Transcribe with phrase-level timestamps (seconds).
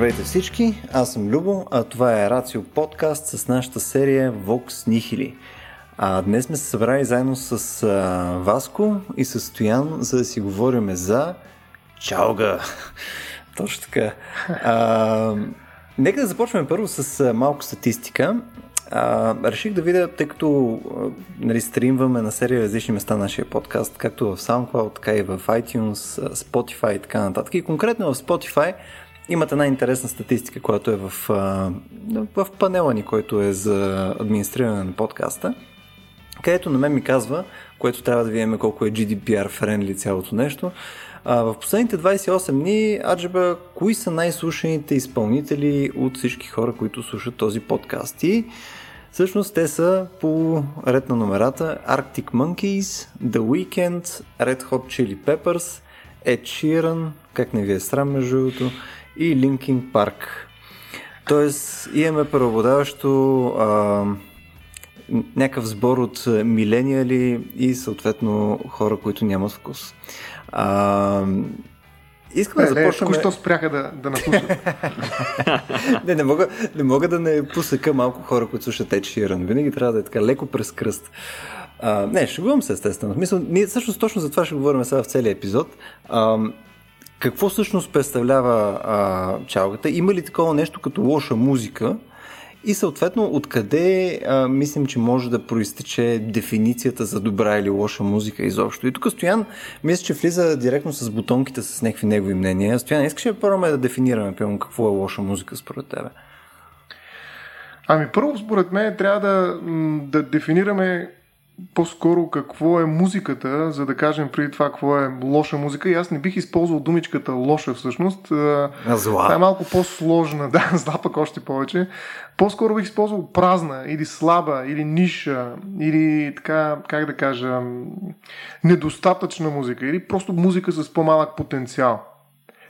[0.00, 5.34] Здравейте всички, аз съм Любо, а това е Рацио подкаст с нашата серия Vox Nihili.
[5.98, 7.88] А днес сме се събрали заедно с а,
[8.38, 11.34] Васко и с Стоян, за да си говорим за
[11.98, 12.58] чалга.
[13.56, 14.12] Точно така.
[14.48, 15.34] А,
[15.98, 18.40] нека да започнем първо с малко статистика.
[18.90, 20.80] А, реших да видя, тъй като
[21.40, 26.34] нали, стримваме на серия различни места нашия подкаст, както в SoundCloud, така и в iTunes,
[26.34, 27.54] Spotify и така нататък.
[27.54, 28.74] И конкретно в Spotify
[29.30, 31.12] имат една интересна статистика, която е в,
[32.36, 35.54] в панела ни, който е за администриране на подкаста,
[36.42, 37.44] където на мен ми казва,
[37.78, 40.70] което трябва да видим колко е GDPR-френли цялото нещо,
[41.24, 47.34] а, в последните 28 дни, Аджеба, кои са най-слушаните изпълнители от всички хора, които слушат
[47.34, 48.22] този подкаст?
[48.22, 48.44] И
[49.12, 55.82] всъщност те са по ред на номерата Arctic Monkeys, The Weeknd, Red Hot Chili Peppers,
[56.26, 58.70] Ed Sheeran, как не ви е срам между другото,
[59.20, 60.14] и Linkin Park.
[61.28, 64.04] Тоест имаме преобладаващо а,
[65.36, 69.94] някакъв сбор от милениали и съответно хора, които нямат вкус.
[70.52, 71.24] А,
[72.34, 73.08] Искам да започнем...
[73.08, 74.10] Току-що спряха да, да
[76.06, 79.46] не, не мога, не мога да не посъка малко хора, които слушат Ed Sheeran.
[79.46, 81.10] Винаги трябва да е така леко през кръст.
[81.80, 83.14] А, не, шегувам се естествено.
[83.16, 85.68] Мисля, ние всъщност точно за това ще говорим сега в целия епизод.
[86.08, 86.38] А,
[87.20, 89.90] какво всъщност представлява а, чалгата?
[89.90, 91.96] Има ли такова нещо като лоша музика?
[92.64, 98.42] И съответно, откъде а, мислим, че може да проистече дефиницията за добра или лоша музика
[98.42, 98.86] изобщо.
[98.86, 99.46] И тук Стоян,
[99.84, 102.78] мисля, че влиза директно с бутонките с някакви негови мнения.
[102.78, 106.08] Стоян, искаш ли първо да дефинираме, пълно, какво е лоша музика според тебе?
[107.88, 109.58] Ами първо, според мен, трябва да,
[110.02, 111.10] да дефинираме
[111.74, 115.90] по-скоро какво е музиката, за да кажем преди това какво е лоша музика.
[115.90, 118.30] И аз не бих използвал думичката лоша всъщност.
[118.30, 119.26] А зла.
[119.28, 121.88] Тя е малко по-сложна, да, зла пък още повече.
[122.36, 127.60] По-скоро бих използвал празна или слаба, или ниша, или така, как да кажа,
[128.64, 132.09] недостатъчна музика, или просто музика с по-малък потенциал.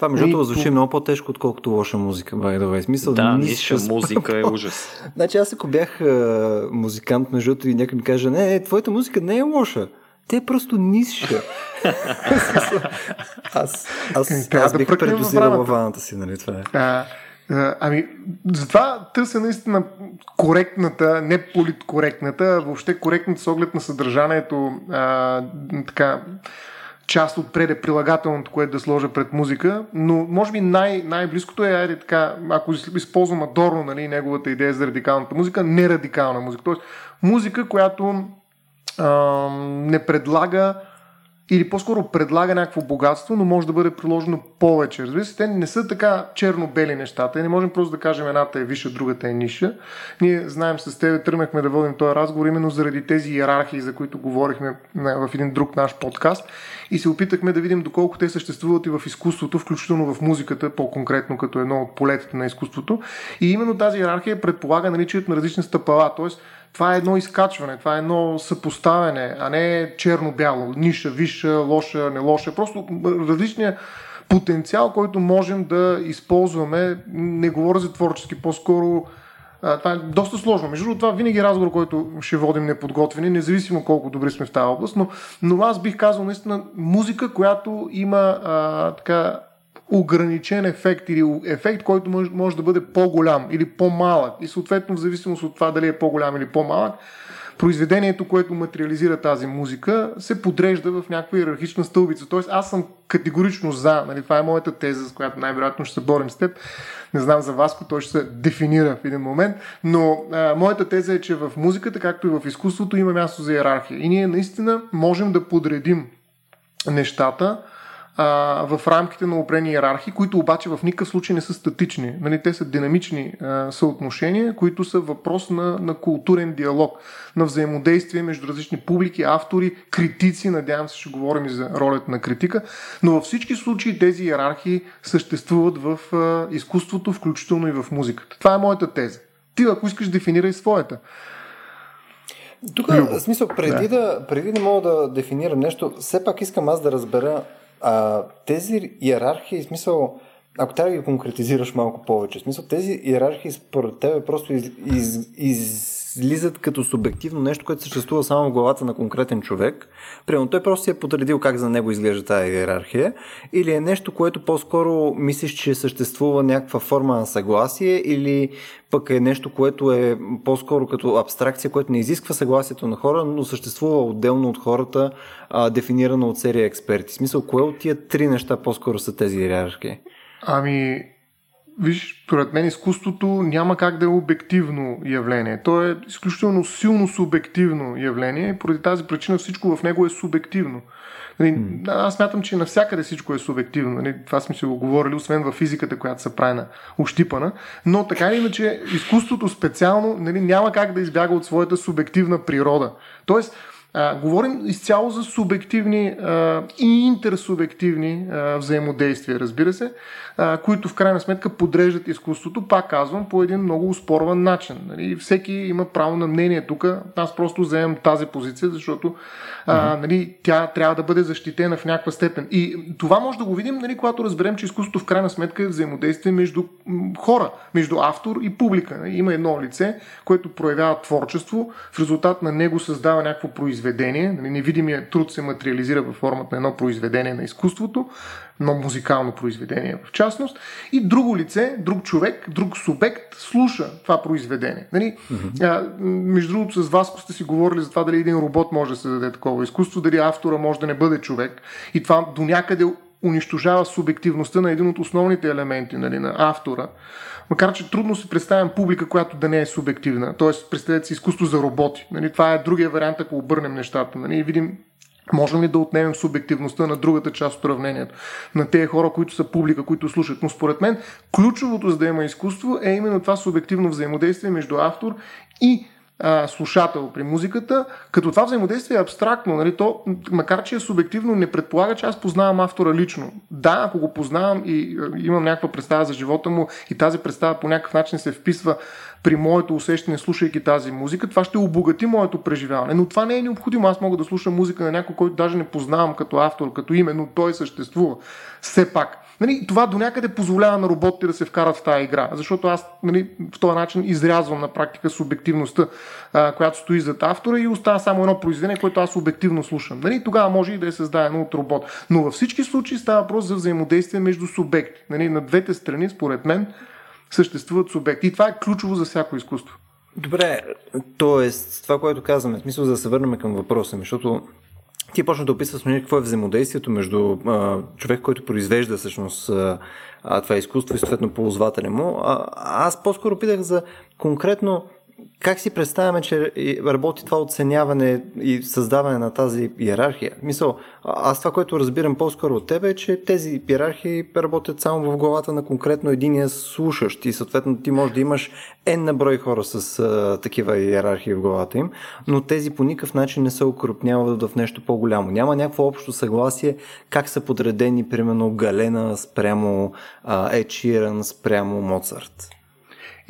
[0.01, 0.71] Това между другото звучи по...
[0.71, 2.81] много по-тежко, отколкото лоша музика, by the way.
[2.81, 5.03] Смисъл, да, ниша музика е ужас.
[5.17, 8.91] значи аз ако бях а, музикант, между другото, и някой ми каже, не, не, твоята
[8.91, 9.89] музика не е лоша.
[10.29, 11.43] Те е просто ниша.
[12.25, 12.65] аз,
[13.55, 16.63] аз, аз, аз бих предозирал ваната си, нали това е.
[16.73, 17.05] А,
[17.81, 18.07] Ами,
[18.53, 19.83] затова търся наистина
[20.37, 25.43] коректната, не политкоректната, а въобще коректната с оглед на съдържанието, а,
[25.87, 26.23] така,
[27.11, 31.73] част от преде прилагателното, което да сложа пред музика, но може би най- най-близкото е,
[31.73, 36.63] айде така, ако използвам Адорно, нали, неговата идея за радикалната музика, не радикална музика.
[36.65, 36.83] Тоест,
[37.23, 38.25] музика, която
[38.99, 39.09] а,
[39.67, 40.75] не предлага
[41.51, 45.03] или по-скоро предлага някакво богатство, но може да бъде приложено повече.
[45.03, 47.43] Разбира се, те не са така черно-бели нещата.
[47.43, 49.75] Не можем просто да кажем едната е виша, другата е ниша.
[50.21, 54.19] Ние знаем с теб, тръгнахме да водим този разговор именно заради тези иерархии, за които
[54.19, 56.49] говорихме в един друг наш подкаст
[56.91, 61.39] и се опитахме да видим доколко те съществуват и в изкуството, включително в музиката, по-конкретно
[61.39, 63.01] като едно от полетите на изкуството.
[63.41, 66.29] И именно тази иерархия предполага наличието на различни стъпала, т.е
[66.73, 72.19] това е едно изкачване, това е едно съпоставяне, а не черно-бяло, ниша, висша, лоша, не
[72.19, 72.55] лоша.
[72.55, 72.87] Просто
[73.29, 73.79] различния
[74.29, 76.99] потенциал, който можем да използваме.
[77.13, 79.07] Не говоря за творчески, по-скоро
[79.61, 80.69] това е доста сложно.
[80.69, 84.65] Между това винаги е разговор, който ще водим неподготвени, независимо колко добри сме в тази
[84.65, 85.09] област, но,
[85.43, 89.41] но аз бих казал наистина музика, която има а, така
[89.91, 95.01] ограничен ефект или ефект, който може, може да бъде по-голям или по-малък и съответно в
[95.01, 96.95] зависимост от това дали е по-голям или по-малък,
[97.59, 102.29] произведението, което материализира тази музика, се подрежда в някаква иерархична стълбица.
[102.29, 106.01] Тоест аз съм категорично за, нали, това е моята теза, с която най-вероятно ще се
[106.01, 106.59] борим с теб.
[107.15, 111.15] Не знам за вас, той ще се дефинира в един момент, но а, моята теза
[111.15, 114.01] е, че в музиката, както и в изкуството, има място за иерархия.
[114.01, 116.07] И ние наистина можем да подредим
[116.87, 117.59] нещата,
[118.21, 122.15] а, в рамките на опрени иерархии, които обаче в никакъв случай не са статични.
[122.21, 126.99] Нали, те са динамични а, съотношения, които са въпрос на, на културен диалог,
[127.37, 132.21] на взаимодействие между различни публики, автори, критици, надявам се ще говорим и за ролята на
[132.21, 132.63] критика,
[133.03, 138.37] но във всички случаи тези иерархии съществуват в а, изкуството, включително и в музиката.
[138.39, 139.21] Това е моята теза.
[139.55, 140.99] Ти, ако искаш, дефинирай своята.
[142.75, 144.01] Тук, в смисъл, преди да.
[144.01, 147.43] да, преди да мога да дефинирам нещо, все пак искам аз да разбера
[147.81, 150.21] а, тези иерархии, смисъл,
[150.59, 155.29] ако трябва да ги конкретизираш малко повече, смисъл, тези иерархии според тебе просто из, из,
[155.37, 159.89] из слизат като субективно нещо, което съществува само в главата на конкретен човек.
[160.27, 163.13] Примерно той просто си е подредил как за него изглежда тази иерархия.
[163.53, 168.49] Или е нещо, което по-скоро мислиш, че съществува някаква форма на съгласие или
[168.91, 173.45] пък е нещо, което е по-скоро като абстракция, което не изисква съгласието на хора, но
[173.45, 175.11] съществува отделно от хората,
[175.51, 177.13] а, дефинирано от серия експерти.
[177.13, 179.99] В смисъл, кое от тия три неща по-скоро са тези иерархии?
[180.43, 181.05] Ами,
[181.83, 185.63] Виж, според мен изкуството няма как да е обективно явление.
[185.63, 190.81] То е изключително силно субективно явление и поради тази причина всичко в него е субективно.
[191.41, 193.95] Нали, аз смятам, че навсякъде всичко е субективно.
[193.95, 196.67] Нали, това сме си го говорили, освен в физиката, която се прави на
[196.99, 197.53] ощипана.
[197.87, 202.93] Но така или иначе, изкуството специално нали, няма как да избяга от своята субективна природа.
[203.27, 203.57] Тоест,
[203.95, 209.93] а, говорим изцяло за субективни а, и интерсубективни а, взаимодействия, разбира се,
[210.37, 214.77] а, които в крайна сметка подреждат изкуството, пак казвам, по един много успорван начин.
[214.89, 215.17] Нали?
[215.17, 216.87] Всеки има право на мнение тук.
[217.17, 219.15] Аз просто вземам тази позиция, защото
[219.67, 222.49] а, нали, тя трябва да бъде защитена в някаква степен.
[222.51, 225.67] И това може да го видим, нали, когато разберем, че изкуството в крайна сметка е
[225.67, 226.65] взаимодействие между
[227.19, 228.99] хора, между автор и публика.
[228.99, 229.17] Нали?
[229.17, 233.80] Има едно лице, което проявява творчество, в резултат на него създава някакво произведение.
[233.83, 238.09] Нали, невидимият труд се материализира във формата на едно произведение на изкуството
[238.61, 240.59] едно музикално произведение в частност,
[240.93, 244.87] и друго лице, друг човек, друг субект слуша това произведение.
[244.93, 245.17] Нали?
[245.33, 245.63] Mm-hmm.
[245.63, 248.97] А, между другото, с Васко сте си говорили за това дали един робот може да
[248.97, 251.63] се даде такова изкуство, дали автора може да не бъде човек.
[251.95, 252.85] И това до някъде
[253.25, 256.87] унищожава субективността на един от основните елементи нали, на автора.
[257.51, 260.35] Макар, че трудно се представям публика, която да не е субективна.
[260.37, 262.07] Тоест, представете си изкуство за роботи.
[262.11, 264.19] Нали, това е другия вариант, ако обърнем нещата.
[264.19, 264.79] Нали, и видим
[265.33, 268.15] Можем ли да отнемем субективността на другата част от уравнението,
[268.55, 270.43] на тези хора, които са публика, които слушат?
[270.43, 270.99] Но според мен
[271.37, 275.15] ключовото за да има изкуство е именно това субективно взаимодействие между автор
[275.61, 275.87] и
[276.21, 280.01] а, слушател при музиката, като това взаимодействие е абстрактно, нали, то,
[280.31, 283.33] макар че е субективно, не предполага, че аз познавам автора лично.
[283.51, 287.69] Да, ако го познавам и имам някаква представа за живота му и тази представа по
[287.69, 288.77] някакъв начин се вписва
[289.23, 292.95] при моето усещане, слушайки тази музика, това ще обогати моето преживяване.
[292.95, 293.89] Но това не е необходимо.
[293.89, 297.13] Аз мога да слушам музика на някой, който даже не познавам като автор, като име,
[297.13, 298.17] но той съществува.
[298.61, 299.17] Все пак.
[299.41, 302.87] Нали, това до някъде позволява на роботите да се вкарат в тази игра, защото аз
[303.03, 305.87] нали, в този начин изрязвам на практика субективността,
[306.33, 310.01] а, която стои зад автора и остава само едно произведение, което аз обективно слушам.
[310.01, 312.07] Нали, тогава може и да е създадено от робот.
[312.11, 315.01] Но във всички случаи става въпрос за взаимодействие между субекти.
[315.11, 316.67] Нали, на двете страни, според мен,
[317.31, 318.27] съществуват субекти.
[318.27, 319.77] И това е ключово за всяко изкуство.
[320.17, 320.61] Добре,
[321.19, 321.51] т.е.
[321.83, 324.43] това, което казваме, в смисъл да се върнем към въпроса, защото
[325.13, 329.79] ти почна да описваш нали, какво е взаимодействието между а, човек, който произвежда всъщност а,
[330.43, 332.21] това изкуство и съответно ползвателя му.
[332.25, 333.83] А, аз по-скоро питах за
[334.19, 334.85] конкретно
[335.41, 336.53] как си представяме, че
[336.87, 340.33] работи това оценяване и създаване на тази иерархия?
[340.43, 345.17] Мисъл, аз това, което разбирам по-скоро от тебе е, че тези иерархии работят само в
[345.17, 348.51] главата на конкретно единия слушащ и съответно ти можеш да имаш
[348.87, 351.91] N на брой хора с а, такива иерархии в главата им,
[352.29, 355.31] но тези по никакъв начин не се укрупняват в нещо по-голямо.
[355.31, 356.77] Няма някакво общо съгласие
[357.11, 359.93] как са подредени, примерно, Галена спрямо
[360.53, 362.60] Ед Ширан спрямо Моцарт.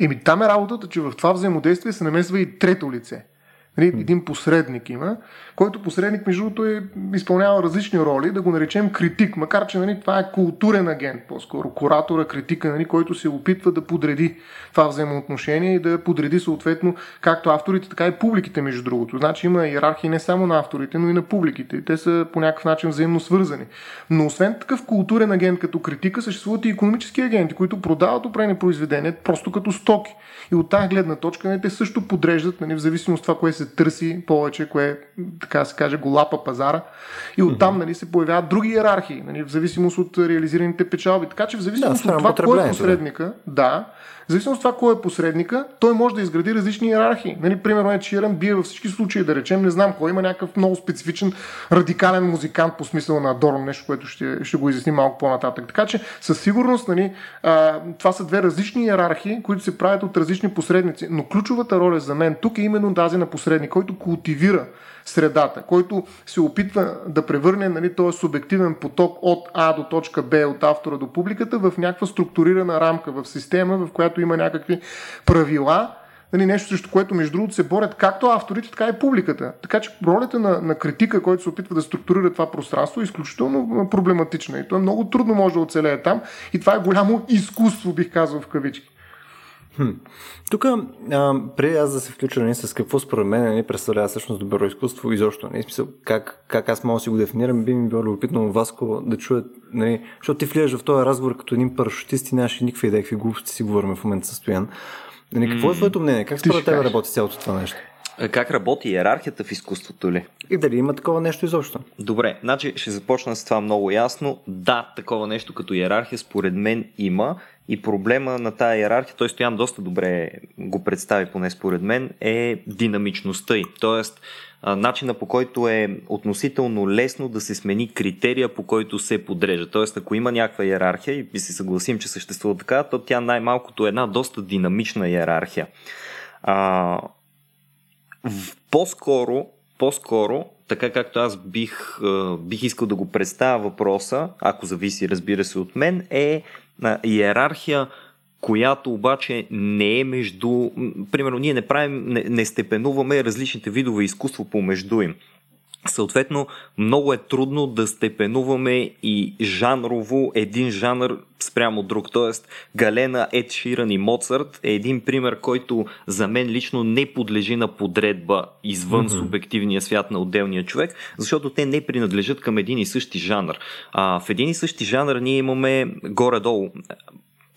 [0.01, 3.25] Еми там е работата, че в това взаимодействие се намесва и трето лице.
[3.77, 5.17] Нали, един посредник има,
[5.55, 6.83] който посредник, между другото, е,
[7.15, 11.69] изпълнява различни роли, да го наречем критик, макар че нали, това е културен агент, по-скоро
[11.69, 14.35] куратора, критика, нали, който се опитва да подреди
[14.71, 19.17] това взаимоотношение и да подреди съответно както авторите, така и публиките, между другото.
[19.17, 21.75] Значи има иерархия не само на авторите, но и на публиките.
[21.75, 23.65] И те са по някакъв начин взаимно свързани.
[24.09, 29.15] Но освен такъв културен агент като критика, съществуват и економически агенти, които продават определени произведения
[29.23, 30.11] просто като стоки.
[30.51, 33.53] И от тази гледна точка нали, те също подреждат, нали, в зависимост от това, кое
[33.53, 34.99] се търси повече, кое,
[35.41, 36.81] така се каже, го лапа пазара.
[37.37, 41.27] И оттам нали, се появяват други иерархии, нали, в зависимост от реализираните печалби.
[41.29, 43.85] Така че в зависимост да, от това, кой е посредника, да,
[44.27, 47.37] в зависимост от това, кой е посредника, той може да изгради различни иерархии.
[47.41, 50.57] Нали, примерно, е Ширан бие във всички случаи, да речем, не знам кой има някакъв
[50.57, 51.33] много специфичен,
[51.71, 55.67] радикален музикант по смисъла на Дорн, нещо, което ще, ще го изясни малко по-нататък.
[55.67, 57.13] Така че, със сигурност, нали,
[57.43, 61.07] а, това са две различни иерархии, които се правят от различни посредници.
[61.09, 64.65] Но ключовата роля за мен тук е именно тази на посредник, който култивира
[65.05, 70.37] средата, който се опитва да превърне нали, този субективен поток от А до точка Б,
[70.37, 74.81] от автора до публиката, в някаква структурирана рамка, в система, в която има някакви
[75.25, 75.91] правила,
[76.33, 79.53] нали, нещо срещу което, между другото, се борят както авторите, така и публиката.
[79.61, 83.87] Така че ролята на, на критика, който се опитва да структурира това пространство, е изключително
[83.89, 84.59] проблематична.
[84.59, 86.21] И то е много трудно може да оцелее там.
[86.53, 88.90] И това е голямо изкуство, бих казал в кавички.
[89.75, 89.89] Хм.
[90.51, 90.65] Тук,
[91.57, 95.11] преди аз да се включа нали, с какво според мен нали, представлява всъщност добро изкуство
[95.11, 95.49] изобщо.
[95.51, 99.01] Нали, смисъл, как, как аз мога да си го дефинирам, би ми било любопитно Васко
[99.05, 102.87] да чуят, нали, защото ти влияш в този разговор като един парашутист и нямаш никакви
[102.87, 104.67] идеи, какви глупости си говорим в момента състоян.
[105.33, 106.25] Нали, какво е твоето мнение?
[106.25, 107.77] Как според тебе работи цялото това нещо?
[108.31, 110.25] Как работи иерархията в изкуството ли?
[110.49, 111.79] И дали има такова нещо изобщо?
[111.99, 114.39] Добре, значи ще започна с това много ясно.
[114.47, 117.35] Да, такова нещо като иерархия според мен има
[117.67, 122.63] и проблема на тая иерархия, той Стоян доста добре го представи, поне според мен, е
[122.67, 123.63] динамичността й.
[123.79, 124.21] Тоест,
[124.67, 129.69] начина по който е относително лесно да се смени критерия, по който се подрежа.
[129.69, 133.89] Тоест, ако има някаква иерархия и си съгласим, че съществува така, то тя най-малкото е
[133.89, 135.67] една доста динамична иерархия.
[136.43, 136.99] А,
[138.71, 139.45] по-скоро,
[139.81, 141.99] по-скоро, така както аз бих,
[142.39, 146.43] бих искал да го представя въпроса, ако зависи, разбира се, от мен, е
[147.03, 147.87] иерархия,
[148.41, 150.69] която обаче не е между...
[151.11, 155.15] Примерно, ние не правим, не, не степенуваме различните видове изкуство помежду им.
[155.87, 156.47] Съответно,
[156.77, 162.11] много е трудно да степенуваме и жанрово един жанр спрямо друг.
[162.11, 167.55] Тоест, Галена, Ед Ширан и Моцарт е един пример, който за мен лично не подлежи
[167.55, 169.19] на подредба извън mm-hmm.
[169.19, 173.55] субективния свят на отделния човек, защото те не принадлежат към един и същи жанр.
[173.91, 176.69] А, в един и същи жанр ние имаме горе-долу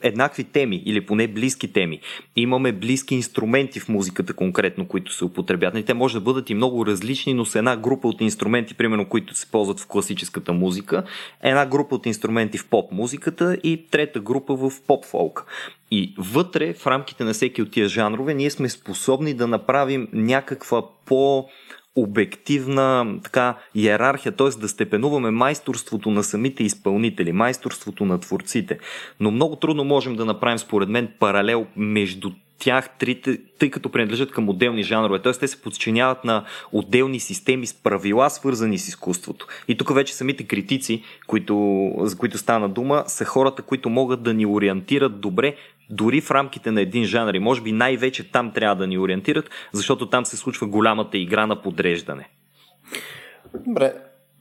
[0.05, 2.01] еднакви теми или поне близки теми.
[2.37, 5.87] Имаме близки инструменти в музиката конкретно, които се употребят.
[5.87, 9.35] Те може да бъдат и много различни, но с една група от инструменти, примерно, които
[9.35, 11.05] се ползват в класическата музика,
[11.43, 15.47] една група от инструменти в поп музиката и трета група в поп фолк.
[15.91, 20.83] И вътре, в рамките на всеки от тия жанрове, ние сме способни да направим някаква
[21.07, 21.49] по-
[21.97, 24.49] обективна така иерархия, т.е.
[24.49, 28.79] да степенуваме майсторството на самите изпълнители, майсторството на творците.
[29.21, 34.31] Но много трудно можем да направим, според мен, паралел между тях трите, тъй като принадлежат
[34.31, 35.23] към отделни жанрове.
[35.23, 35.33] Т.е.
[35.33, 39.47] те се подчиняват на отделни системи с правила, свързани с изкуството.
[39.69, 44.35] И тук вече самите критици, които, за които стана дума, са хората, които могат да
[44.35, 45.57] ни ориентират добре
[45.91, 47.35] дори в рамките на един жанр.
[47.35, 51.47] И може би най-вече там трябва да ни ориентират, защото там се случва голямата игра
[51.47, 52.29] на подреждане.
[53.67, 53.95] Добре.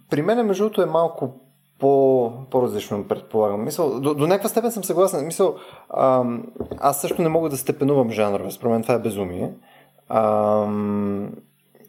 [0.10, 1.40] При мен, между другото, е малко
[1.80, 3.64] по, по-различно, предполагам.
[3.64, 5.26] Мисъл, до, до някаква степен съм съгласен.
[5.26, 5.56] Мисъл,
[5.98, 6.44] ам,
[6.80, 8.52] аз също не мога да степенувам жанрове.
[8.52, 9.52] Според мен това е безумие.
[10.10, 11.32] Ам,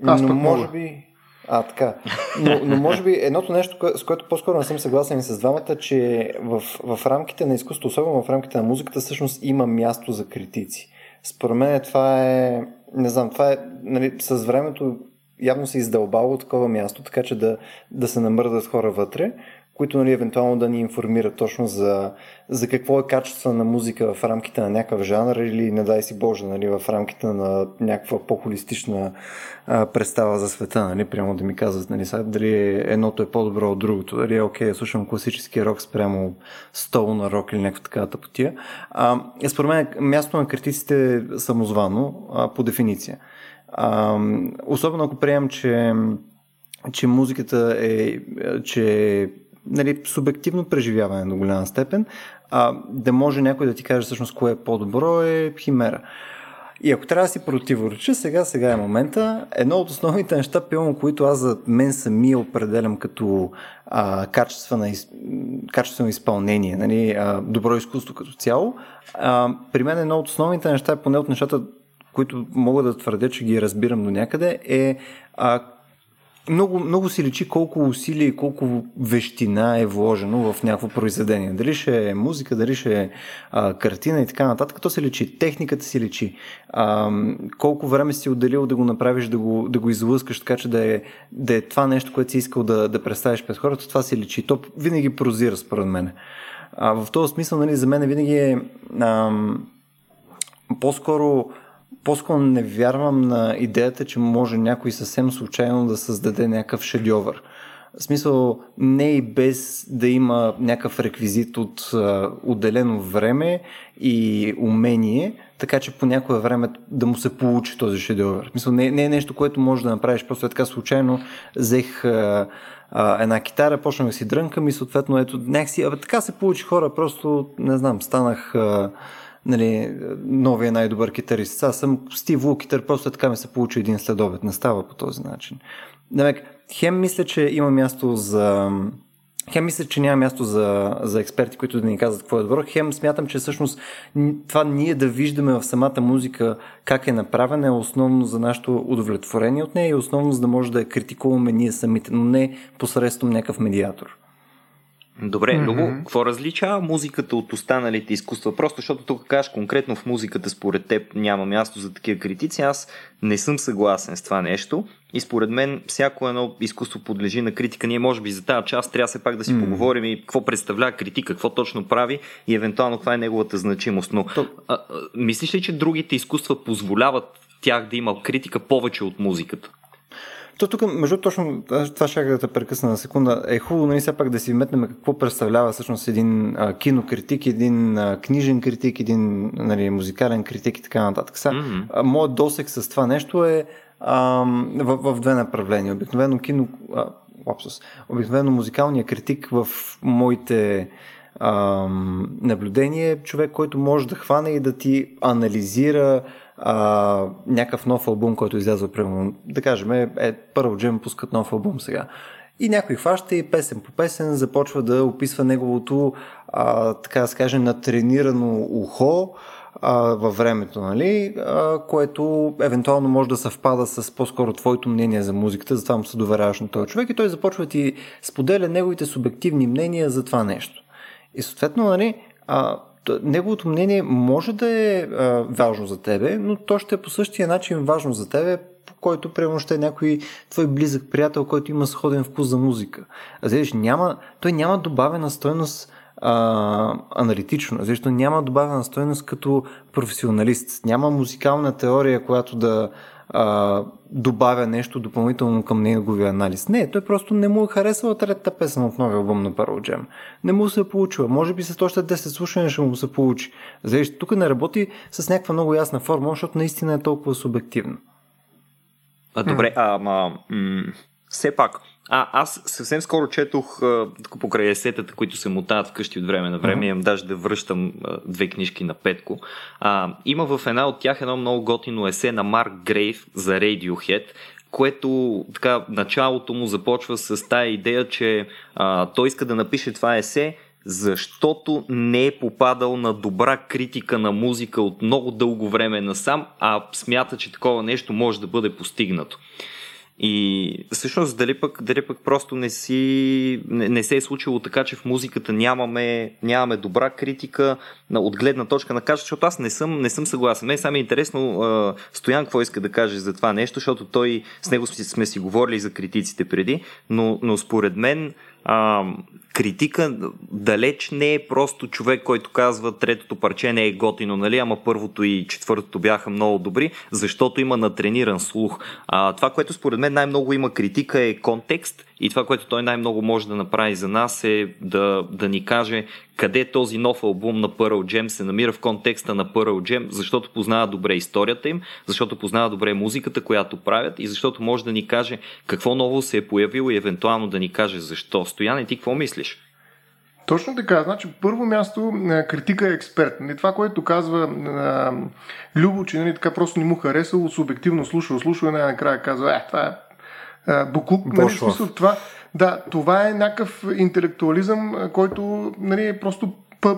[0.06, 0.72] аз но може мога.
[0.72, 1.06] би...
[1.48, 1.94] А, така.
[2.40, 5.76] Но, но може би едното нещо, с което по-скоро не съм съгласен и с двамата,
[5.76, 10.28] че в, в рамките на изкуството, особено в рамките на музиката, всъщност има място за
[10.28, 10.90] критици.
[11.22, 12.62] Според мен това е,
[12.94, 14.96] не знам, това е, нали, с времето
[15.40, 17.56] явно се издълбало такова място, така че да,
[17.90, 19.32] да се намърдат хора вътре
[19.75, 22.12] които нали, евентуално да ни информират точно за,
[22.49, 26.19] за какво е качество на музика в рамките на някакъв жанр или, не дай си
[26.19, 29.12] Боже, нали, в рамките на някаква по-холистична
[29.66, 30.88] а, представа за света.
[30.88, 34.43] Нали, прямо да ми казват нали, сега, дали едното е по-добро от другото, дали е
[34.43, 36.35] окей, слушам класически рок спрямо
[36.73, 38.54] стол на рок или някаква такава тъпотия.
[38.90, 43.19] А, според мен място на критиците е самозвано а, по дефиниция.
[43.69, 44.19] А,
[44.66, 45.93] особено ако приемам, че
[46.93, 48.19] че музиката е,
[48.64, 49.31] че
[49.71, 52.06] нали, субективно преживяване до голяма степен,
[52.50, 56.00] а, да може някой да ти каже всъщност кое е по-добро е химера.
[56.80, 59.47] И ако трябва да си противореча, сега, сега е момента.
[59.56, 63.50] Едно от основните неща, пилно, които аз за мен самия определям като
[63.87, 65.09] а, качествено, из,
[65.73, 68.75] качествено изпълнение, нали, а, добро изкуство като цяло,
[69.14, 71.61] а, при мен едно от основните неща, поне от нещата,
[72.12, 74.97] които мога да твърдя, че ги разбирам до някъде, е
[75.37, 75.61] а,
[76.48, 81.52] много, много си личи колко усилие и колко вещина е вложено в някакво произведение.
[81.52, 83.10] Дали ще е музика, дали ще е
[83.50, 85.38] а, картина и така нататък, то се личи.
[85.38, 86.36] Техниката си личи.
[86.68, 87.10] А,
[87.58, 90.94] колко време си отделил да го направиш, да го, да го излъскаш, така че да
[90.94, 94.16] е, да е това нещо, което си искал да, да представиш пред хората, това си
[94.16, 94.46] личи.
[94.46, 96.12] То винаги прозира, според мен.
[96.72, 98.60] А, в този смисъл, нали, за мен винаги е
[99.00, 99.32] а,
[100.80, 101.50] по-скоро
[102.04, 107.42] по-скоро не вярвам на идеята, че може някой съвсем случайно да създаде някакъв шедьовър.
[107.99, 113.61] В смисъл, не и без да има някакъв реквизит от а, отделено време
[114.00, 118.46] и умение, така че по някое време да му се получи този шедьовър.
[118.46, 121.20] В смисъл, не, не е нещо, което може да направиш просто е така случайно.
[121.56, 122.49] Взех а,
[122.90, 126.62] а, една китара, почнах да си дрънкам и съответно ето някакси, абе, така се получи
[126.62, 128.90] хора, просто не знам, станах а,
[129.46, 131.62] нали, новия най-добър китарист.
[131.62, 134.44] Аз съм Стив Лукитър, просто така ми се получи един следобед.
[134.44, 135.58] Не става по този начин.
[136.10, 138.70] Демек, хем мисля, че има място за,
[139.52, 142.62] Хем мисля, че няма място за, за експерти, които да ни казват какво е добро.
[142.66, 143.80] Хем смятам, че всъщност
[144.48, 149.62] това ние да виждаме в самата музика как е направена е основно за нашето удовлетворение
[149.62, 153.30] от нея и основно за да може да я критикуваме ние самите, но не посредством
[153.30, 154.18] някакъв медиатор.
[155.23, 155.64] Добре, mm-hmm.
[155.64, 158.56] Любо, какво различава музиката от останалите изкуства?
[158.56, 162.62] Просто защото тук кажеш конкретно в музиката според теб няма място за такива критици.
[162.62, 162.88] Аз
[163.23, 167.87] не съм съгласен с това нещо и според мен всяко едно изкуство подлежи на критика.
[167.87, 169.61] Ние може би за тази част трябва все пак да си mm-hmm.
[169.61, 174.12] поговорим и какво представлява критика, какво точно прави и евентуално каква е неговата значимост.
[174.12, 174.49] Но То...
[174.68, 174.80] а, а,
[175.16, 177.25] мислиш ли, че другите изкуства позволяват
[177.61, 179.71] тях да има критика повече от музиката?
[180.58, 181.62] То тук, между точно
[181.94, 184.88] това ще да те прекъсна на секунда, е хубаво нали, все пак да си вметнем
[184.88, 190.82] какво представлява всъщност един а, кинокритик, един а, книжен критик, един нали, музикален критик и
[190.82, 191.38] така нататък.
[191.38, 192.02] Сега, mm-hmm.
[192.02, 193.64] моят досек с това нещо е
[194.00, 194.44] а,
[194.75, 195.92] в, в две направления.
[195.92, 197.04] Обикновено кино, а,
[197.46, 199.66] лапсус, обикновено музикалният критик в
[200.02, 200.88] моите
[201.40, 201.87] а,
[202.40, 206.23] наблюдения е човек, който може да хване и да ти анализира
[206.58, 211.52] а, някакъв нов албум, който излязва, примерно, да кажем, е, е първо джем пускат нов
[211.52, 212.08] албум сега.
[212.61, 216.12] И някой хваща и песен по песен започва да описва неговото,
[216.49, 219.34] а, така да се натренирано ухо
[219.82, 221.34] а, във времето, нали?
[221.38, 226.16] А, което евентуално може да съвпада с по-скоро твоето мнение за музиката, затова му се
[226.16, 227.92] доверяваш на този човек и той започва ти
[228.23, 230.82] споделя неговите субективни мнения за това нещо.
[231.34, 232.14] И съответно, нали,
[232.46, 232.78] а,
[233.23, 237.49] неговото мнение може да е а, важно за тебе, но то ще е по същия
[237.49, 238.56] начин важно за тебе,
[238.87, 240.18] по който, примерно, ще е някой
[240.50, 243.04] твой близък приятел, който има сходен вкус за музика.
[243.42, 250.84] А знаеш, няма, той няма добавена стойност а, аналитично, защото няма добавена стойност като професионалист.
[250.84, 252.90] Няма музикална теория, която да,
[253.28, 256.69] а, добавя нещо допълнително към неговия анализ.
[256.69, 260.00] Не, той просто не му е харесала третата песен от новия албум на Pearl Jam.
[260.45, 261.28] Не му се е получила.
[261.28, 263.52] Може би след още 10 слушания ще му се получи.
[263.83, 267.97] Защо тук не работи с някаква много ясна форма, защото наистина е толкова субективно.
[269.34, 270.82] А, добре, ама м-
[271.28, 273.80] все пак, а, аз съвсем скоро четох
[274.23, 276.82] тук покрай есетата, които се мутават вкъщи от време на време.
[276.82, 276.88] Uh-huh.
[276.88, 279.40] Имам даже да връщам а, две книжки на Петко.
[279.80, 284.25] А, има в една от тях едно много готино есе на Марк Грейв за Radiohead,
[284.71, 290.17] което така началото му започва с тая идея, че а, той иска да напише това
[290.17, 296.47] есе, защото не е попадал на добра критика на музика от много дълго време насам,
[296.60, 299.38] а смята, че такова нещо може да бъде постигнато.
[300.18, 304.84] И всъщност дали пък, дали пък просто не, си, не, не се е случило така,
[304.84, 307.76] че в музиката нямаме, нямаме добра критика
[308.10, 310.66] на, от гледна точка на качество, защото аз не съм, не съм съгласен.
[310.66, 314.42] Мен само е интересно а, Стоян какво иска да каже за това нещо, защото той
[314.62, 319.04] с него сме си говорили за критиците преди, но, но според мен а,
[319.54, 320.17] критика
[320.52, 325.23] далеч не е просто човек, който казва третото парче не е готино, нали, ама първото
[325.23, 328.78] и четвъртото бяха много добри, защото има натрениран слух.
[329.06, 333.23] А, това, което според мен най-много има критика е контекст и това, което той най-много
[333.23, 337.69] може да направи за нас е да, да ни каже къде този нов албум на
[337.69, 342.36] Pearl Jam се намира в контекста на Pearl Jam, защото познава добре историята им, защото
[342.36, 346.49] познава добре музиката, която правят и защото може да ни каже какво ново се е
[346.49, 348.45] появило и евентуално да ни каже защо.
[348.45, 349.44] Стоян, ти какво мислиш?
[350.47, 351.02] Точно така.
[351.02, 353.41] Значи, първо място, е, критика е експерт.
[353.41, 355.13] Не това, което казва а,
[355.76, 359.67] Любо, че нали, така просто не му харесало, субективно слушал, слушал и най-накрая казва, е,
[359.67, 361.26] това е буклук.
[361.26, 362.17] Нали, смисъл, това,
[362.54, 366.52] да, това е някакъв интелектуализъм, който нали, е просто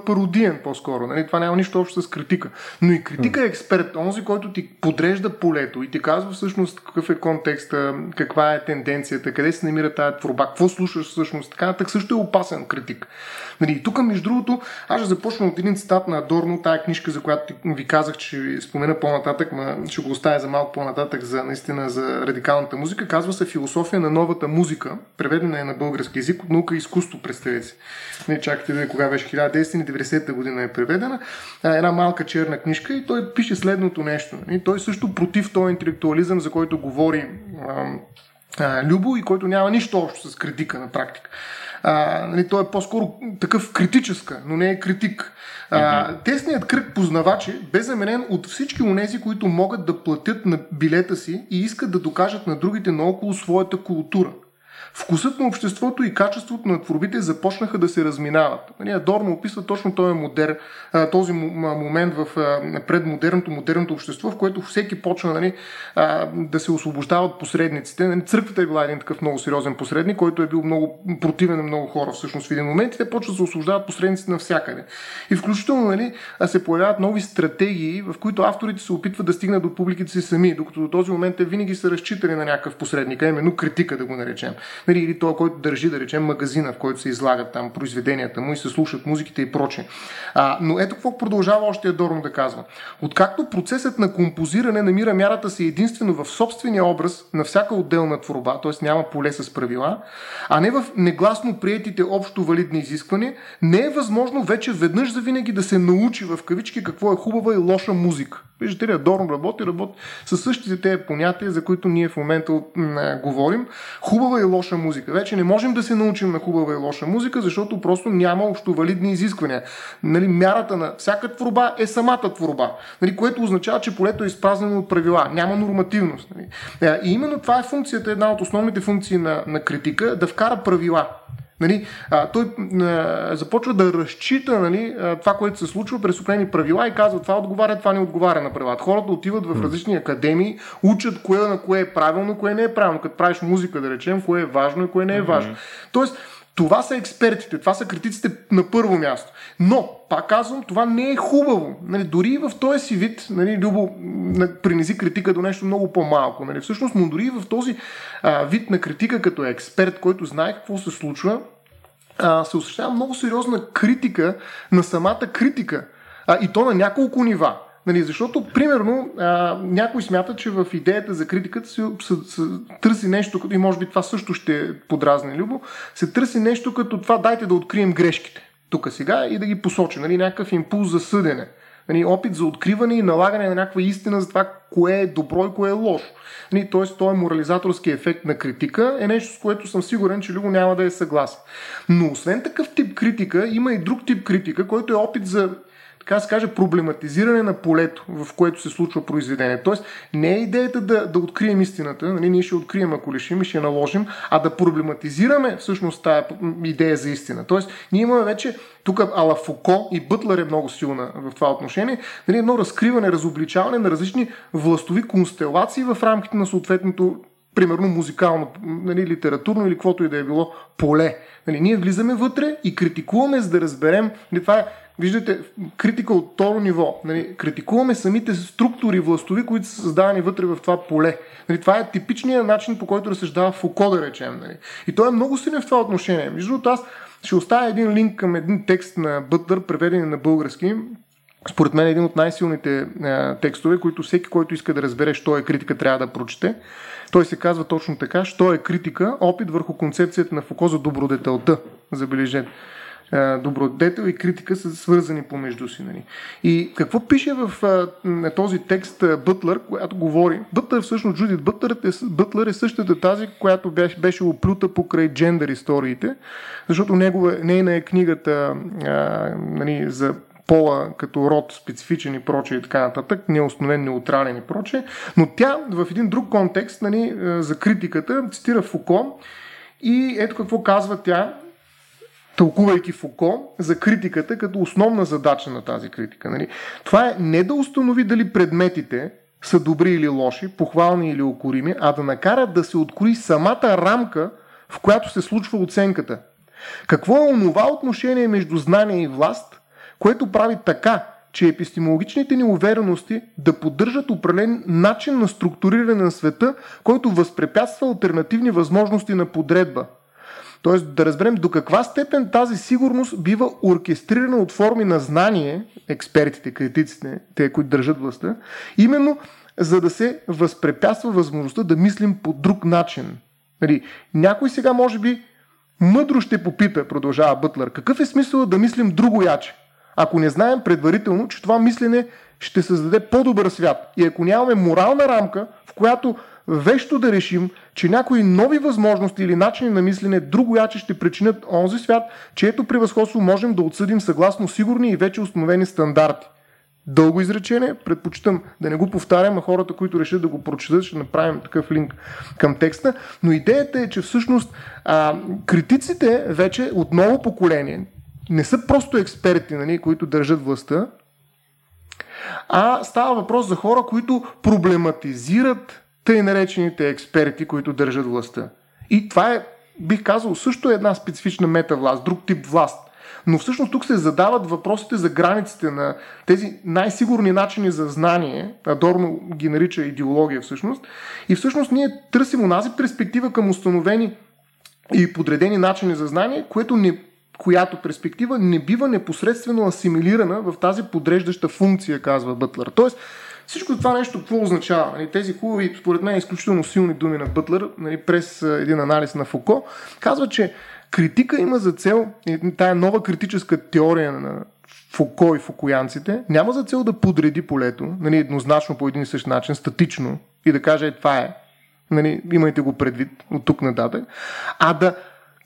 [0.04, 1.06] пародиен по-скоро.
[1.06, 1.26] Нали?
[1.26, 2.50] Това няма нищо общо с критика.
[2.82, 7.10] Но и критика е експерт, онзи, който ти подрежда полето и ти казва всъщност какъв
[7.10, 11.50] е контекста, каква е тенденцията, къде се намира тази творба, какво слушаш всъщност.
[11.50, 13.06] Така нататък също е опасен критик.
[13.60, 13.72] Нали?
[13.72, 17.20] И тук, между другото, аз ще започна от един цитат на Адорно, тая книжка, за
[17.20, 21.44] която ви казах, че ще спомена по-нататък, но ще го оставя за малко по-нататък, за
[21.44, 23.08] наистина за радикалната музика.
[23.08, 27.22] Казва се Философия на новата музика, преведена е на български язик от наука и изкуство,
[27.22, 27.74] представете си.
[28.28, 29.28] Не чакайте да кога беше
[29.84, 31.20] 1990 година е преведена.
[31.64, 34.36] Една малка черна книжка и той пише следното нещо.
[34.50, 37.28] И той също против този интелектуализъм, за който говори
[38.84, 41.30] Любо и който няма нищо общо с критика на практика.
[41.82, 45.32] А, нали, той е по-скоро такъв критическа, но не е критик.
[45.70, 51.16] А, тесният кръг познавачи бе заменен от всички унези, които могат да платят на билета
[51.16, 54.30] си и искат да докажат на другите наоколо своята култура.
[54.98, 58.60] Вкусът на обществото и качеството на творбите започнаха да се разминават.
[58.80, 60.58] Нали, Адорно описва точно този, модер,
[61.12, 62.26] този момент в
[62.86, 65.52] предмодерното, модерното общество, в което всеки почва нали,
[66.34, 68.08] да се освобождава от посредниците.
[68.08, 71.62] Нали, църквата е била един такъв много сериозен посредник, който е бил много противен на
[71.62, 74.84] много хора всъщност в един момент и те почват да се освобождават посредниците навсякъде.
[75.30, 76.12] И включително нали,
[76.46, 80.54] се появяват нови стратегии, в които авторите се опитват да стигнат до публиките си сами,
[80.54, 84.04] докато до този момент те винаги са разчитали на някакъв посредник, а именно критика да
[84.04, 84.54] го наречем.
[84.88, 88.52] Нали, или той, който държи, да речем, магазина, в който се излагат там произведенията му
[88.52, 89.86] и се слушат музиките и прочее.
[90.34, 92.64] А, но ето какво продължава още Едорно да казва.
[93.02, 98.60] Откакто процесът на композиране намира мярата си единствено в собствения образ на всяка отделна творба,
[98.60, 98.72] т.е.
[98.82, 100.02] няма поле с правила,
[100.48, 105.52] а не в негласно приетите общо валидни изисквания, не е възможно вече веднъж за винаги
[105.52, 108.42] да се научи в кавички какво е хубава и лоша музика.
[108.60, 113.20] Виждате ли, Адорно работи, работи с същите тези понятия, за които ние в момента м-
[113.22, 113.66] говорим.
[114.00, 115.12] Хубава и лоша музика.
[115.12, 118.74] Вече не можем да се научим на хубава и лоша музика, защото просто няма общо
[118.74, 119.62] валидни изисквания.
[120.02, 124.78] Нали, мярата на всяка творба е самата творба, нали, което означава, че полето е изпразнено
[124.78, 125.30] от правила.
[125.32, 126.28] Няма нормативност.
[126.36, 126.46] Нали.
[126.92, 130.62] Е, и именно това е функцията, една от основните функции на, на критика, да вкара
[130.64, 131.08] правила.
[131.60, 132.44] Нали, а, той
[132.82, 137.22] а, започва да разчита нали, а, това, което се случва през определени правила и казва
[137.22, 138.84] това отговаря, това не отговаря на правилата.
[138.84, 143.00] Хората отиват в различни академии, учат кое на кое е правилно, кое не е правилно.
[143.00, 145.54] Като правиш музика, да речем, кое е важно и кое не е важно.
[145.54, 145.88] Mm-hmm.
[145.92, 146.16] Тоест,
[146.56, 149.32] това са експертите, това са критиците на първо място.
[149.60, 151.76] Но, пак казвам, това не е хубаво.
[151.82, 153.90] Нали, дори и в този си вид, нали, Любо
[154.62, 156.44] принизи критика до нещо много по-малко.
[156.44, 156.60] Нали.
[156.60, 157.76] Всъщност, но дори и в този
[158.22, 161.40] а, вид на критика като експерт, който знае какво се случва,
[162.18, 164.36] а, се осъществява много сериозна критика
[164.72, 165.86] на самата критика.
[166.26, 167.56] А, и то на няколко нива.
[167.86, 172.42] Нали, защото, примерно, а, някой смята, че в идеята за критиката се, се, се
[172.80, 175.60] търси нещо, и може би това също ще подразне Любо,
[175.94, 180.02] се търси нещо като това, дайте да открием грешките тук сега и да ги посочим.
[180.02, 181.48] Нали, някакъв импулс за съдене.
[181.88, 185.54] Нали, опит за откриване и налагане на някаква истина за това, кое е добро и
[185.54, 186.06] кое е лошо.
[186.52, 190.50] Нали, Тоест, този морализаторски ефект на критика е нещо, с което съм сигурен, че Любо
[190.50, 191.40] няма да е съгласен.
[191.88, 195.50] Но освен такъв тип критика, има и друг тип критика, който е опит за
[196.06, 199.62] така се каже, проблематизиране на полето, в което се случва произведение.
[199.62, 203.44] Тоест, не е идеята да, да открием истината, нали, ние ще открием, ако решим и
[203.44, 206.26] ще наложим, а да проблематизираме всъщност тази
[206.64, 207.44] идея за истина.
[207.44, 211.98] Тоест, ние имаме вече тук Ала Фуко и Бътлър е много силна в това отношение,
[212.28, 217.16] нали, едно разкриване, разобличаване на различни властови констелации в рамките на съответното
[217.56, 221.16] примерно музикално, нали, литературно или каквото и да е било поле.
[221.46, 224.10] Нали, ние влизаме вътре и критикуваме, за да разберем.
[224.32, 224.64] Нали, това е
[224.98, 225.38] Виждате,
[225.76, 227.00] критика от второ ниво.
[227.04, 231.18] Нали, критикуваме самите структури властови, които са създавани вътре в това поле.
[231.48, 234.38] Нали, това е типичният начин, по който разсъждава Фуко, да речем.
[234.40, 234.56] Нали.
[234.86, 236.30] И той е много силен в това отношение.
[236.30, 236.84] Между другото, аз
[237.22, 240.74] ще оставя един линк към един текст на Бътър, преведен на български.
[241.50, 242.86] Според мен е един от най-силните е,
[243.40, 246.54] текстове, които всеки, който иска да разбере, що е критика, трябва да прочете.
[247.12, 251.58] Той се казва точно така, що е критика, опит върху концепцията на Фуко за добродетелта.
[251.92, 252.48] Забележете
[253.42, 255.82] добродетел и критика са свързани помежду си.
[255.82, 256.02] Нали.
[256.44, 260.40] И какво пише в а, този текст Бътлър, която говори?
[260.52, 265.48] Бътлър, всъщност Джудит Бътлър е, Бътлър е същата тази, която беше, беше оплюта покрай джендър
[265.48, 266.14] историите,
[266.68, 268.54] защото негова, нейна е книгата
[268.86, 270.14] а, нали, за
[270.46, 274.84] пола като род, специфичен и прочее и така нататък, неустановен, неутрален и прочее,
[275.16, 279.20] но тя в един друг контекст нали, за критиката цитира Фуко
[279.80, 281.34] и ето какво казва тя
[282.36, 286.30] тълкувайки Фуко за критиката като основна задача на тази критика.
[286.30, 286.48] Нали?
[286.84, 289.10] Това е не да установи дали предметите
[289.42, 294.30] са добри или лоши, похвални или окорими, а да накара да се открои самата рамка,
[294.68, 296.18] в която се случва оценката.
[296.86, 299.55] Какво е онова отношение между знание и власт,
[299.98, 306.54] което прави така, че епистемологичните ни уверености да поддържат определен начин на структуриране на света,
[306.84, 309.86] който възпрепятства альтернативни възможности на подредба–
[310.66, 316.50] Тоест да разберем до каква степен тази сигурност бива оркестрирана от форми на знание, експертите,
[316.50, 318.36] критиците, те, които държат властта,
[318.78, 319.18] именно
[319.58, 323.18] за да се възпрепятства възможността да мислим по друг начин.
[323.62, 323.82] Нали,
[324.14, 325.22] някой сега може би
[325.80, 329.54] мъдро ще попита, продължава Бътлър, какъв е смисъл да мислим друго яче,
[329.96, 332.06] ако не знаем предварително, че това мислене
[332.40, 333.92] ще създаде по-добър свят.
[333.96, 336.16] И ако нямаме морална рамка, в която
[336.48, 341.44] вещо да решим, че някои нови възможности или начини на мислене друго яче ще причинят
[341.52, 342.02] онзи свят,
[342.34, 346.26] чието превъзходство можем да отсъдим съгласно сигурни и вече установени стандарти.
[346.88, 350.98] дълго изречение, предпочитам да не го повтарям, а хората, които решат да го прочетат, ще
[350.98, 351.94] направим такъв линк
[352.38, 352.94] към текста.
[353.22, 354.52] Но идеята е, че всъщност
[354.84, 355.14] а,
[355.46, 357.86] критиците вече от ново поколение
[358.30, 360.86] не са просто експерти, нали, които държат властта,
[362.48, 368.48] а става въпрос за хора, които проблематизират тъй наречените експерти, които държат властта.
[368.90, 369.46] И това е,
[369.80, 372.78] бих казал, също една специфична метавласт, друг тип власт.
[373.26, 378.54] Но всъщност тук се задават въпросите за границите на тези най-сигурни начини за знание.
[378.66, 380.86] Адорно ги нарича идеология всъщност.
[381.28, 384.16] И всъщност ние търсим онази перспектива към установени
[384.94, 386.98] и подредени начини за знание, което не,
[387.38, 392.66] която перспектива не бива непосредствено асимилирана в тази подреждаща функция, казва Бътлер.
[392.74, 392.98] Тоест,
[393.46, 394.92] всичко това нещо какво означава?
[394.92, 399.24] Нали, тези хубави, според мен, изключително силни думи на Бътлер, нали, през един анализ на
[399.24, 399.64] Фуко,
[400.00, 400.52] казва, че
[400.90, 402.06] критика има за цел,
[402.56, 404.44] тая нова критическа теория на
[404.92, 409.26] Фуко и фукоянците, няма за цел да подреди полето, нали, еднозначно по един и същ
[409.26, 411.34] начин, статично, и да каже, е, това е,
[411.90, 414.04] нали, имайте го предвид от тук нататък,
[414.58, 414.96] а да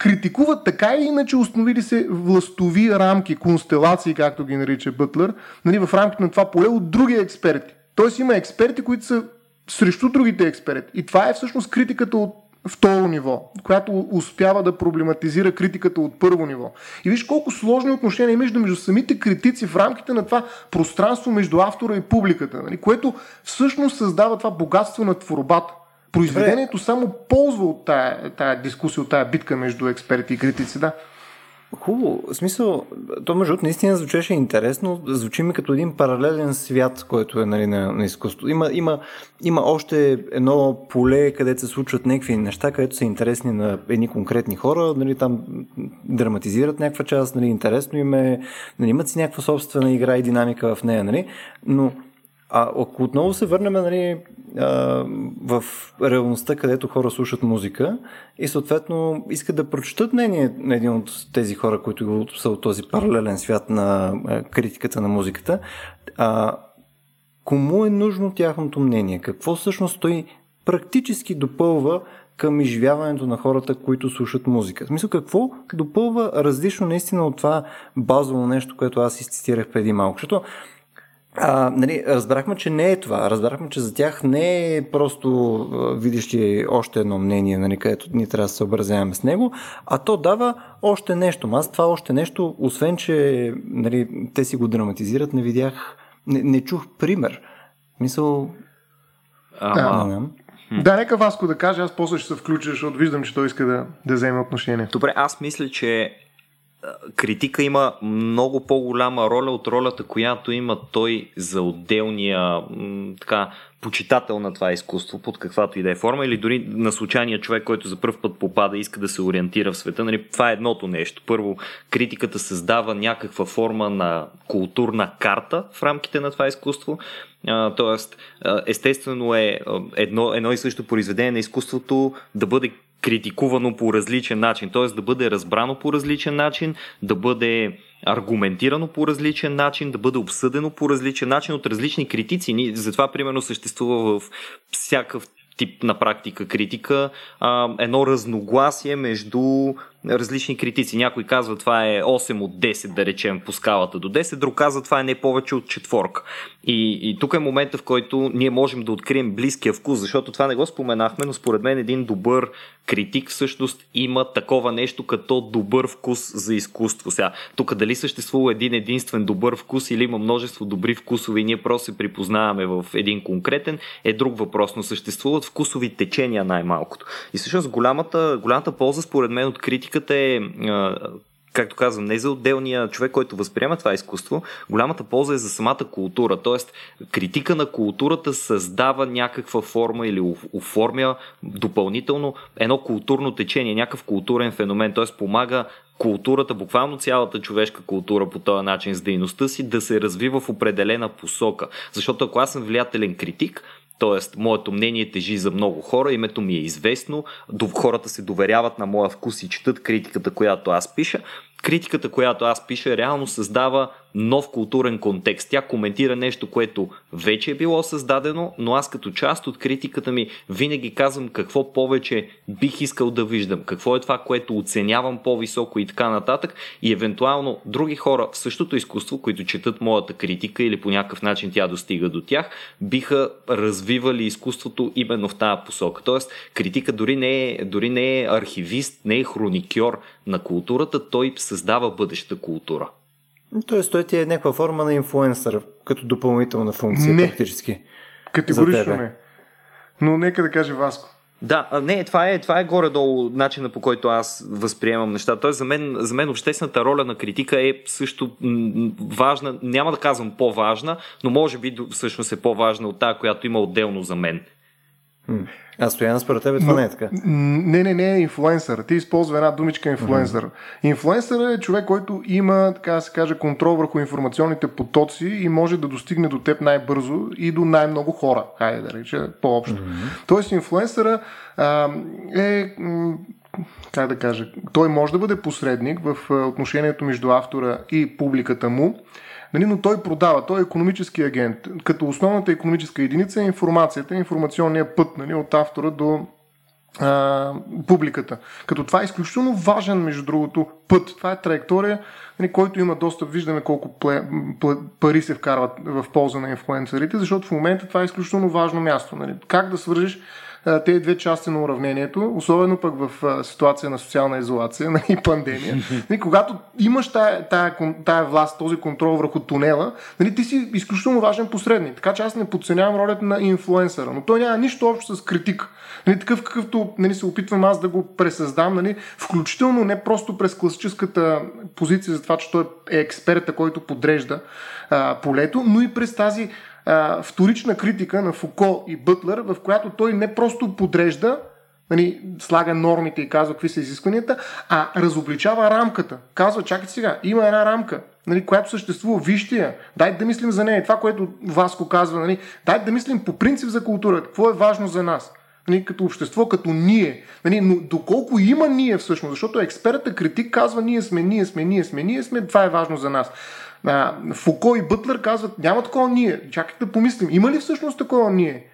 [0.00, 5.34] критикуват така или иначе установили се властови рамки, констелации, както ги нарича Бътлер,
[5.64, 7.74] нали, в рамките на това поле от други експерти.
[7.94, 9.24] Тоест има експерти, които са
[9.70, 10.90] срещу другите експерти.
[10.94, 12.34] И това е всъщност критиката от
[12.68, 16.72] второ ниво, която успява да проблематизира критиката от първо ниво.
[17.04, 21.60] И виж колко сложни отношения между, между самите критици в рамките на това пространство между
[21.60, 25.74] автора и публиката, нали, което всъщност създава това богатство на творбата.
[26.12, 26.84] Произведението Добре.
[26.84, 30.92] само ползва от тая, тая дискусия, от тая битка между експерти и критици, да.
[31.78, 32.22] Хубаво.
[32.28, 32.86] В смисъл,
[33.24, 35.02] то между наистина звучеше интересно.
[35.06, 38.48] Звучи ми като един паралелен свят, който е нали, на, на изкуство.
[38.48, 38.98] Има, има,
[39.44, 44.56] има още едно поле, където се случват някакви неща, където са интересни на едни конкретни
[44.56, 44.94] хора.
[44.96, 45.40] Нали, там
[46.04, 48.40] драматизират някаква част, нали, интересно им е,
[48.78, 51.04] нали, имат си някаква собствена игра и динамика в нея.
[51.04, 51.26] Нали,
[51.66, 51.92] но
[52.50, 54.18] а ако отново се върнем нали,
[55.44, 55.64] в
[56.02, 57.98] реалността, където хора слушат музика
[58.38, 62.82] и съответно искат да прочитат мнение на един от тези хора, които са от този
[62.82, 64.14] паралелен свят на
[64.50, 65.58] критиката на музиката,
[66.16, 66.56] а,
[67.44, 69.18] кому е нужно тяхното мнение?
[69.18, 70.24] Какво всъщност той
[70.64, 72.00] практически допълва
[72.36, 74.84] към изживяването на хората, които слушат музика.
[74.84, 77.64] В смисъл, какво допълва различно наистина от това
[77.96, 80.18] базово нещо, което аз изцитирах преди малко?
[80.18, 80.42] Защото
[81.36, 83.30] а, нали, разбрахме, че не е това.
[83.30, 85.68] Разбрахме, че за тях не е просто
[86.00, 89.52] видиш ли още едно мнение, нали, където ние трябва да се съобразяваме с него,
[89.86, 91.50] а то дава още нещо.
[91.52, 96.60] Аз това още нещо, освен че нали, те си го драматизират, не видях, не, не
[96.60, 97.40] чух пример.
[98.00, 98.50] Мисъл...
[99.60, 100.08] Ама...
[100.08, 100.20] Да.
[100.82, 103.66] Да, нека Васко да каже, аз после ще се включа, защото виждам, че той иска
[103.66, 104.88] да, да вземе отношение.
[104.92, 106.12] Добре, аз мисля, че
[107.16, 112.60] критика има много по-голяма роля от ролята, която има той за отделния
[113.20, 117.40] така, почитател на това изкуство, под каквато и да е форма, или дори на случайния
[117.40, 120.04] човек, който за първ път попада и иска да се ориентира в света.
[120.04, 121.22] Нали, това е едното нещо.
[121.26, 121.56] Първо,
[121.90, 126.98] критиката създава някаква форма на културна карта в рамките на това изкуство.
[127.76, 128.16] тоест,
[128.66, 129.60] естествено е
[129.96, 134.86] едно, едно и също произведение на изкуството да бъде критикувано по различен начин, т.е.
[134.86, 140.70] да бъде разбрано по различен начин, да бъде аргументирано по различен начин, да бъде обсъдено
[140.70, 142.72] по различен начин от различни критици.
[142.74, 144.30] Затова, примерно, съществува в
[144.70, 147.10] всякакъв тип на практика критика
[147.40, 149.74] а, едно разногласие между
[150.08, 150.96] различни критици.
[150.96, 154.82] Някой казва това е 8 от 10, да речем, по скалата до 10, друг казва
[154.82, 156.22] това е не повече от четворка.
[156.64, 160.46] И, и тук е момента, в който ние можем да открием близкия вкус, защото това
[160.46, 162.50] не го споменахме, но според мен един добър
[162.86, 167.10] критик всъщност има такова нещо като добър вкус за изкуство.
[167.10, 171.62] Сега, тук дали съществува един единствен добър вкус или има множество добри вкусове и ние
[171.62, 177.06] просто се припознаваме в един конкретен, е друг въпрос, но съществуват вкусови течения най-малкото.
[177.34, 179.58] И всъщност голямата, голямата полза според мен от
[179.90, 180.40] критиката е
[181.52, 185.84] както казвам, не за отделния човек, който възприема това изкуство, голямата полза е за самата
[185.90, 186.36] култура.
[186.36, 186.72] Тоест,
[187.10, 194.92] критика на културата създава някаква форма или оформя допълнително едно културно течение, някакъв културен феномен,
[194.92, 195.16] т.е.
[195.18, 195.64] помага
[195.98, 200.48] културата, буквално цялата човешка култура по този начин с дейността си да се развива в
[200.48, 201.68] определена посока.
[201.92, 203.62] Защото ако аз съм влиятелен критик,
[204.00, 207.24] Тоест, моето мнение тежи за много хора, името ми е известно,
[207.74, 211.20] хората се доверяват на моя вкус и четат критиката, която аз пиша.
[211.62, 215.48] Критиката, която аз пиша, реално създава нов културен контекст.
[215.50, 220.28] Тя коментира нещо, което вече е било създадено, но аз като част от критиката ми
[220.48, 225.86] винаги казвам какво повече бих искал да виждам, какво е това, което оценявам по-високо и
[225.86, 226.54] така нататък.
[226.82, 231.50] И евентуално други хора в същото изкуство, които четат моята критика или по някакъв начин
[231.54, 236.02] тя достига до тях, биха развивали изкуството именно в тази посока.
[236.02, 241.34] Тоест, критика дори не е, дори не е архивист, не е хроникьор на културата, той
[241.36, 242.88] създава бъдеща култура.
[243.66, 247.28] Тоест, той ти е някаква форма на инфлуенсър, като допълнителна функция Не.
[247.28, 247.80] практически.
[248.32, 249.12] Категорично не.
[250.00, 251.08] Но нека да каже Васко.
[251.42, 255.40] Да, не, това е, това е горе-долу начина по който аз възприемам нещата.
[255.40, 258.30] Тоест, за мен, за мен обществената роля на критика е също
[259.10, 263.60] важна, няма да казвам по-важна, но може би всъщност е по-важна от тази, която има
[263.60, 264.40] отделно за мен.
[265.82, 267.08] А Стояна, според тебе това Но- не е така.
[267.24, 268.82] Не, не, не е инфлуенсър.
[268.82, 270.46] Ти използва една думичка инфлуенсър.
[270.82, 275.76] Инфлуенсър е човек, който има, така да се каже, контрол върху информационните потоци и може
[275.76, 278.44] да достигне до теб най-бързо и до най-много хора.
[278.58, 279.82] Хайде да рече по-общо.
[280.26, 281.20] Тоест, инфлуенсъра
[281.56, 281.88] а,
[282.36, 282.74] е.
[283.92, 284.46] Как да кажа?
[284.72, 288.98] Той може да бъде посредник в отношението между автора и публиката му.
[289.54, 291.56] Нали, но той продава, той е економически агент.
[291.84, 296.26] Като основната економическа единица е информацията, информационния път нали, от автора до
[296.98, 297.52] а,
[297.86, 298.38] публиката.
[298.66, 301.16] Като това е изключително важен, между другото, път.
[301.16, 301.98] Това е траектория,
[302.38, 304.22] нали, който има доста, виждаме колко пле,
[304.60, 308.80] пле, пари се вкарват в полза на инфлуенсърите, защото в момента това е изключително важно
[308.80, 309.16] място.
[309.16, 309.34] Нали.
[309.48, 310.20] Как да свържеш
[310.84, 315.76] тези две части на уравнението, особено пък в ситуация на социална изолация и пандемия.
[316.10, 321.20] Нали, когато имаш тая, тая, тая власт, този контрол върху тунела, нали, ти си изключително
[321.20, 321.94] важен посредник.
[321.94, 325.68] Така че аз не подценявам ролята на инфлуенсъра, но той няма нищо общо с критик.
[326.06, 331.40] Нали, такъв какъвто нали, се опитвам аз да го пресъздам, включително не просто през класическата
[331.76, 334.40] позиция за това, че той е експерта, който подрежда
[335.22, 336.50] полето, но и през тази
[336.90, 341.38] а, вторична критика на Фуко и Бътлер, в която той не просто подрежда,
[341.90, 344.36] нали, слага нормите и казва какви са изискванията,
[344.68, 346.18] а разобличава рамката.
[346.34, 350.64] Казва, чакайте сега, има една рамка, нали, която съществува, вижте я, дайте да мислим за
[350.64, 350.82] нея.
[350.82, 354.88] Това, което Васко казва, нали, дайте да мислим по принцип за културата, какво е важно
[354.88, 355.32] за нас.
[355.68, 357.22] Нали, като общество, като ние.
[357.44, 361.84] Нали, но доколко има ние всъщност, защото експертът критик казва ние сме, ние сме, ние
[361.84, 363.30] сме, ние сме, това е важно за нас.
[363.86, 366.50] А, Фуко и Бътлер казват, няма такова ние.
[366.50, 367.28] Чакайте да помислим.
[367.30, 368.66] Има ли всъщност такова ние?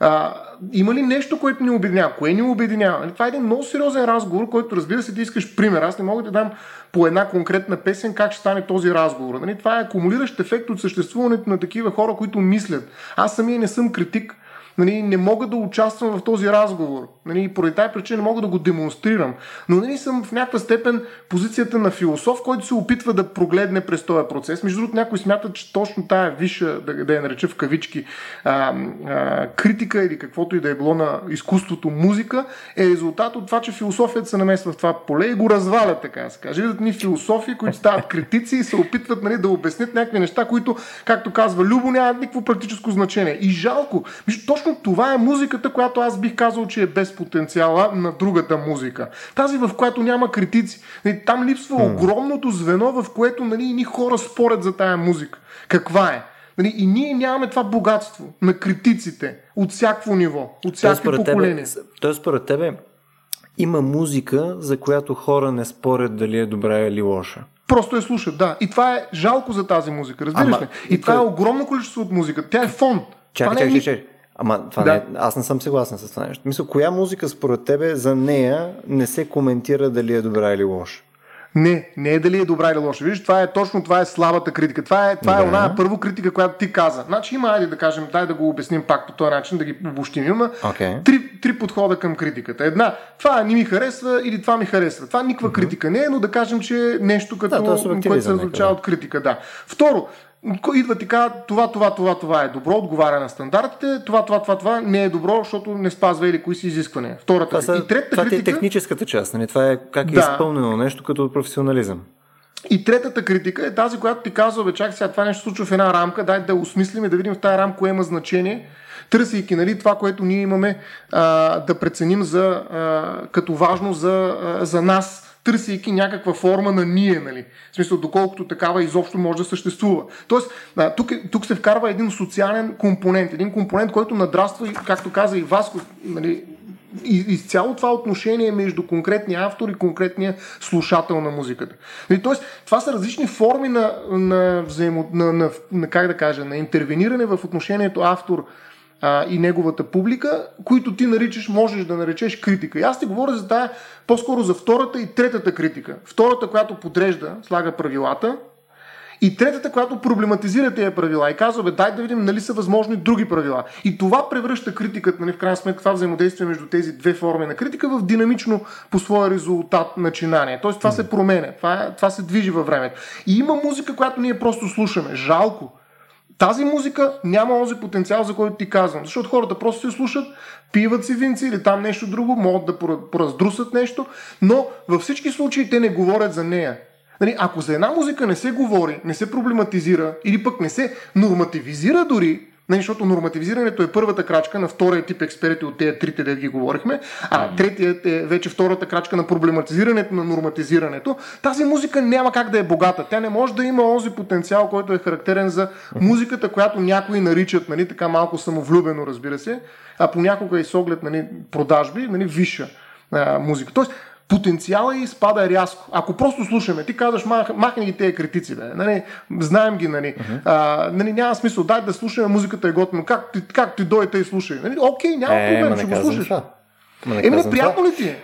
[0.00, 0.34] А,
[0.72, 2.12] има ли нещо, което ни обединява?
[2.18, 3.00] Кое ни обединява?
[3.00, 5.82] Нали, Това е един много сериозен разговор, който разбира се, ти искаш пример.
[5.82, 6.50] Аз не мога да дам
[6.92, 9.40] по една конкретна песен как ще стане този разговор.
[9.40, 12.88] Нали, Това е акумулиращ ефект от съществуването на такива хора, които мислят.
[13.16, 14.36] Аз самия не съм критик,
[14.78, 17.08] нали, не мога да участвам в този разговор.
[17.26, 19.34] Нали, поради тази причина не мога да го демонстрирам.
[19.68, 24.02] Но нали, съм в някаква степен позицията на философ, който се опитва да прогледне през
[24.02, 24.62] този процес.
[24.62, 28.04] Между другото, някои смятат, че точно тая висша, да, да я нареча в кавички,
[28.44, 28.74] а,
[29.06, 32.44] а, критика или каквото и да е било на изкуството музика,
[32.76, 36.22] е резултат от това, че философията се намесва в това поле и го развалят, така
[36.22, 36.62] да се каже.
[36.62, 40.76] Видят ни философи, които стават критици и се опитват нали, да обяснят някакви неща, които,
[41.04, 43.38] както казва Любо, нямат никакво практическо значение.
[43.40, 44.04] И жалко.
[44.26, 48.56] Виж, точно това е музиката, която аз бих казал, че е без потенциала на другата
[48.56, 49.08] музика.
[49.34, 50.80] Тази, в която няма критици.
[51.26, 55.38] Там липсва огромното звено, в което нали, ни хора спорят за тая музика.
[55.68, 56.22] Каква е?
[56.58, 61.64] Нали, и ние нямаме това богатство на критиците от всяко ниво, от всяко поколение.
[62.00, 62.72] тоест, според тебе
[63.58, 67.44] има музика, за която хора не спорят дали е добра или лоша.
[67.68, 68.56] Просто я слушат, да.
[68.60, 70.68] И това е жалко за тази музика, разбираш ли?
[70.90, 72.48] И това е огромно количество от музика.
[72.48, 73.00] Тя е фон.
[73.34, 74.06] Чакай, е чакай, ни- чакай.
[74.36, 74.90] Ама това Да.
[74.90, 76.42] не е, аз не съм съгласен с това нещо.
[76.44, 81.02] Мисля, коя музика според тебе за нея не се коментира дали е добра или лоша?
[81.56, 83.04] Не, не е дали е добра или лоша.
[83.04, 84.82] Виж, това е точно това е слабата критика.
[84.82, 85.48] Това е, това е Да.
[85.48, 87.04] оная първо критика, която ти каза.
[87.06, 89.76] Значи има, айде да кажем, дай да го обясним пак по този начин, да ги
[89.86, 90.26] обобщим.
[90.26, 90.94] Има Окей.
[91.04, 92.64] три, три подхода към критиката.
[92.64, 95.06] Една, това не ми харесва или това ми харесва.
[95.06, 98.24] Това никаква критика не е, но да кажем, че е нещо като, Да, е което
[98.24, 99.20] се различава от критика.
[99.20, 99.38] Да.
[99.66, 100.06] Второ,
[100.74, 104.80] идва казва, това, това, това, това е добро, отговаря на стандартите, това, това, това, това
[104.80, 107.16] не е добро, защото не спазва или кои си изисквания.
[107.20, 108.52] Втората Това, и третата това е критика...
[108.52, 109.46] техническата част, нали?
[109.46, 110.20] Това е как е Да.
[110.20, 112.00] изпълнено нещо като професионализъм.
[112.70, 115.72] И третата критика е тази, която ти казва, бе, чакай сега, това нещо случва в
[115.72, 118.68] една рамка, дай да осмислим и да видим в тази рамка кое има значение,
[119.10, 120.78] търсейки нали, това, което ние имаме
[121.12, 123.02] а, да преценим за, а,
[123.32, 127.44] като важно за, а, за нас, търсейки някаква форма на ние, нали?
[127.72, 130.02] В смисъл, доколкото такава изобщо може да съществува.
[130.28, 130.50] Тоест,
[130.96, 135.80] тук, тук се вкарва един социален компонент, един компонент, който надраства, както каза и Васко,
[136.04, 136.44] нали,
[137.04, 141.74] изцяло това отношение между конкретния автор и конкретния слушател на музиката.
[142.10, 146.44] И, тоест, това са различни форми на, на, взаимо, на, на, на, как да кажа,
[146.44, 148.46] на интервениране в отношението автор
[149.04, 152.78] а, и неговата публика, които ти наричаш, можеш да наречеш критика.
[152.78, 153.70] И аз ти говоря за тая,
[154.06, 155.96] по-скоро за втората и третата критика.
[156.04, 158.36] Втората, която подрежда, слага правилата,
[159.20, 162.96] и третата, която проблематизира тези правила и казва, бе, дай да видим нали са възможни
[162.96, 163.64] други правила.
[163.84, 167.54] И това превръща критиката, нали, в крайна сметка, това взаимодействие между тези две форми на
[167.54, 170.58] критика в динамично по своя резултат начинание.
[170.62, 173.00] Тоест това се променя, това, това се движи във времето.
[173.26, 175.14] И има музика, която ние просто слушаме.
[175.14, 175.72] Жалко.
[176.38, 179.04] Тази музика няма този потенциал, за който ти казвам.
[179.04, 180.26] Защото хората просто се слушат,
[180.72, 182.78] пиват си винци или там нещо друго, могат да
[183.10, 184.06] пораздрусат нещо,
[184.42, 186.78] но във всички случаи те не говорят за нея.
[187.20, 190.96] Нали, ако за една музика не се говори, не се проблематизира или пък не се
[191.16, 196.24] нормативизира дори, нали, защото нормативизирането е първата крачка на втория тип експерти от тези трите,
[196.24, 197.00] да ги говорихме,
[197.30, 202.58] а третият е вече втората крачка на проблематизирането на норматизирането, тази музика няма как да
[202.58, 203.06] е богата.
[203.10, 205.68] Тя не може да има онзи потенциал, който е характерен за
[206.00, 209.60] музиката, която някои наричат, нали, така малко самовлюбено, разбира се,
[209.98, 212.68] а понякога и с оглед нали, продажби, нали, висша
[213.12, 213.72] а, музика.
[213.72, 213.92] Тоест,
[214.28, 215.88] потенциала и спада рязко.
[215.92, 218.62] Ако просто слушаме, ти казваш, мах, махни ги тези критици, бе.
[218.74, 219.02] Нали,
[219.40, 220.14] знаем ги, нали.
[220.18, 220.40] Uh-huh.
[220.44, 223.04] А, нали, няма смисъл, дай да слушаме, музиката е готина.
[223.04, 224.58] Как, ти, как ти дойде и слушай?
[224.62, 226.30] Нали, окей, няма е, проблем, ще го слушаш.
[227.06, 228.22] Еми, не, приятно ли ти е?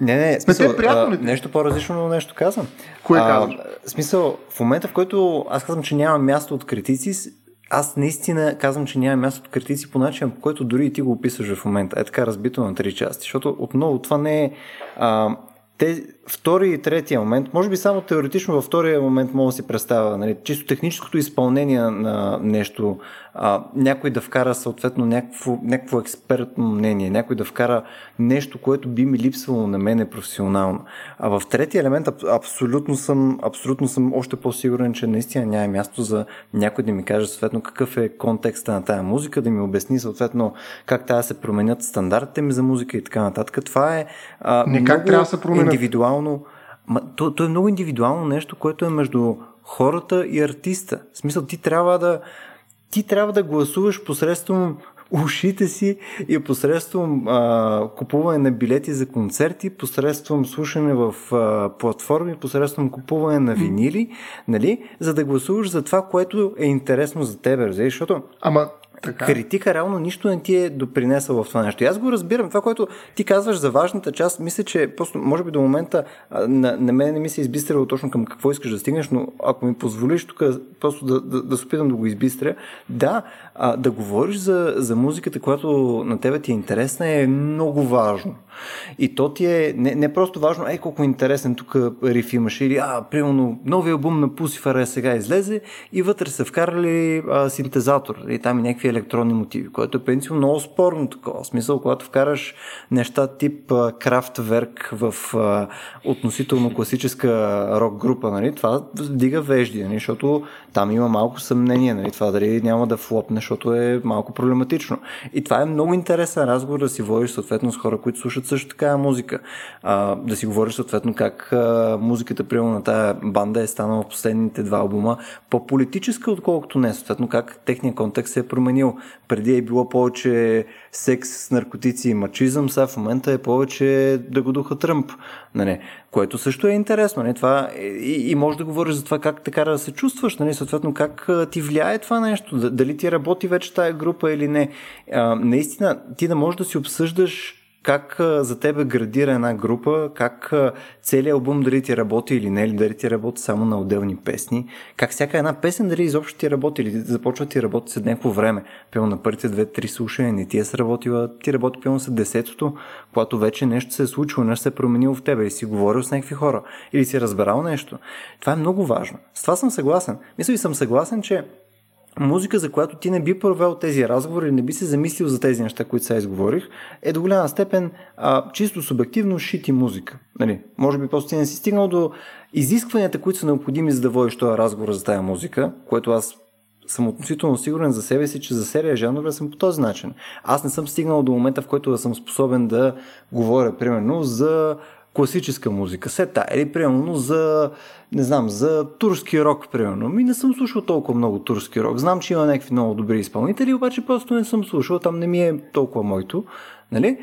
[0.00, 2.66] Не, не, смисъл, а, нещо по-различно, но нещо казвам.
[3.04, 3.56] Кое а, казваш?
[3.86, 7.14] Смисъл, в момента, в който аз казвам, че няма място от критици,
[7.74, 11.02] аз наистина казвам, че няма място от критици по начин, по който дори и ти
[11.02, 12.00] го описваш в момента.
[12.00, 13.22] Е така разбито на три части.
[13.22, 14.52] Защото отново това не е...
[14.96, 15.36] А,
[15.78, 19.66] те, втори и третия момент, може би само теоретично във втория момент мога да си
[19.66, 22.98] представя, нали, чисто техническото изпълнение на нещо,
[23.34, 27.82] а, някой да вкара съответно някакво, някакво експертно мнение, някой да вкара
[28.18, 30.84] нещо, което би ми липсвало на мене професионално.
[31.18, 36.24] А в третия елемент абсолютно съм, абсолютно съм още по-сигурен, че наистина няма място за
[36.54, 40.52] някой да ми каже съответно какъв е контекста на тая музика, да ми обясни съответно
[40.86, 43.64] как трябва да се променят стандартите ми за музика и така нататък.
[43.64, 44.06] Това е
[44.40, 45.64] а, Не как трябва да се променят.
[45.64, 46.11] индивидуално.
[46.86, 51.00] Ма, то, то е много индивидуално нещо, което е между хората и артиста.
[51.12, 52.20] В смисъл, ти трябва да
[52.90, 54.76] ти трябва да гласуваш посредством
[55.10, 55.98] ушите си
[56.28, 63.38] и посредством а, купуване на билети за концерти, посредством слушане в а, платформи, посредством купуване
[63.38, 64.10] на винили,
[64.48, 68.68] нали, за да гласуваш за това, което е интересно за теб, защото Ама
[69.02, 69.26] така.
[69.26, 71.84] критика реално нищо не ти е допринесъл в това нещо.
[71.84, 72.48] И аз го разбирам.
[72.48, 76.76] Това, което ти казваш за важната част, мисля, че просто, може би до момента на,
[76.76, 79.66] на мен не ми се е избистрило точно към какво искаш да стигнеш, но ако
[79.66, 80.42] ми позволиш тук
[80.80, 82.54] просто да, да, да се опитам да го избистря,
[82.88, 83.22] да,
[83.54, 88.34] а, да говориш за, за музиката, която на тебе ти е интересна, е много важно.
[88.98, 92.76] И то ти е не, не просто важно, ей колко интересен тук риф имаше, или
[92.76, 95.60] а, примерно, новия албум на Пусифара е сега излезе
[95.92, 100.32] и вътре са вкарали а, синтезатор и там и някакви електронни мотиви, което е принцип
[100.32, 101.42] много спорно такова.
[101.42, 102.54] В смисъл, когато вкараш
[102.90, 105.68] неща тип Крафтверк в а,
[106.04, 107.30] относително класическа
[107.80, 110.42] рок група, нали, това вдига вежди, нали, защото
[110.72, 114.98] там има малко съмнение, нали, това дали няма да флопне, защото е малко проблематично.
[115.32, 118.68] И това е много интересен разговор да си водиш съответно с хора, които слушат също
[118.68, 119.38] така музика.
[119.82, 124.08] А, да си говориш съответно как а, музиката, примерно на тази банда е станала в
[124.08, 125.16] последните два албума
[125.50, 126.94] по-политическа, отколкото не.
[126.94, 128.96] Съответно как техният контекст се е променил.
[129.28, 134.52] Преди е било повече секс, наркотици и мачизъм, сега в момента е повече да го
[134.52, 135.12] духа Тръмп.
[135.54, 135.78] Нали?
[136.10, 137.22] Което също е интересно.
[137.22, 137.34] Нали?
[137.34, 140.54] Това, и, и може да говориш за това как така да се чувстваш, нали?
[140.54, 144.68] съответно как ти влияе това нещо, дали ти работи вече тая група или не.
[145.12, 150.52] А, наистина, ти да можеш да си обсъждаш как за тебе градира една група, как
[151.02, 154.66] целият албум дали ти работи или не, или дали ти работи само на отделни песни,
[154.96, 158.64] как всяка една песен дали изобщо ти работи или започва ти работи след някакво време.
[158.90, 162.74] Пилно на първите две-три слушания не ти е сработила, ти работи пилно след десетото,
[163.12, 166.02] когато вече нещо се е случило, нещо се е променило в тебе и си говорил
[166.02, 166.62] с някакви хора
[166.92, 167.98] или си разбрал нещо.
[168.40, 169.18] Това е много важно.
[169.34, 170.18] С това съм съгласен.
[170.38, 171.44] Мисля и съм съгласен, че
[172.20, 175.62] музика, за която ти не би провел тези разговори, не би се замислил за тези
[175.62, 176.68] неща, които сега изговорих,
[177.02, 180.18] е до голяма степен а, чисто субективно шити музика.
[180.40, 180.60] Нали?
[180.78, 182.10] Може би просто ти не си стигнал до
[182.52, 186.36] изискванията, които са необходими за да водиш този разговор за тази музика, което аз
[186.86, 190.14] съм относително сигурен за себе си, че за серия жанрове съм по този начин.
[190.44, 192.94] Аз не съм стигнал до момента, в който да съм способен да
[193.32, 194.76] говоря, примерно, за
[195.14, 197.70] класическа музика, сета, или примерно за,
[198.12, 200.08] не знам, за турски рок, примерно.
[200.08, 201.98] Ми не съм слушал толкова много турски рок.
[201.98, 205.42] Знам, че има някакви много добри изпълнители, обаче просто не съм слушал, там не ми
[205.42, 206.44] е толкова моето.
[206.92, 207.18] Нали?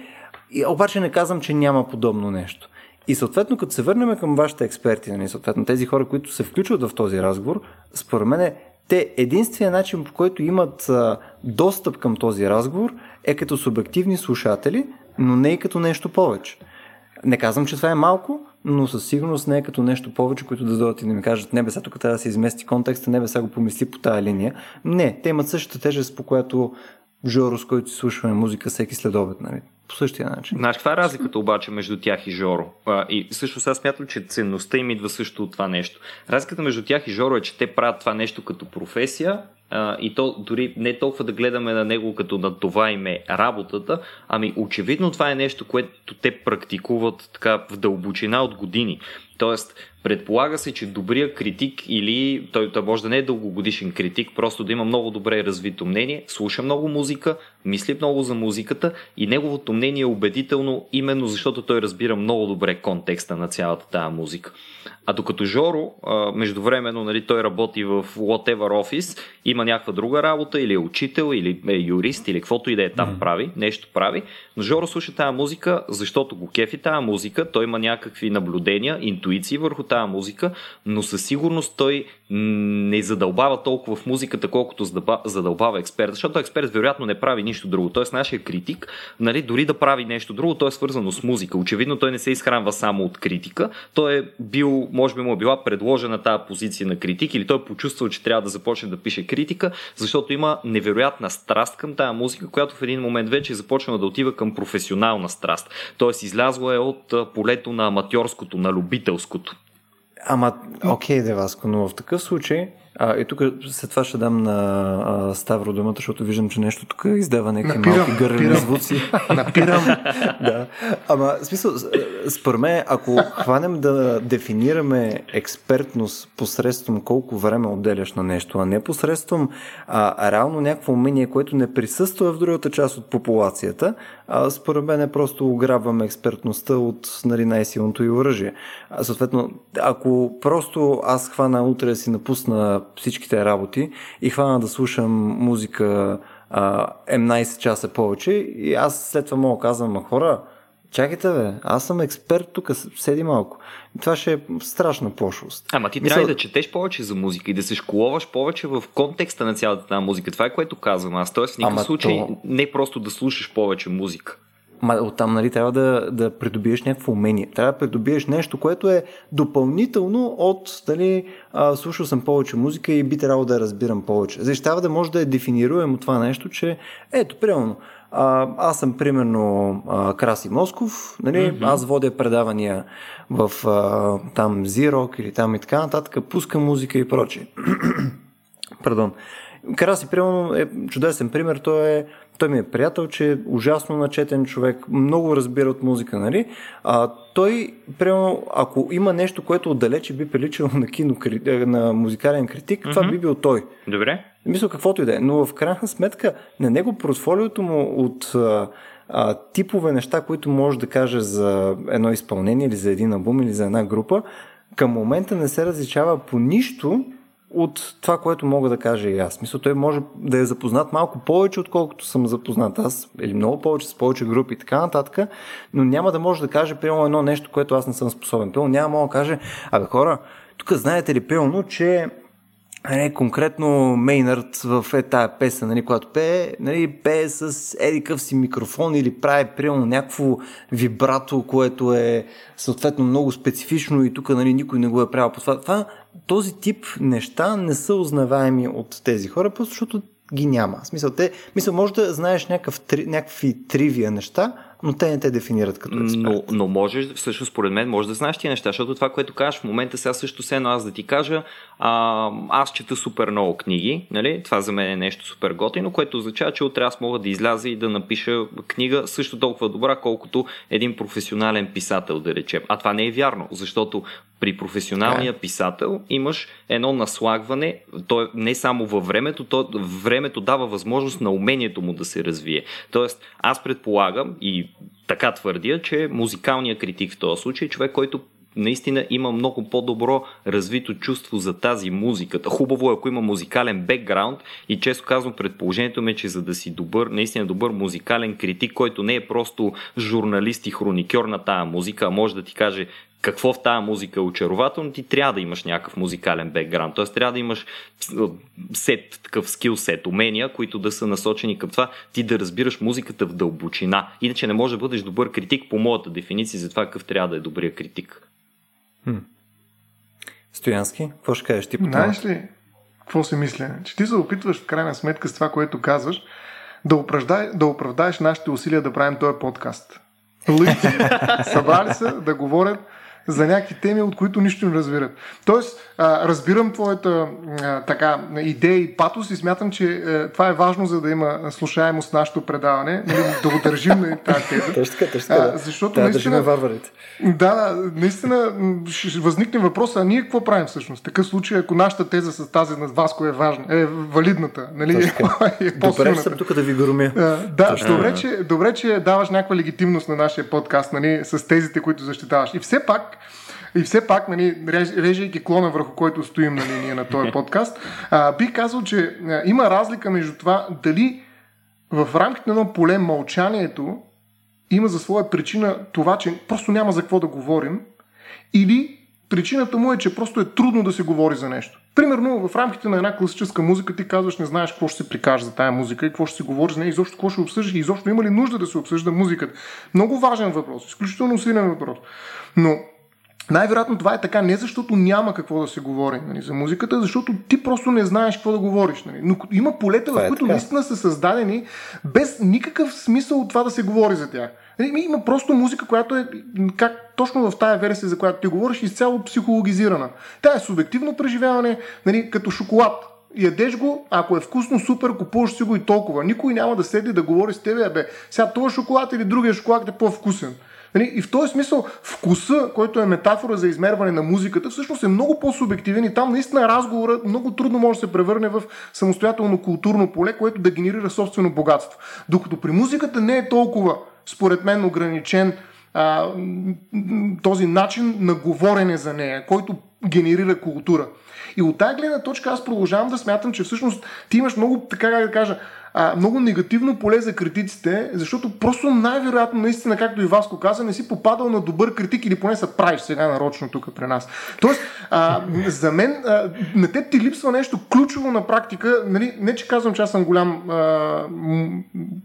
[0.51, 2.69] И, обаче не казвам, че няма подобно нещо.
[3.07, 6.81] И съответно, като се върнем към вашите експерти, нали, съответно тези хора, които се включват
[6.81, 7.61] в този разговор,
[7.93, 8.53] според мен
[8.87, 14.85] те единственият начин, по който имат а, достъп към този разговор е като субективни слушатели,
[15.17, 16.57] но не и като нещо повече.
[17.23, 20.65] Не казвам, че това е малко, но със сигурност не е като нещо повече, които
[20.65, 23.11] да дойдат и да ми кажат, не бе, сега тук трябва да се измести контекста,
[23.11, 24.55] не бе, сега го помисли по тази линия.
[24.85, 26.73] Не, те имат същата тежест, по която
[27.25, 29.61] Жоро, с който си слушаме музика всеки следобед, нали?
[29.87, 30.57] По същия начин.
[30.57, 32.73] Знаеш, каква е разликата обаче между тях и Жоро?
[32.85, 35.99] А, и също сега смятам, че ценността им идва също от това нещо.
[36.29, 39.41] Разликата между тях и Жоро е, че те правят това нещо като професия,
[39.99, 44.01] и то дори не толкова да гледаме на него като на това им е работата,
[44.27, 48.99] ами очевидно това е нещо, което те практикуват така в дълбочина от години.
[49.37, 54.29] Тоест, предполага се, че добрия критик или той, той може да не е дългогодишен критик,
[54.35, 59.27] просто да има много добре развито мнение, слуша много музика, мисли много за музиката и
[59.27, 64.53] неговото мнение е убедително именно защото той разбира много добре контекста на цялата тази музика.
[65.09, 65.91] А докато Жоро,
[66.35, 71.61] междувременно, нали, той работи в whatever office, има някаква друга работа, или е учител, или
[71.67, 73.19] е юрист, или каквото и да е там mm.
[73.19, 74.23] прави, нещо прави,
[74.57, 79.57] но Жоро слуша тази музика, защото го кефи тази музика, той има някакви наблюдения, интуиции
[79.57, 80.51] върху тази музика,
[80.85, 84.85] но със сигурност той не задълбава толкова в музиката, колкото
[85.25, 87.89] задълбава експерт, защото експерт вероятно не прави нищо друго.
[87.89, 88.87] Тоест, нашия критик,
[89.19, 91.57] нали, дори да прави нещо друго, то е свързано с музика.
[91.57, 93.69] Очевидно, той не се изхранва само от критика.
[93.93, 97.57] Той е бил, може би му е била предложена тази позиция на критик или той
[97.57, 102.17] е почувствал, че трябва да започне да пише критика, защото има невероятна страст към тази
[102.17, 105.69] музика, която в един момент вече е започнала да отива към професионална страст.
[105.97, 109.55] Тоест, излязла е от полето на аматьорското, на любителското.
[110.25, 110.53] Ама,
[110.85, 112.69] окей, okay, Деваско, но в такъв случай
[113.01, 114.51] а, и тук след това ще дам на
[115.05, 119.01] а, Ставро думата, защото виждам, че нещо тук издава някакви малки гърлени звуци.
[119.35, 119.85] Напирам.
[120.41, 120.65] да.
[121.07, 121.71] Ама, смисъл,
[122.29, 128.83] според мен, ако хванем да дефинираме експертност посредством колко време отделяш на нещо, а не
[128.83, 129.49] посредством
[129.87, 133.93] а, реално някакво умение, което не присъства в другата част от популацията,
[134.27, 138.53] а, според мен е просто ограбваме експертността от нали, най-силното и оръжие.
[138.89, 139.49] А, съответно,
[139.81, 146.19] ако просто аз хвана утре да си напусна всичките работи и хвана да слушам музика
[146.49, 150.41] а, М11 часа повече и аз след това мога казвам, ма хора,
[150.91, 153.57] чакайте бе, аз съм експерт тук, седи малко.
[154.01, 155.65] Това ще е страшна пошлост.
[155.73, 156.15] Ама ти Мисъл...
[156.15, 159.87] трябва да четеш повече за музика и да се школуваш повече в контекста на цялата
[159.87, 160.31] тази музика.
[160.31, 161.33] Това е което казвам аз.
[161.33, 162.37] Тоест в никакъв Ама случай то...
[162.43, 164.37] не просто да слушаш повече музика.
[164.81, 167.49] Ма оттам нали, трябва да, да придобиеш някакво умение.
[167.55, 173.03] Трябва да придобиеш нещо, което е допълнително от нали, а, слушал съм повече музика и
[173.03, 174.41] би трябвало да я разбирам повече.
[174.41, 176.77] Защото трябва да може да е дефинируемо това нещо, че
[177.11, 177.75] ето, примерно,
[178.11, 181.37] а, аз съм примерно а, Краси Москов, нали?
[181.37, 181.65] Mm-hmm.
[181.65, 182.85] аз водя предавания
[183.29, 187.47] в а, там Зирок или там и така нататък, пускам музика и прочее.
[188.83, 189.11] Пардон.
[189.75, 191.57] Краси, примерно, е чудесен пример.
[191.57, 192.05] Той е
[192.39, 196.45] той ми е приятел, че е ужасно начетен човек, много разбира от музика, нали?
[196.83, 201.15] А, той, примерно, ако има нещо, което отдалече би приличало на кино,
[201.45, 202.93] е, на музикален критик, mm-hmm.
[202.93, 203.65] това би бил той.
[203.87, 204.25] Добре.
[204.45, 205.19] Мисля, каквото и да е.
[205.19, 208.67] Но в крайна сметка, на него портфолиото му от а,
[209.09, 213.53] а, типове неща, които може да каже за едно изпълнение или за един албум или
[213.53, 214.21] за една група,
[214.75, 217.05] към момента не се различава по нищо
[217.51, 219.41] от това, което мога да кажа и аз.
[219.41, 223.87] Мисля, той може да е запознат малко повече, отколкото съм запознат аз, или много повече
[223.87, 225.29] с повече групи и така нататък,
[225.73, 228.51] но няма да може да каже, примерно, едно нещо, което аз не съм способен.
[228.51, 229.39] Примерно, няма да каже,
[229.71, 230.17] абе хора,
[230.57, 232.07] тук знаете ли, примерно, че
[232.89, 238.35] нали, конкретно Мейнард в е тая песен, нали, която пее, нали, пее с едикъв си
[238.35, 240.37] микрофон или прави примерно някакво
[240.71, 242.25] вибрато, което е
[242.57, 245.61] съответно много специфично и тук нали, никой не го е правил по това.
[245.61, 245.85] това.
[246.27, 250.01] Този тип неща не са узнаваеми от тези хора, просто защото
[250.33, 250.79] ги няма.
[250.83, 254.53] В смисъл, те, мисъл, може да знаеш някакъв, някакви тривия неща,
[254.83, 256.23] но те не те дефинират като експерт.
[256.23, 259.59] Но, но можеш, всъщност, според мен, може да знаеш тия неща, защото това, което кажеш
[259.59, 261.43] в момента, сега също се едно аз да ти кажа,
[261.79, 264.41] а, аз чета супер много книги, нали?
[264.45, 267.69] това за мен е нещо супер готино, което означава, че утре аз мога да изляза
[267.69, 272.63] и да напиша книга също толкова добра, колкото един професионален писател, да речем.
[272.67, 274.03] А това не е вярно, защото
[274.39, 275.39] при професионалния yeah.
[275.39, 279.69] писател имаш едно наслагване, то е не само във времето, то
[280.03, 282.63] времето дава възможност на умението му да се развие.
[282.91, 284.69] Тоест, аз предполагам и
[285.07, 288.21] така твърдя, че музикалният критик в този случай е човек, който
[288.55, 292.49] наистина има много по-добро развито чувство за тази музиката.
[292.49, 296.55] Хубаво е, ако има музикален бекграунд и често казвам предположението ми, е, че за да
[296.55, 301.65] си добър, наистина добър музикален критик, който не е просто журналист и хроникьор на тая
[301.65, 302.87] музика, а може да ти каже
[303.21, 306.95] какво в тази музика е очарователно, ти трябва да имаш някакъв музикален бекграунд.
[306.95, 307.05] Т.е.
[307.05, 307.65] трябва да имаш
[308.73, 313.25] сет, такъв скил сет, умения, които да са насочени към това, ти да разбираш музиката
[313.25, 314.07] в дълбочина.
[314.21, 317.35] Иначе не можеш да бъдеш добър критик по моята дефиниция за това какъв трябва да
[317.35, 318.27] е добрия критик.
[319.03, 319.17] Хм.
[320.53, 321.91] Стоянски, какво ще кажеш ти по това?
[321.91, 322.41] Знаеш ли,
[322.99, 323.69] какво се мисля?
[323.83, 326.21] Че ти се опитваш в крайна сметка с това, което казваш,
[326.85, 329.99] да, оправдай, да оправдаеш нашите усилия да правим този подкаст.
[330.49, 330.87] Лъжци
[331.51, 332.79] събрали се да говорят
[333.29, 335.11] за някакви теми, от които нищо не разбират.
[335.45, 337.27] Тоест, а, разбирам твоята
[337.61, 341.39] а, така, идея и патос и смятам, че а, това е важно, за да има
[341.51, 344.73] слушаемост нашето предаване, нали, да го държим на тази теза.
[344.73, 345.57] Точно така, точно така.
[345.57, 346.91] Защото да, наистина, варварите.
[347.23, 348.51] Да, наистина
[348.87, 351.03] ще възникне въпрос, а ние какво правим всъщност?
[351.03, 354.93] Такъв случай, ако нашата теза с тази на Васко е важна, е валидната, нали?
[355.59, 357.11] е Добре, съм тук да ви громя.
[357.57, 362.03] Да, добре че, добре, че даваш някаква легитимност на нашия подкаст, нали, с тезите, които
[362.03, 362.53] защитаваш.
[362.53, 363.17] И все пак,
[363.75, 364.55] и все пак, нали,
[364.97, 367.79] режейки клона върху който стоим нали, ние на този подкаст,
[368.11, 371.23] а, бих казал, че а, има разлика между това дали
[371.91, 373.97] в рамките на едно поле мълчанието
[374.71, 377.81] има за своя причина това, че просто няма за какво да говорим,
[378.53, 378.99] или
[379.29, 381.81] причината му е, че просто е трудно да се говори за нещо.
[381.95, 385.45] Примерно в рамките на една класическа музика ти казваш, не знаеш какво ще се прикаже
[385.45, 387.79] за тая музика и какво ще се говори за нея, изобщо какво ще обсъждаш и
[387.79, 389.59] изобщо има ли нужда да се обсъжда музиката.
[389.93, 391.97] Много важен въпрос, изключително силен въпрос.
[392.57, 392.77] Но
[393.51, 397.33] най-вероятно това е така не защото няма какво да се говори нали, за музиката, защото
[397.47, 399.03] ти просто не знаеш какво да говориш.
[399.03, 399.19] Нали.
[399.23, 401.65] Но има полета, в е които наистина са създадени
[402.05, 404.49] без никакъв смисъл от това да се говори за тях.
[404.79, 406.27] Нали, има просто музика, която е,
[406.77, 410.09] как точно в тая версия, за която ти говориш, изцяло психологизирана.
[410.41, 412.93] Тя е субективно преживяване, нали, като шоколад.
[413.35, 416.23] Ядеш го, ако е вкусно, супер, купуваш си го и толкова.
[416.23, 419.89] Никой няма да седи да говори с тебе, бе, сега този шоколад или другия шоколад
[419.89, 420.55] е по-вкусен.
[420.95, 425.07] Нали, и в този смисъл вкуса, който е метафора за измерване на музиката, всъщност е
[425.07, 428.63] много по-субективен и там наистина разговора много трудно може да се превърне в
[428.93, 431.99] самостоятелно културно поле, което да генерира собствено богатство.
[432.29, 435.53] Докато при музиката не е толкова, според мен, ограничен
[435.93, 436.27] а,
[437.43, 439.75] този начин на говорене за нея, който
[440.07, 441.07] генерира култура.
[441.57, 445.09] И от тази гледна точка аз продължавам да смятам, че всъщност ти имаш много, така
[445.09, 445.59] да кажа,
[445.93, 450.93] а, много негативно поле за критиците, защото просто най-вероятно, наистина, както и Васко каза, не
[450.93, 454.27] си попадал на добър критик или поне се правиш сега нарочно тук при нас.
[454.61, 459.03] Тоест, а, за мен, а, на теб ти липсва нещо ключово на практика.
[459.07, 461.23] Нали, не, че казвам, че аз съм голям а,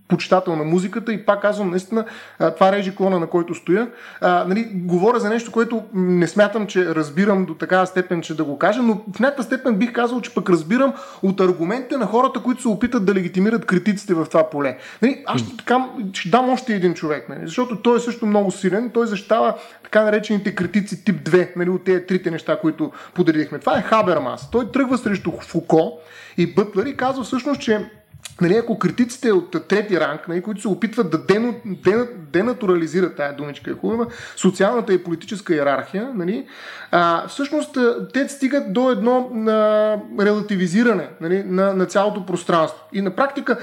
[0.08, 2.04] почитател на музиката и пак казвам, наистина,
[2.38, 3.88] а, това режи клона, на който стоя.
[4.20, 8.44] А, нали, говоря за нещо, което не смятам, че разбирам до такава степен, че да
[8.44, 10.92] го кажа, но в някаква степен бих казал, че пък разбирам
[11.22, 14.78] от аргументите на хората, които се опитат да легитимират намират критиците в това поле.
[15.02, 18.50] Нали, аз ще, така, ще дам още един човек, нали, защото той е също много
[18.50, 18.90] силен.
[18.94, 23.58] Той защитава така наречените критици тип 2, нали, от тези трите неща, които подредихме.
[23.58, 24.50] Това е Хабермас.
[24.50, 25.98] Той тръгва срещу Фуко
[26.36, 27.90] и Бътлер и казва всъщност, че
[28.40, 33.36] Нали, ако критиците от трети ранг, нали, които се опитват да дено, ден, денатурализират тая
[33.36, 34.06] думичка е хубава,
[34.36, 36.46] социалната и политическа иерархия, нали,
[36.90, 37.78] а, всъщност
[38.12, 42.80] те стигат до едно а, релативизиране нали, на, на цялото пространство.
[42.92, 43.58] И на практика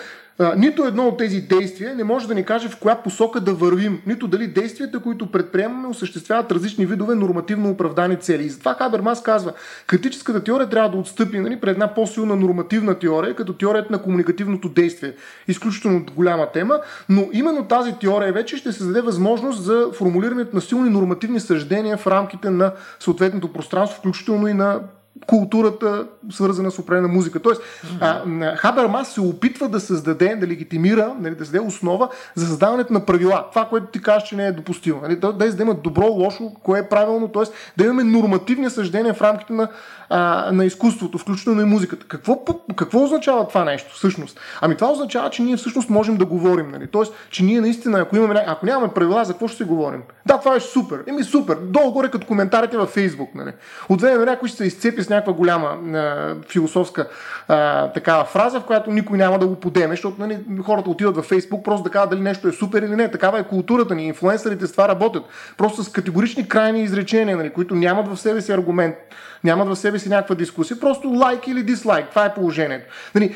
[0.57, 4.01] нито едно от тези действия не може да ни каже в коя посока да вървим,
[4.07, 8.43] нито дали действията, които предприемаме, осъществяват различни видове нормативно оправдани цели.
[8.43, 9.53] И затова Хабермас казва,
[9.87, 14.69] критическата теория трябва да отстъпи нали, пред една по-силна нормативна теория, като теорията на комуникативното
[14.69, 15.13] действие.
[15.47, 16.79] Изключително голяма тема,
[17.09, 21.97] но именно тази теория вече ще се даде възможност за формулирането на силни нормативни съждения
[21.97, 24.79] в рамките на съответното пространство, включително и на
[25.27, 27.39] културата, свързана с определена музика.
[27.39, 28.55] Тоест, mm-hmm.
[28.55, 33.45] Хабермас се опитва да създаде, да легитимира, нали, да създаде основа за създаването на правила.
[33.51, 35.01] Това, което ти кажеш, че не е допустимо.
[35.01, 37.43] Нали, да, да има добро, лошо, кое е правилно, т.е.
[37.77, 39.67] да имаме нормативни съждения в рамките на,
[40.09, 42.05] а, на изкуството, включително и музиката.
[42.07, 42.45] Какво,
[42.75, 44.39] какво означава това нещо всъщност?
[44.61, 46.71] Ами това означава, че ние всъщност можем да говорим.
[46.71, 46.87] Нали?
[46.87, 50.01] Тоест, че ние наистина, ако, имаме, ако нямаме правила, за какво ще се говорим?
[50.25, 51.03] Да, това е супер.
[51.07, 51.55] Еми супер.
[51.55, 53.35] Долу-горе като коментарите във Фейсбук.
[53.35, 53.51] Нали?
[53.89, 57.07] От време някой ще се изцепи с някаква голяма а, философска
[57.47, 61.25] а, такава фраза, в която никой няма да го подеме, защото нали, хората отиват във
[61.25, 63.11] Фейсбук просто да кажат дали нещо е супер или не.
[63.11, 64.07] Такава е културата ни.
[64.07, 65.23] Инфлуенсърите с това работят.
[65.57, 68.95] Просто с категорични крайни изречения, нали, които нямат в себе си аргумент
[69.43, 72.09] нямат в себе си някаква дискусия, просто лайк или дислайк.
[72.09, 72.85] Това е положението.
[73.15, 73.35] Нали,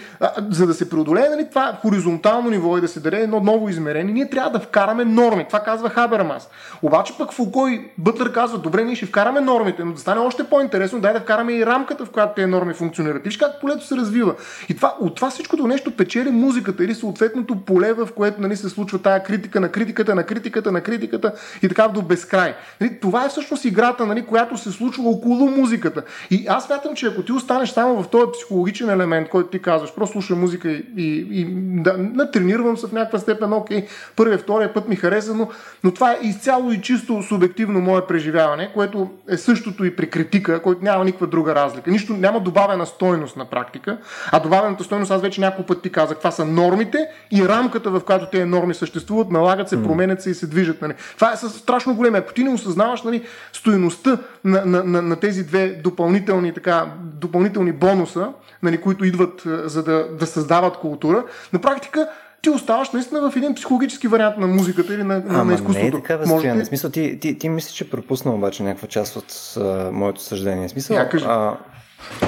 [0.50, 4.14] за да се преодолее нали, това хоризонтално ниво и да се даде едно ново измерение,
[4.14, 5.46] ние трябва да вкараме норми.
[5.48, 6.50] Това казва Хабермас.
[6.82, 10.44] Обаче пък Фуко и Бътлер казва, добре, ние ще вкараме нормите, но да стане още
[10.44, 13.24] по-интересно, дай да вкараме и рамката, в която тези норми функционират.
[13.24, 14.36] Виж как полето се развива.
[14.70, 18.70] И това, от това всичкото нещо печели музиката или съответното поле, в което нали, се
[18.70, 21.32] случва тая критика на критиката, на критиката, на критиката
[21.64, 22.54] и така до безкрай.
[22.82, 26.12] Нали, това е всъщност играта, нали, която се случва около музиката музиката.
[26.32, 29.94] И аз смятам, че ако ти останеш само в този психологичен елемент, който ти казваш,
[29.96, 31.46] просто слушам музика и, и, и
[31.82, 33.86] да, натренирам се в някаква степен, окей,
[34.16, 35.50] първия, втория път ми хареса, но,
[35.84, 40.62] но това е изцяло и чисто субективно мое преживяване, което е същото и при критика,
[40.62, 41.92] който няма никаква друга разлика.
[41.92, 43.98] Нищо няма добавена стойност на практика,
[44.32, 48.02] а добавената стойност, аз вече няколко пъти ти казах, това са нормите и рамката, в
[48.06, 50.82] която тези норми съществуват, налагат се, променят се и се движат.
[50.82, 50.94] Нали.
[51.16, 52.18] Това е страшно големи.
[52.18, 53.24] Ако ти не осъзнаваш нали,
[53.54, 58.34] стоеността на, на, на, на тези две допълнителни, така, допълнителни бонуса,
[58.64, 61.24] нали, които идват за да, да създават култура,
[61.54, 62.10] на практика
[62.42, 65.82] ти оставаш наистина в един психологически вариант на музиката или на, Ама на изкуството.
[65.82, 66.64] Не е така, Можете...
[66.64, 70.70] В смисъл, ти, ти, ти мислиш, че пропусна обаче някаква част от а, моето съждение.
[70.70, 71.58] Смисъл, Я, а,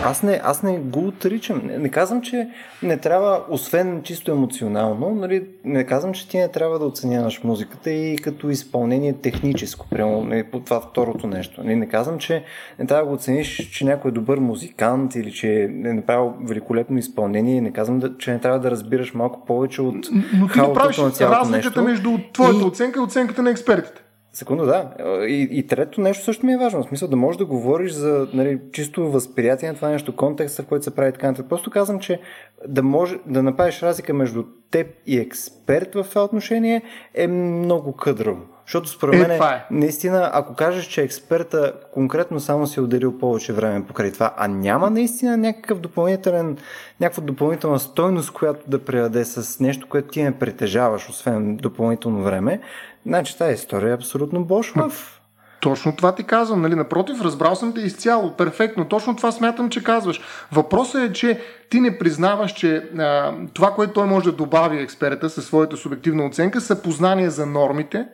[0.04, 1.62] аз не, аз не го отричам.
[1.66, 2.50] Не, не казвам, че
[2.84, 7.92] не трябва, освен чисто емоционално, нали, не казвам, че ти не трябва да оценяваш музиката
[7.92, 11.64] и като изпълнение техническо, прямо нали, по това второто нещо.
[11.64, 12.44] Нали, не казвам, че
[12.80, 16.98] не трябва да го оцениш, че някой е добър музикант или че е направил великолепно
[16.98, 17.62] изпълнение.
[17.62, 19.96] Не казвам, да, че не трябва да разбираш малко повече от
[20.34, 21.84] Но ти не правиш разликата нещо.
[21.84, 22.64] между твоята и...
[22.64, 24.02] оценка и оценката на експертите.
[24.38, 24.92] Секунда, да.
[25.28, 26.84] И, и трето нещо също ми е важно.
[26.84, 30.66] В смисъл да можеш да говориш за нали, чисто възприятие на това нещо, контекста, в
[30.66, 31.34] който се прави така.
[31.50, 32.20] Просто казвам, че
[32.68, 36.82] да, може, да направиш разлика между теб и експерт в това отношение
[37.14, 38.42] е много къдраво.
[38.66, 43.18] Защото според е, мен, е, наистина, ако кажеш, че експерта конкретно само си е отделил
[43.18, 46.58] повече време покрай това, а няма наистина някакъв допълнителен,
[47.00, 52.60] някаква допълнителна стойност, която да предаде с нещо, което ти не притежаваш, освен допълнително време,
[53.08, 55.22] Значи тази история е абсолютно бошлав.
[55.60, 56.76] Точно това ти казвам, нали?
[56.76, 58.86] Напротив, разбрал съм те изцяло, перфектно.
[58.86, 60.22] Точно това смятам, че казваш.
[60.52, 65.30] Въпросът е, че ти не признаваш, че а, това, което той може да добави експерта
[65.30, 68.08] със своята субективна оценка, са познания за нормите,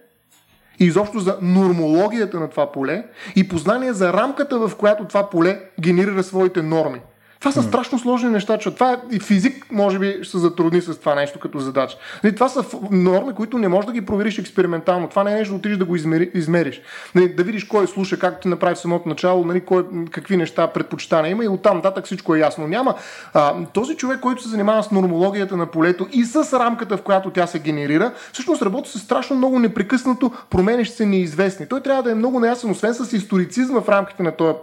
[0.79, 3.03] и изобщо за нормологията на това поле
[3.35, 7.01] и познание за рамката, в която това поле генерира своите норми.
[7.43, 10.81] Това са страшно сложни неща, че това е, и физик може би ще се затрудни
[10.81, 11.97] с това нещо като задача.
[12.23, 15.09] Нали, това са норми, които не можеш да ги провериш експериментално.
[15.09, 16.81] Това не е нещо да отидеш да го измери, измериш.
[17.15, 20.67] Нали, да видиш кой слуша, как ти направи в самото начало, нали, кой, какви неща
[20.67, 22.67] предпочитания има и оттам нататък всичко е ясно.
[22.67, 22.95] Няма.
[23.33, 27.29] А, този човек, който се занимава с нормологията на полето и с рамката, в която
[27.29, 31.67] тя се генерира, всъщност работи с страшно много непрекъснато променещи се неизвестни.
[31.67, 34.53] Той трябва да е много неясен, освен с историцизма в рамките на този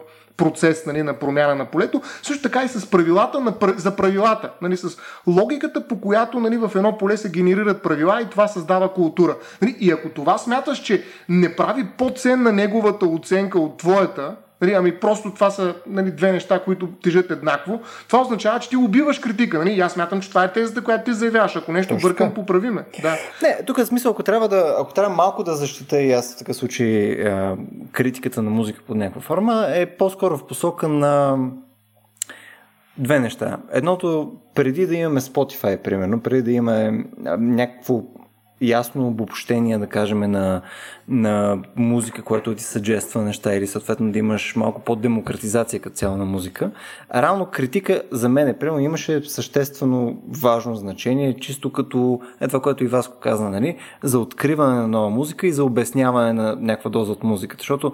[0.41, 4.77] процес нали, на промяна на полето, също така и с правилата на, за правилата, нали,
[4.77, 9.37] с логиката, по която нали, в едно поле се генерират правила и това създава култура.
[9.63, 15.01] Нали, и ако това смяташ, че не прави по-ценна неговата оценка от твоята, Нали, ами
[15.01, 17.81] просто това са нали, две неща, които тежат еднакво.
[18.09, 19.59] Това означава, че ти убиваш критика.
[19.59, 19.81] Нали?
[19.81, 21.57] аз мятам, че това е тезата, която ти заявяваш.
[21.57, 22.85] Ако нещо Точно бъркам, поправиме.
[23.03, 23.17] Да.
[23.43, 26.39] Не, тук е смисъл, ако трябва, да, ако трябва малко да защита и аз в
[26.39, 27.57] такъв случай е,
[27.93, 31.39] критиката на музика под някаква форма, е по-скоро в посока на
[32.99, 33.59] две неща.
[33.73, 37.05] Едното, преди да имаме Spotify, примерно, преди да имаме
[37.39, 38.03] някакво
[38.61, 40.63] ясно обобщение, да кажем, на,
[41.11, 46.25] на музика, която ти съджества неща или съответно да имаш малко по-демократизация като цяло на
[46.25, 46.71] музика.
[47.09, 52.85] А критика за мен, е, примерно, имаше съществено важно значение, чисто като е това, което
[52.85, 57.13] и Васко каза, нали, за откриване на нова музика и за обясняване на някаква доза
[57.13, 57.63] от музиката.
[57.63, 57.93] Защото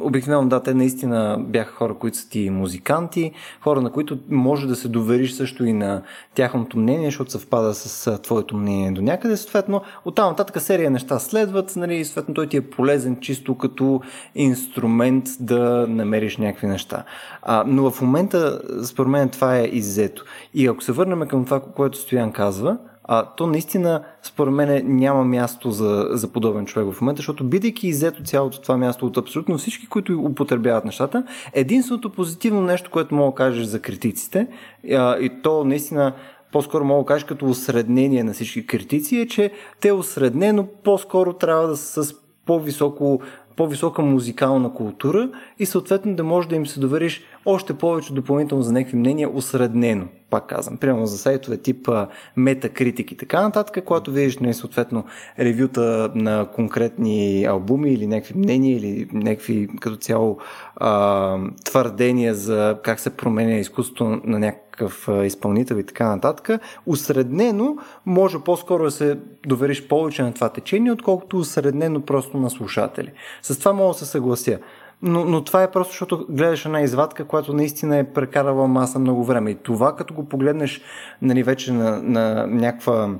[0.00, 4.76] обикновено, да, те наистина бяха хора, които са ти музиканти, хора, на които може да
[4.76, 6.02] се довериш също и на
[6.34, 9.36] тяхното мнение, защото съвпада с твоето мнение до някъде.
[9.36, 14.00] Съответно, оттам нататък серия неща следват, нали, съответно той ти е полезен чисто като
[14.34, 17.04] инструмент да намериш някакви неща.
[17.42, 20.24] А, но в момента, според мен, това е иззето.
[20.54, 25.24] И ако се върнем към това, което Стоян казва, а, то наистина, според мен, няма
[25.24, 29.58] място за, за подобен човек в момента, защото бидейки иззето цялото това място от абсолютно
[29.58, 34.46] всички, които употребяват нещата, единственото позитивно нещо, което мога да кажеш за критиците,
[34.92, 36.12] а, и то наистина
[36.52, 41.68] по-скоро мога да кажеш като осреднение на всички критици, е, че те осреднено по-скоро трябва
[41.68, 42.14] да са с
[42.46, 43.20] по-високо
[43.58, 48.72] по-висока музикална култура и съответно да можеш да им се довериш още повече допълнително за
[48.72, 50.76] някакви мнения, осреднено, пак казвам.
[50.76, 51.88] Примерно за сайтове тип
[52.36, 55.04] метакритик и така нататък, когато видиш не, съответно
[55.38, 60.38] ревюта на конкретни албуми или някакви мнения или някакви като цяло
[60.76, 64.67] а, твърдения за как се променя изкуството на някакъв
[65.24, 67.76] изпълнител и така нататък, усреднено
[68.06, 73.12] може по-скоро да се довериш повече на това течение, отколкото усреднено просто на слушатели.
[73.42, 74.58] С това мога да се съглася.
[75.02, 79.24] Но, но това е просто защото гледаш една извадка, която наистина е прекарала маса много
[79.24, 79.50] време.
[79.50, 80.80] И това, като го погледнеш
[81.22, 83.10] нали, вече на, на някаква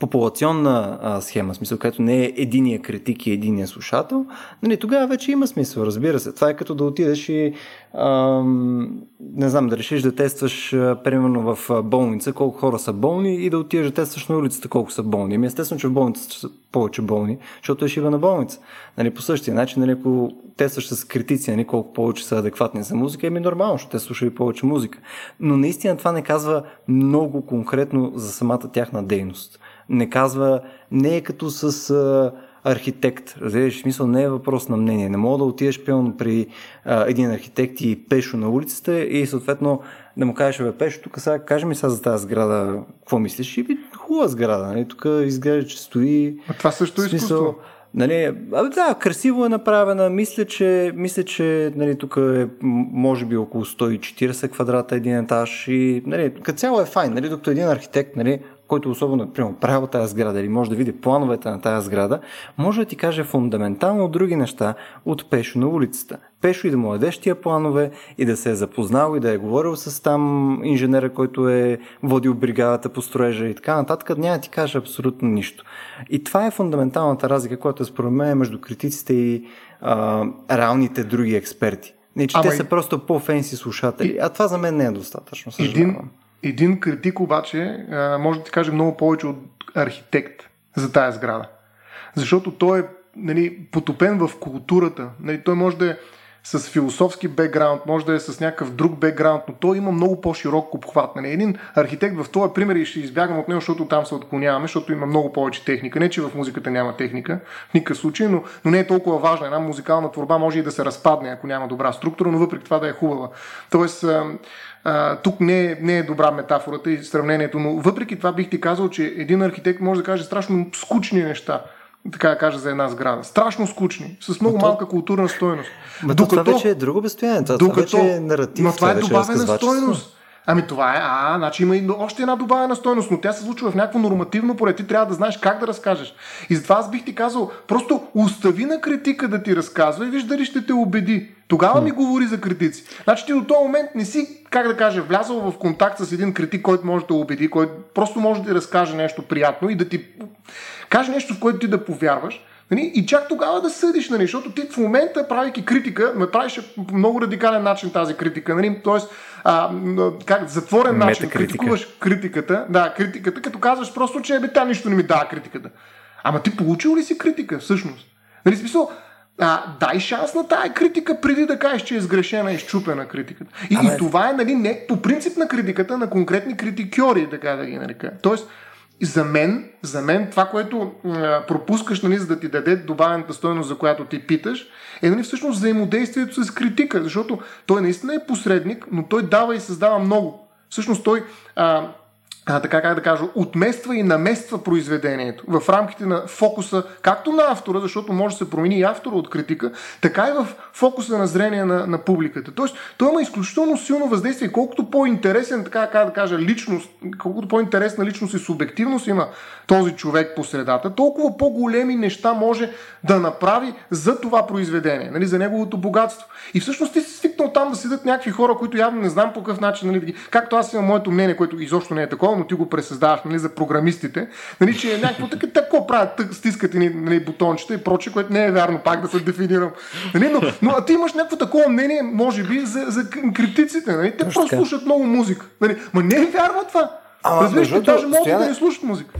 [0.00, 4.26] популационна а, схема, смисъл, където не е единия критик и единия слушател,
[4.62, 6.32] нали, тогава вече има смисъл, разбира се.
[6.32, 7.52] Това е като да отидеш и
[7.94, 13.36] ам, не знам, да решиш да тестваш а, примерно в болница колко хора са болни
[13.36, 15.34] и да отидеш да тестваш на улицата колко са болни.
[15.34, 18.58] Ами естествено, че в болницата са повече болни, защото е шива на болница.
[18.98, 22.94] Нали, по същия начин, нали, ако тестваш с критици, нали, колко повече са адекватни за
[22.94, 24.98] музика, еми нормално, защото те слушали повече музика.
[25.40, 30.60] Но наистина това не казва много конкретно за самата тяхна дейност не казва,
[30.90, 32.32] не е като с а,
[32.64, 33.34] архитект.
[33.40, 35.08] Разбираш, смисъл не е въпрос на мнение.
[35.08, 36.46] Не мога да отидеш пълно при
[36.84, 39.80] а, един архитект и пешо на улицата и съответно
[40.16, 43.58] да му кажеш, бе, пешо, тук сега кажи ми сега за тази сграда, какво мислиш?
[43.58, 44.88] И би, хубава сграда, нали?
[44.88, 46.38] тук изглежда, че стои.
[46.48, 47.54] А това също е изкуство.
[47.94, 50.10] Нали, абе, да, красиво е направена.
[50.10, 56.02] Мисля, че, мисля, че нали, тук е може би около 140 квадрата един етаж и
[56.06, 57.14] нали, като цяло е файн.
[57.14, 61.00] Нали, докато един архитект нали, който особено примерно, правил тази сграда или може да види
[61.00, 62.20] плановете на тази сграда,
[62.58, 66.18] може да ти каже фундаментално други неща от Пешо на улицата.
[66.40, 69.36] Пешо и да му дадеш тия планове и да се е запознал и да е
[69.36, 74.40] говорил с там инженера, който е водил бригадата по строежа и така нататък, няма да
[74.40, 75.64] ти каже абсолютно нищо.
[76.10, 79.44] И това е фундаменталната разлика, която е според мен между критиците и
[79.80, 81.94] а, реалните други експерти.
[82.16, 84.18] Не, че Ама те са просто по-фенси слушатели.
[84.22, 85.52] А това за мен не е достатъчно.
[85.52, 85.90] Съжалявам.
[85.90, 86.10] Един,
[86.42, 87.86] един критик обаче
[88.18, 89.38] може да ти каже много повече от
[89.74, 90.42] архитект
[90.76, 91.48] за тая сграда.
[92.14, 92.84] Защото той е
[93.16, 95.08] нали, потопен в културата.
[95.20, 95.96] Нали, той може да е
[96.44, 100.74] с философски бекграунд, може да е с някакъв друг бекграунд, но той има много по-широк
[100.74, 101.16] обхват.
[101.16, 101.30] Нали?
[101.30, 104.92] Един архитект в този пример и ще избягам от него, защото там се отклоняваме, защото
[104.92, 106.00] има много повече техника.
[106.00, 109.46] Не, че в музиката няма техника, в никакъв случай, но, но не е толкова важна.
[109.46, 112.78] Една музикална творба може и да се разпадне, ако няма добра структура, но въпреки това
[112.78, 113.28] да е хубава.
[113.70, 114.04] Тоест,
[114.88, 118.60] а, тук не е, не е добра метафората и сравнението, но въпреки това бих ти
[118.60, 121.62] казал, че един архитект може да каже страшно скучни неща
[122.12, 123.24] така да кажа, за една сграда.
[123.24, 124.66] Страшно скучни, с много то...
[124.66, 125.68] малка културна стоеност.
[126.02, 127.44] Но докато, това вече е друго безстояние.
[127.44, 128.64] Това, докато, това вече е наратив.
[128.64, 130.15] Но това, това е добавена стоеност.
[130.46, 133.70] Ами това е, а, значи има и още една добавена стойност, но тя се случва
[133.70, 134.76] в някакво нормативно поле.
[134.76, 136.14] Ти трябва да знаеш как да разкажеш.
[136.50, 140.22] И затова аз бих ти казал, просто остави на критика да ти разказва и виж
[140.22, 141.30] дали ще те убеди.
[141.48, 142.84] Тогава ми говори за критици.
[143.04, 146.34] Значи ти до този момент не си, как да кажа, влязъл в контакт с един
[146.34, 149.88] критик, който може да убеди, който просто може да ти разкаже нещо приятно и да
[149.88, 150.04] ти
[150.88, 152.44] каже нещо, в което ти да повярваш.
[152.70, 152.92] Нали?
[152.94, 154.22] И чак тогава да съдиш, нали?
[154.22, 158.54] защото ти в момента, правейки критика, ме правиш по много радикален начин тази критика.
[158.54, 158.80] Нали?
[158.84, 159.10] Тоест,
[159.44, 159.70] а,
[160.24, 164.96] как, затворен начин, критикуваш критиката, да, критиката, като казваш просто, че бе, тя нищо не
[164.96, 165.70] ми дава критиката.
[166.24, 168.06] Ама ти получил ли си критика, всъщност?
[168.46, 168.90] Нали, смисъл,
[169.40, 173.50] а, дай шанс на тая критика преди да кажеш, че е сгрешена и изчупена критиката.
[173.70, 173.94] И, Аме...
[173.94, 177.78] и това е нали, не по принцип на критиката на конкретни критикьори, така да ги
[177.78, 178.10] нарека.
[178.22, 178.48] Тоест,
[179.02, 183.68] за мен, за мен това, което а, пропускаш, нали, за да ти даде добавената стоеност,
[183.68, 184.66] за която ти питаш,
[185.02, 189.60] е нали, всъщност взаимодействието с критика, защото той наистина е посредник, но той дава и
[189.60, 190.48] създава много.
[190.70, 191.24] Всъщност той
[191.56, 191.88] а,
[192.46, 197.42] а, така как да кажа, отмества и намества произведението в рамките на фокуса, както на
[197.46, 201.26] автора, защото може да се промени и автора от критика, така и в фокуса на
[201.26, 202.52] зрение на, на публиката.
[202.54, 204.52] Тоест, той има изключително силно въздействие.
[204.52, 209.28] Колкото по-интересен, така как да кажа, личност, колкото по-интересна личност и субективност има
[209.66, 212.70] този човек по средата, толкова по-големи неща може
[213.04, 216.26] да направи за това произведение, нали, за неговото богатство.
[216.54, 219.42] И всъщност ти си свикнал там да седят някакви хора, които явно не знам по
[219.42, 222.54] какъв начин, нали, както аз имам моето мнение, което изобщо не е такова, но ти
[222.54, 224.28] го пресъздаваш нали, за програмистите,
[224.60, 228.32] нали, че е някакво така, тако правят, тък, стискат и нали, бутончета и прочее, което
[228.32, 229.70] не е вярно, пак да се дефинирам.
[230.14, 233.92] Нали, но, но а ти имаш някакво такова мнение, може би, за, за криптиците.
[233.92, 234.16] Нали?
[234.16, 235.46] Те просто слушат много музика.
[235.60, 235.76] Нали?
[235.94, 236.90] Ма не е вярно това.
[237.22, 239.14] Ама, Разбираш, те даже могат да не слушат музика.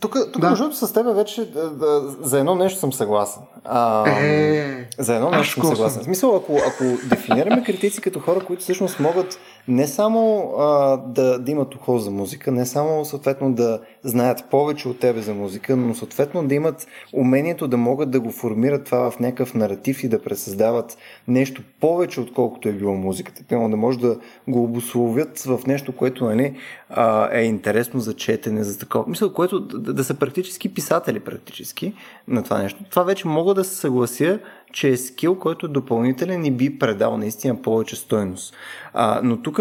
[0.00, 0.50] Тук, тук да.
[0.50, 3.42] между с теб вече да, да, за едно нещо съм съгласен.
[3.64, 6.02] А, е, за едно нещо съм съгласен.
[6.02, 9.38] В смисъл, ако, ако дефинираме критици като хора, които всъщност могат
[9.68, 14.88] не само а, да, да имат ухо за музика, не само съответно да знаят повече
[14.88, 19.10] от тебе за музика, но съответно да имат умението да могат да го формират това
[19.10, 20.98] в някакъв наратив и да пресъздават
[21.28, 23.42] нещо повече, отколкото е било музиката.
[23.48, 26.56] Примерно да може да го обословят в нещо, което нали,
[26.90, 29.04] а, е интересно за четене, за такова.
[29.08, 31.94] Мисля, което да, да са практически писатели практически
[32.28, 32.84] на това нещо.
[32.90, 34.38] Това вече мога да се съглася,
[34.72, 38.54] че е скил, който е допълнителен и би предал наистина повече стойност.
[38.92, 39.60] А, но тук,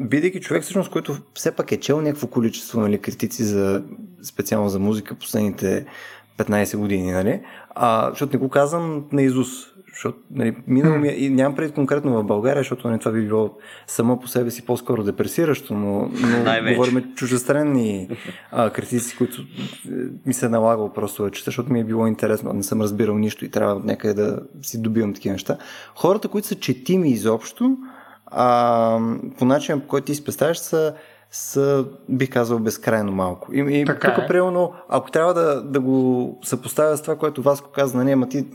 [0.00, 3.82] бидейки човек, всъщност, който все пак е чел някакво количество нали, критици за,
[4.22, 5.86] специално за музика последните
[6.38, 7.40] 15 години, нали?
[7.70, 9.48] А, защото не го казвам на Изус,
[9.96, 13.26] защото нали, минало ми, е- и нямам преди конкретно в България, защото нали, това би
[13.26, 18.08] било само по себе си по-скоро депресиращо, но, но говорим чужестранни
[18.50, 19.90] а, критици, които е,
[20.26, 23.18] ми се е налагало просто да чета, защото ми е било интересно, не съм разбирал
[23.18, 25.56] нищо и трябва някъде да си добивам такива неща.
[25.94, 27.76] Хората, които са четими изобщо,
[28.26, 28.98] а,
[29.38, 30.94] по начин, по който ти си представяш, са
[31.30, 33.54] са, бих казал, безкрайно малко.
[33.54, 34.26] И, и така тук, е.
[34.26, 38.46] примерно, ако трябва да, да го съпоставя с това, което Васко каза, нали, ама ти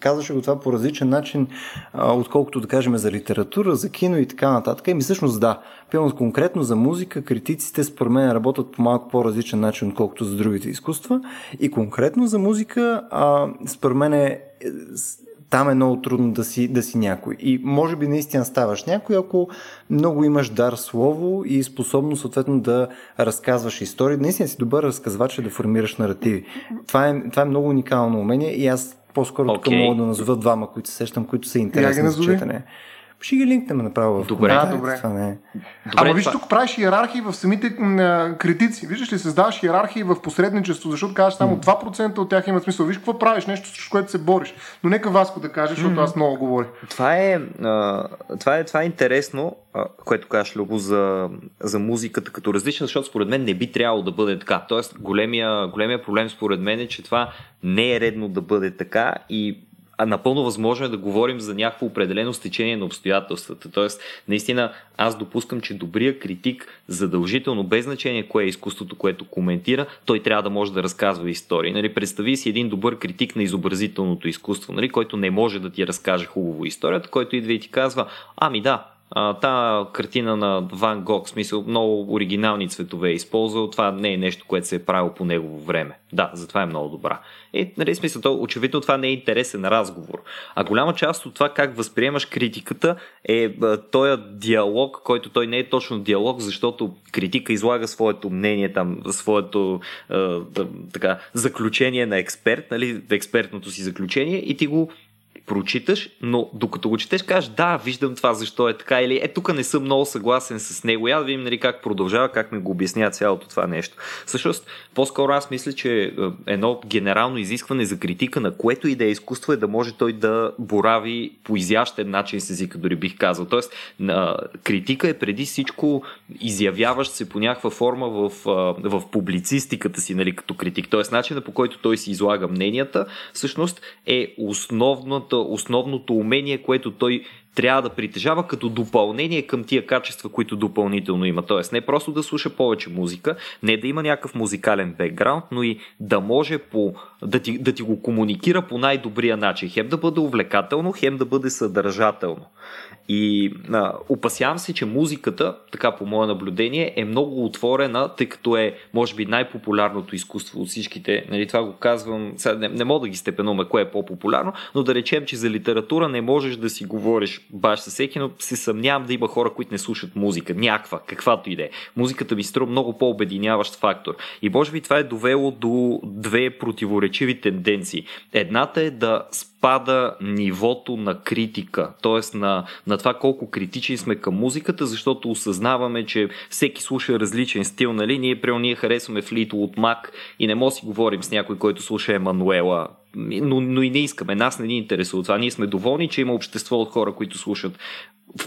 [0.00, 1.46] казваше го това по различен начин,
[1.92, 4.88] а, отколкото да кажем за литература, за кино и така нататък.
[4.88, 5.60] И ми всъщност да,
[5.90, 10.68] примерно конкретно за музика, критиците според мен работят по малко по-различен начин, отколкото за другите
[10.68, 11.20] изкуства.
[11.60, 14.40] И конкретно за музика, а, според мен е
[15.50, 17.36] там е много трудно да си, да си някой.
[17.40, 19.48] И може би наистина ставаш някой, ако
[19.90, 22.88] много имаш дар слово и способност съответно да
[23.20, 24.16] разказваш истории.
[24.16, 26.44] Наистина си добър разказвач да формираш наративи.
[26.86, 29.62] Това е, това е много уникално умение и аз по-скоро okay.
[29.62, 32.62] тук мога да назова двама, които сещам, които са интересни за четене.
[33.20, 34.96] Ще ги линкнем направо в Добре, да, добре.
[34.96, 35.36] Това не е.
[35.86, 37.76] Добре, Ама виж, тук правиш иерархии в самите
[38.38, 38.86] критици.
[38.86, 42.86] Виждаш ли, създаваш иерархии в посредничество, защото казваш само 2% от тях имат смисъл.
[42.86, 44.54] Виж какво правиш, нещо с което се бориш.
[44.84, 46.66] Но нека Васко да каже, защото аз много говоря.
[46.90, 48.04] Това е, а,
[48.40, 51.28] това е, това е интересно, а, което кажеш, Любо, за,
[51.60, 54.64] за музиката като различна, защото според мен не би трябвало да бъде така.
[54.68, 57.30] Тоест, големия, големия проблем според мен е, че това
[57.62, 59.67] не е редно да бъде така и
[59.98, 63.70] а напълно възможно е да говорим за някакво определено стечение на обстоятелствата.
[63.70, 69.86] Тоест, наистина, аз допускам, че добрия критик задължително, без значение кое е изкуството, което коментира,
[70.04, 71.72] той трябва да може да разказва истории.
[71.72, 75.86] Нали, представи си един добър критик на изобразителното изкуство, нали, който не може да ти
[75.86, 81.00] разкаже хубаво историята, който идва и ти казва, ами да, а, та картина на Ван
[81.00, 85.14] Гог, смисъл много оригинални цветове е използвал, това не е нещо, което се е правило
[85.14, 85.98] по негово време.
[86.12, 87.20] Да, затова е много добра.
[87.52, 90.22] И, нали, смисъл, то, очевидно това не е интересен разговор.
[90.54, 93.50] А голяма част от това как възприемаш критиката е
[93.90, 99.80] този диалог, който той не е точно диалог, защото критика излага своето мнение, там, своето
[100.10, 100.16] е,
[100.92, 104.90] така, заключение на експерт, нали, експертното си заключение и ти го
[105.48, 109.54] прочиташ, но докато го четеш, кажеш, да, виждам това, защо е така, или е, тук
[109.54, 111.08] не съм много съгласен с него.
[111.08, 113.96] Я да видим нали, как продължава, как ми го обяснява цялото това нещо.
[114.26, 116.10] Всъщност, по-скоро аз мисля, че е,
[116.46, 120.12] едно генерално изискване за критика на което и да е изкуство е да може той
[120.12, 123.46] да борави по изящен начин с езика, дори бих казал.
[123.46, 123.72] Тоест,
[124.64, 126.02] критика е преди всичко
[126.40, 128.32] изявяващ се по някаква форма в,
[128.84, 130.88] в публицистиката си, нали, като критик.
[130.90, 137.22] Тоест, начинът по който той си излага мненията, всъщност е основната основното умение, което той
[137.54, 141.42] трябва да притежава като допълнение към тия качества, които допълнително има.
[141.42, 145.78] Тоест не просто да слуша повече музика, не да има някакъв музикален бекграунд, но и
[146.00, 149.68] да може по, да, ти, да ти го комуникира по най-добрия начин.
[149.68, 152.46] Хем да бъде увлекателно, хем да бъде съдържателно.
[153.08, 158.56] И а, опасявам се, че музиката, така по мое наблюдение, е много отворена, тъй като
[158.56, 161.26] е, може би, най-популярното изкуство от всичките.
[161.30, 164.82] Нали, това го казвам, сега не, не мога да ги степенуваме кое е по-популярно, но
[164.82, 168.56] да речем, че за литература не можеш да си говориш баш със всеки, но се
[168.56, 170.54] съмнявам да има хора, които не слушат музика.
[170.54, 171.70] Някаква, каквато и да е.
[171.96, 174.16] Музиката ми струва много по-обединяващ фактор.
[174.42, 178.04] И може би това е довело до две противоречиви тенденции.
[178.32, 179.26] Едната е да
[179.58, 182.36] спада нивото на критика, т.е.
[182.36, 187.92] На, на това колко критични сме към музиката, защото осъзнаваме, че всеки слуша различен стил,
[187.92, 188.18] нали?
[188.18, 191.82] Ние, прямо ние харесваме от Мак и не може да си говорим с някой, който
[191.82, 194.34] слуша Емануела но, но и не искаме.
[194.34, 195.38] Нас не ни интересува това.
[195.38, 197.78] Ние сме доволни, че има общество от хора, които слушат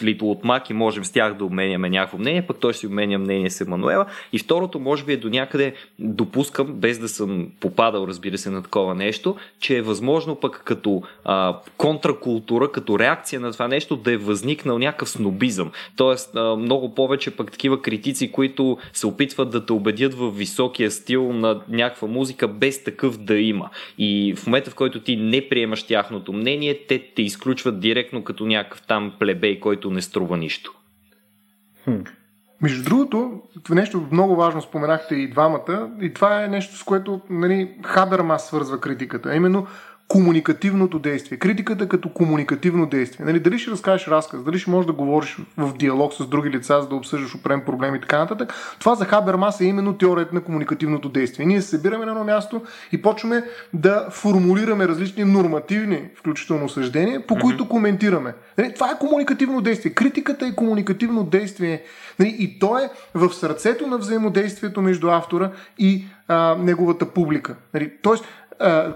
[0.03, 3.17] Лито от Мак и можем с тях да обменяме някакво мнение, пък той си обменя
[3.17, 4.05] мнение с Емануела.
[4.34, 8.63] И второто, може би е до някъде допускам, без да съм попадал, разбира се, на
[8.63, 14.11] такова нещо, че е възможно пък като а, контракултура, като реакция на това нещо да
[14.11, 15.71] е възникнал някакъв снобизъм.
[15.95, 20.91] Тоест, а, много повече пък такива критици, които се опитват да те убедят в високия
[20.91, 23.69] стил на някаква музика, без такъв да има.
[23.97, 28.45] И в момента, в който ти не приемаш тяхното мнение, те те изключват директно като
[28.45, 30.74] някакъв там плебей, който не струва нищо.
[31.84, 32.01] Хм.
[32.61, 37.78] Между другото, нещо много важно споменахте и двамата, и това е нещо, с което нали,
[37.84, 39.67] Хабермас свързва критиката, а именно
[40.12, 41.38] комуникативното действие.
[41.38, 43.26] Критиката като комуникативно действие.
[43.26, 46.82] Нали, дали ще разкажеш разказ, дали ще можеш да говориш в диалог с други лица,
[46.82, 48.53] за да обсъждаш определен проблем и така нататък.
[48.80, 51.45] Това за Хабермас е именно теорията на комуникативното действие.
[51.45, 53.43] Ние се събираме на едно място и почваме
[53.74, 57.68] да формулираме различни нормативни, включително съждения, по които mm-hmm.
[57.68, 58.34] коментираме.
[58.57, 59.93] Нали, това е комуникативно действие.
[59.93, 61.84] Критиката е комуникативно действие.
[62.20, 67.55] Нали, и то е в сърцето на взаимодействието между автора и а, неговата публика.
[67.74, 68.26] Нали, тоест,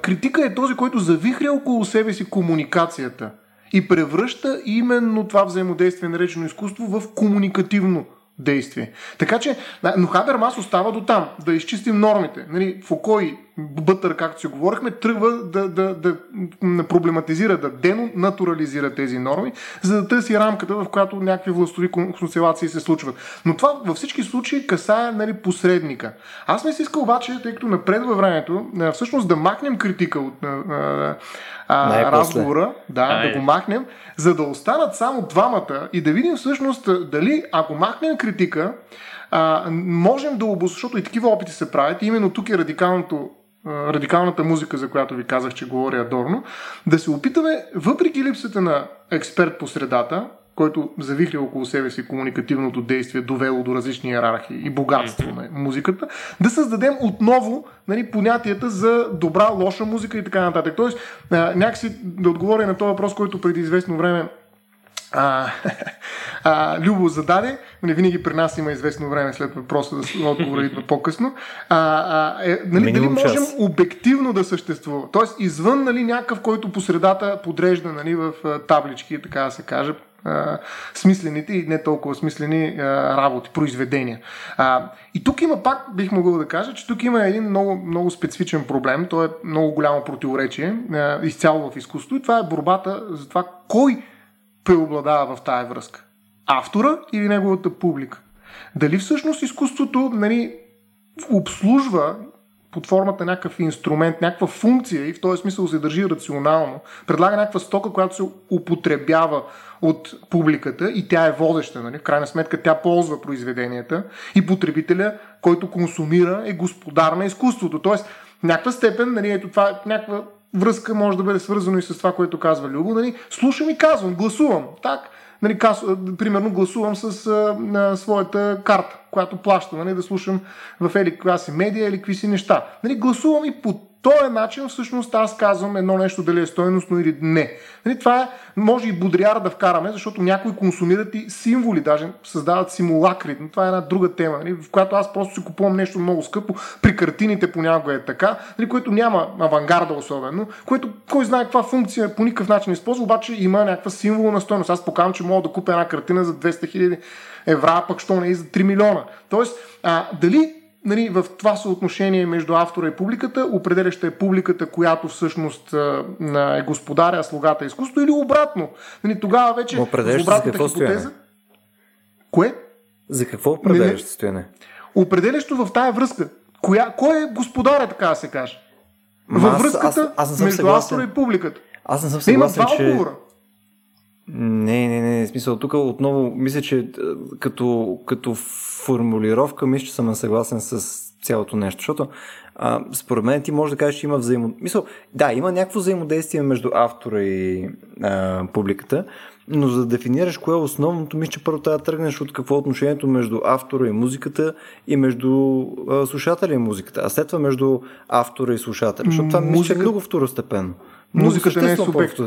[0.01, 3.31] критика е този, който завихря около себе си комуникацията
[3.73, 8.05] и превръща именно това взаимодействие, наречено изкуство, в комуникативно
[8.39, 8.91] действие.
[9.17, 9.57] Така че,
[9.97, 12.45] но Хабермас остава до там, да изчистим нормите.
[12.49, 16.15] Нали, Фуко и Бътър, както си говорихме, тръгва да, да, да,
[16.63, 22.69] да проблематизира, да денатурализира тези норми, за да търси рамката, в която някакви властови констелации
[22.69, 23.15] се случват.
[23.45, 26.13] Но това във всички случаи касае нали, посредника.
[26.47, 31.15] Аз не си искал обаче, тъй като напредва времето, всъщност да махнем критика от а,
[31.67, 33.27] а, разговора, да, Ай.
[33.27, 33.85] да го махнем,
[34.17, 38.73] за да останат само двамата и да видим всъщност дали, ако махнем критика,
[39.31, 43.29] а, можем да обосновем, защото и такива опити се правят, и именно тук е радикалното
[43.67, 46.43] радикалната музика, за която ви казах, че говоря Адорно,
[46.87, 52.81] да се опитаме, въпреки липсата на експерт по средата, който завихря около себе си комуникативното
[52.81, 56.07] действие, довело до различни иерархии и богатство на музиката,
[56.41, 60.73] да създадем отново нали, понятията за добра, лоша музика и така нататък.
[60.75, 60.97] Тоест,
[61.31, 64.29] някакси да отговоря на този въпрос, който преди известно време
[65.15, 65.51] а,
[66.43, 70.65] а, Любо зададе, не нали, винаги при нас има известно време след въпроса, да отговора
[70.65, 71.35] идва по-късно.
[71.69, 73.55] А, а, е, нали, дали можем час.
[73.59, 75.07] обективно да съществува?
[75.11, 78.33] Тоест, извън нали, някакъв, който по средата подрежда нали, в
[78.67, 79.93] таблички, така да се каже,
[80.25, 80.57] а,
[80.93, 82.83] смислените и не толкова смислени а,
[83.17, 84.19] работи, произведения.
[84.57, 88.11] А, и тук има пак, бих могъл да кажа, че тук има един много, много
[88.11, 93.03] специфичен проблем, то е много голямо противоречие, а, изцяло в изкуството и това е борбата
[93.09, 94.03] за това кой
[94.65, 96.03] преобладава в тая връзка?
[96.45, 98.21] Автора или неговата публика?
[98.75, 100.55] Дали всъщност изкуството нали,
[101.31, 102.15] обслужва
[102.71, 107.37] под формата на някакъв инструмент, някаква функция и в този смисъл се държи рационално, предлага
[107.37, 109.43] някаква стока, която се употребява
[109.81, 111.83] от публиката и тя е водеща.
[111.83, 111.97] Нали?
[111.97, 114.03] В крайна сметка тя ползва произведенията
[114.35, 117.79] и потребителя, който консумира, е господар на изкуството.
[117.79, 118.05] Тоест,
[118.39, 120.23] в някаква степен, нали, ето това е някаква
[120.53, 122.93] връзка може да бъде свързано и с това, което казва Любо.
[122.93, 123.15] Нали?
[123.29, 124.63] Слушам и казвам, гласувам.
[124.83, 125.09] Так,
[125.41, 125.83] нали, каз,
[126.17, 130.41] примерно гласувам с а, на своята карта, която плащам, нали, да слушам
[130.79, 132.65] в или каква си медия или какви си неща.
[132.83, 137.17] Нали, гласувам и по този начин всъщност аз казвам едно нещо дали е стойностно или
[137.21, 137.51] не.
[137.85, 142.71] Нали, това е, може и бодриар да вкараме, защото някои консумират и символи, даже създават
[142.71, 143.37] симулакри.
[143.39, 146.23] Но това е една друга тема, нали, в която аз просто си купувам нещо много
[146.23, 146.55] скъпо.
[146.81, 152.15] При картините понякога е така, нали, което няма авангарда особено, което кой знае каква функция
[152.15, 154.69] по никакъв начин използва, обаче има някаква символна стойност.
[154.69, 156.97] Аз покавам, че мога да купя една картина за 200 хиляди
[157.47, 159.03] евра, пък що не и за 3 милиона.
[159.29, 160.53] Тоест, а, дали
[160.85, 165.73] нали, в това съотношение между автора и публиката, определяща е публиката, която всъщност
[166.57, 168.69] е господаря, слугата е изкуство, или обратно.
[169.03, 170.69] Нали, тогава вече в обратната хипотеза...
[170.69, 171.05] Стояне?
[172.31, 172.55] Кое?
[173.09, 174.45] За какво определяш стояне?
[174.95, 176.29] Определящо в тая връзка.
[176.61, 178.59] Коя, кой е господаря, така да се каже?
[179.29, 181.61] Във връзката аз, аз, аз между автора и публиката.
[181.85, 182.99] Аз не съм съгласен, има два че...
[184.27, 186.89] Не, не, не, в смисъл, тук отново мисля, че
[187.39, 188.35] като, като
[188.85, 192.07] формулировка, мисля, че съм съгласен с цялото нещо, защото
[192.55, 194.63] а, според мен ти може да кажеш, че има взаимодействие.
[194.63, 197.69] Мисъл, да, има някакво взаимодействие между автора и
[198.03, 199.05] а, публиката,
[199.47, 202.55] но за да дефинираш кое е основното, мисля, че първо трябва да тръгнеш от какво
[202.55, 204.53] е отношението между автора и музиката
[204.87, 209.41] и между а, слушателя и музиката, а след това между автора и слушателя, защото това
[209.41, 210.73] мисля, е много второстепенно.
[211.13, 212.19] Музиката не е субект.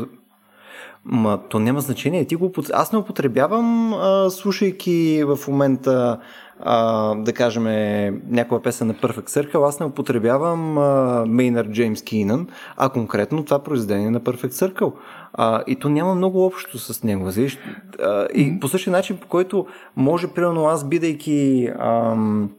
[1.05, 2.25] Ма, то няма значение.
[2.25, 6.19] Ти го, аз не употребявам, а, слушайки в момента,
[6.59, 7.63] а, да кажем,
[8.29, 10.59] някоя песен на Perfect Circle, аз не употребявам
[11.35, 12.47] Мейнар Джеймс Кинан,
[12.77, 14.93] а конкретно това произведение на Perfect Circle.
[15.33, 17.25] А, и то няма много общо с него.
[17.25, 17.57] Виж?
[18.03, 22.49] А, и по същия начин, по който може, примерно, аз бидейки ам,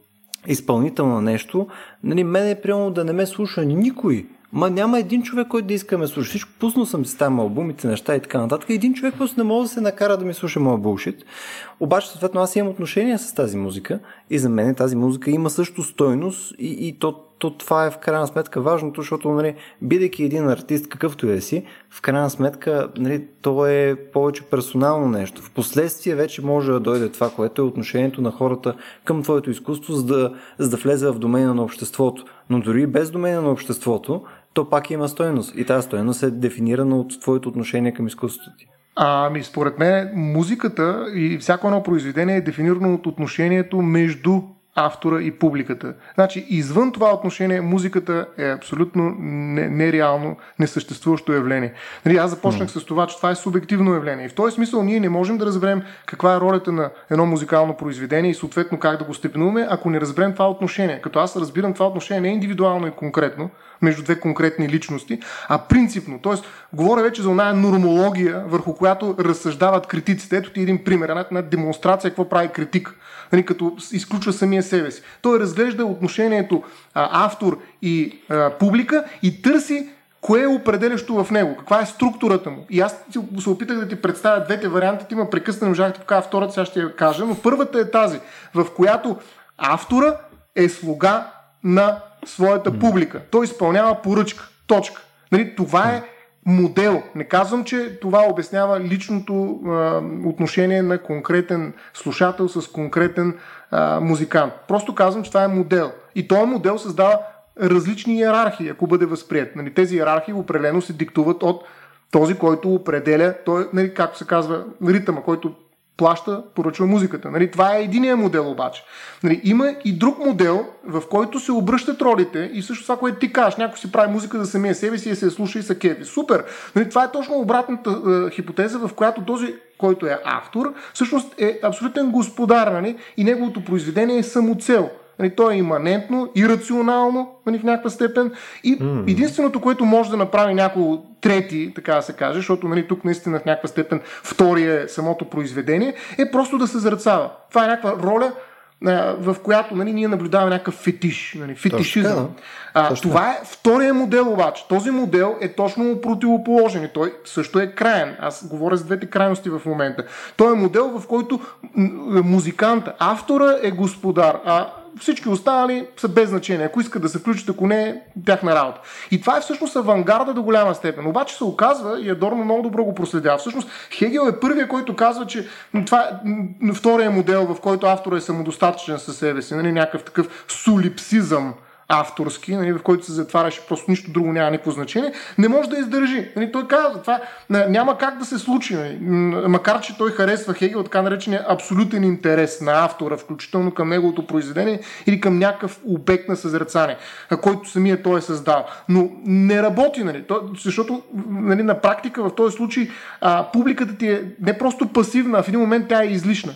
[0.47, 1.67] изпълнител на нещо,
[2.03, 4.27] нали, мен е примерно да не ме слуша никой.
[4.53, 6.29] Ма няма един човек, който да иска да слуша.
[6.29, 8.69] Всичко пуснал съм си там албумите, неща и така нататък.
[8.69, 11.25] Един човек просто не може да се накара да ми слуша моя булшит.
[11.79, 13.99] Обаче, съответно, аз имам отношение с тази музика
[14.29, 17.97] и за мен тази музика има също стойност и, и то то това е в
[17.97, 23.27] крайна сметка важното, защото, нали, бидейки един артист, какъвто е си, в крайна сметка, нали,
[23.41, 25.41] то е повече персонално нещо.
[25.41, 28.75] Впоследствие вече може да дойде това, което е отношението на хората
[29.05, 32.25] към твоето изкуство, за да, за да влезе в домена на обществото.
[32.49, 34.21] Но дори без домена на обществото,
[34.53, 35.55] то пак има стоеност.
[35.55, 38.67] И тази стоеност е дефинирана от твоето отношение към изкуството ти.
[38.95, 44.41] Ами, според мен, музиката и всяко едно произведение е дефинирано от отношението между
[44.75, 45.93] автора и публиката.
[46.13, 51.73] Значи, извън това отношение, музиката е абсолютно нереално, несъществуващо явление.
[52.05, 52.79] Нали, аз започнах mm.
[52.79, 54.25] с това, че това е субективно явление.
[54.25, 57.77] И в този смисъл ние не можем да разберем каква е ролята на едно музикално
[57.77, 61.01] произведение и съответно как да го степенуваме, ако не разберем това отношение.
[61.01, 63.49] Като аз разбирам това отношение не индивидуално и конкретно,
[63.81, 66.19] между две конкретни личности, а принципно.
[66.21, 70.37] Тоест, говоря вече за оная нормология, върху която разсъждават критиците.
[70.37, 72.95] Ето ти един пример, една, една демонстрация какво прави критик,
[73.31, 75.01] нали, като изключва самия себе си.
[75.21, 76.63] Той разглежда отношението
[76.93, 79.89] а, автор и а, публика и търси
[80.21, 82.65] кое е определящо в него, каква е структурата му.
[82.69, 83.05] И аз
[83.39, 86.21] се опитах да ти представя двете варианти, ти ма прекъсна, не можах да ти покажа
[86.21, 88.19] втората, сега ще я кажа, но първата е тази,
[88.53, 89.17] в която
[89.57, 90.17] автора
[90.55, 91.27] е слуга
[91.63, 93.21] на своята публика.
[93.31, 94.49] Той изпълнява поръчка.
[94.67, 95.01] Точка.
[95.31, 96.03] Нали, това е
[96.45, 97.03] модел.
[97.15, 103.37] Не казвам, че това обяснява личното а, отношение на конкретен слушател с конкретен
[103.71, 104.53] а, музикант.
[104.67, 105.91] Просто казвам, че това е модел.
[106.15, 107.19] И този модел създава
[107.61, 109.55] различни иерархии, ако бъде възприят.
[109.55, 111.63] Нали, тези иерархии определено се диктуват от
[112.11, 115.53] този, който определя, той, нали, както се казва, ритъма, който
[116.01, 117.31] плаща, поръчва музиката.
[117.31, 117.51] Нали?
[117.51, 118.83] Това е единия модел обаче.
[119.23, 119.41] Нали?
[119.43, 123.57] Има и друг модел, в който се обръщат ролите и също това, което ти кажеш,
[123.57, 126.03] някой си прави музика за самия себе си и се слуша и се кефи.
[126.03, 126.43] Супер!
[126.75, 126.89] Нали?
[126.89, 132.11] Това е точно обратната е, хипотеза, в която този, който е автор, всъщност е абсолютен
[132.11, 132.95] господар нали?
[133.17, 134.89] и неговото произведение е самоцел.
[135.21, 138.31] Нали, то е иманентно, ирационално нали, в някаква степен.
[138.63, 138.77] И
[139.07, 143.39] единственото, което може да направи някой трети, така да се каже, защото нали, тук наистина
[143.39, 147.29] в някаква степен втория е самото произведение, е просто да се зръцава.
[147.49, 148.31] Това е някаква роля,
[149.17, 152.15] в която нали, ние наблюдаваме някакъв фетиш, нали, фетишизъм.
[152.15, 152.35] Точно,
[152.73, 154.67] а, това е втория модел обаче.
[154.69, 158.15] Този модел е точно противоположен и той също е краен.
[158.19, 160.03] Аз говоря с двете крайности в момента.
[160.37, 161.39] Той е модел, в който
[162.23, 164.67] музиканта, автора е господар, а
[164.99, 166.65] всички останали са без значение.
[166.65, 168.81] Ако искат да се включат, ако не, тяхна работа.
[169.11, 171.07] И това е всъщност авангарда до голяма степен.
[171.07, 173.37] Обаче се оказва, и Адорно много добро го проследява.
[173.37, 175.47] Всъщност Хегел е първият, който казва, че
[175.85, 176.09] това
[176.69, 179.55] е втория модел, в който автора е самодостатъчен със себе си.
[179.55, 181.53] Нали, някакъв такъв сулипсизъм
[181.91, 185.77] авторски, нали, в който се затваряше просто нищо друго, няма никакво значение, не може да
[185.77, 186.27] издържи.
[186.35, 188.75] Нали, той казва, това няма как да се случи.
[188.75, 188.97] Нали,
[189.47, 194.79] макар, че той харесва Хегел, така наречения абсолютен интерес на автора, включително към неговото произведение
[195.07, 196.97] или към някакъв обект на съзрецание,
[197.41, 198.65] който самия той е създал.
[198.89, 202.89] Но не работи, нали, то, защото нали, на практика в този случай
[203.21, 206.53] а, публиката ти е не просто пасивна, а в един момент тя е излишна.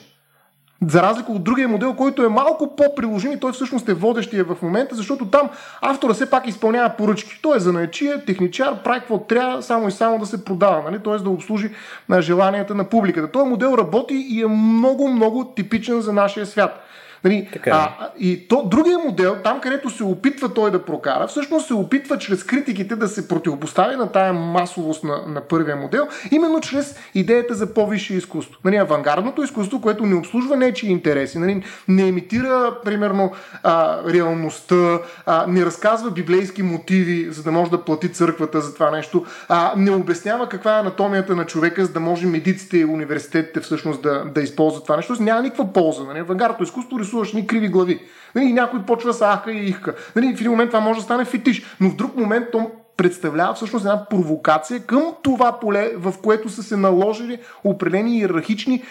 [0.88, 4.62] За разлика от другия модел, който е малко по-приложим и той всъщност е водещия в
[4.62, 5.50] момента, защото там
[5.82, 7.40] автора все пак изпълнява поръчки.
[7.42, 11.04] Той е занаячия, техничар, прави какво трябва, само и само да се продава, нали?
[11.04, 11.18] т.е.
[11.18, 11.72] да обслужи
[12.10, 13.32] на желанията на публиката.
[13.32, 16.84] Този модел работи и е много, много типичен за нашия свят.
[17.26, 17.70] Нали, така.
[17.70, 17.74] Е.
[17.74, 22.18] А, и то, другия модел, там където се опитва той да прокара, всъщност се опитва
[22.18, 27.54] чрез критиките да се противопостави на тая масовост на, на първия модел, именно чрез идеята
[27.54, 28.60] за по-висше изкуство.
[28.66, 33.32] Нали, авангардното изкуство, което не обслужва нечи интереси, нали, не имитира, примерно,
[33.64, 38.92] а, реалността, а, не разказва библейски мотиви, за да може да плати църквата за това
[38.92, 43.60] нещо, а, не обяснява каква е анатомията на човека, за да може медиците и университетите
[43.60, 45.16] всъщност да, да използват това нещо.
[45.20, 46.04] Няма никаква полза.
[46.04, 46.20] Нали.
[46.20, 48.00] Авангардното изкуство рисува рисуваш ни криви глави.
[48.36, 49.96] Нали, някой почва с ахка и ихка.
[50.16, 53.54] Нали, в един момент това може да стане фетиш, но в друг момент то представлява
[53.54, 58.84] всъщност една провокация към това поле, в което са се наложили определени иерархични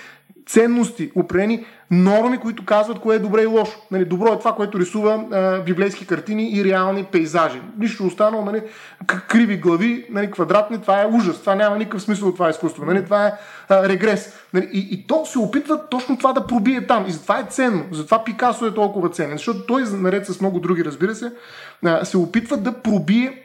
[0.47, 3.81] ценности, определени норми, които казват кое е добре и лошо.
[3.91, 7.61] Нали, добро е това, което рисува а, библейски картини и реални пейзажи.
[7.79, 8.62] Нищо останало, нали,
[9.29, 11.41] криви глави, нали, квадратни, това е ужас.
[11.41, 12.85] Това няма никакъв смисъл от това изкуство.
[12.85, 13.33] Нали, това е
[13.69, 14.33] а, регрес.
[14.55, 17.05] Нали, и, и то се опитва точно това да пробие там.
[17.09, 17.85] И затова е ценно.
[17.93, 19.37] Затова Пикасо е толкова ценен.
[19.37, 21.33] Защото той, наред с много други, разбира се,
[21.85, 23.44] а, се опитва да пробие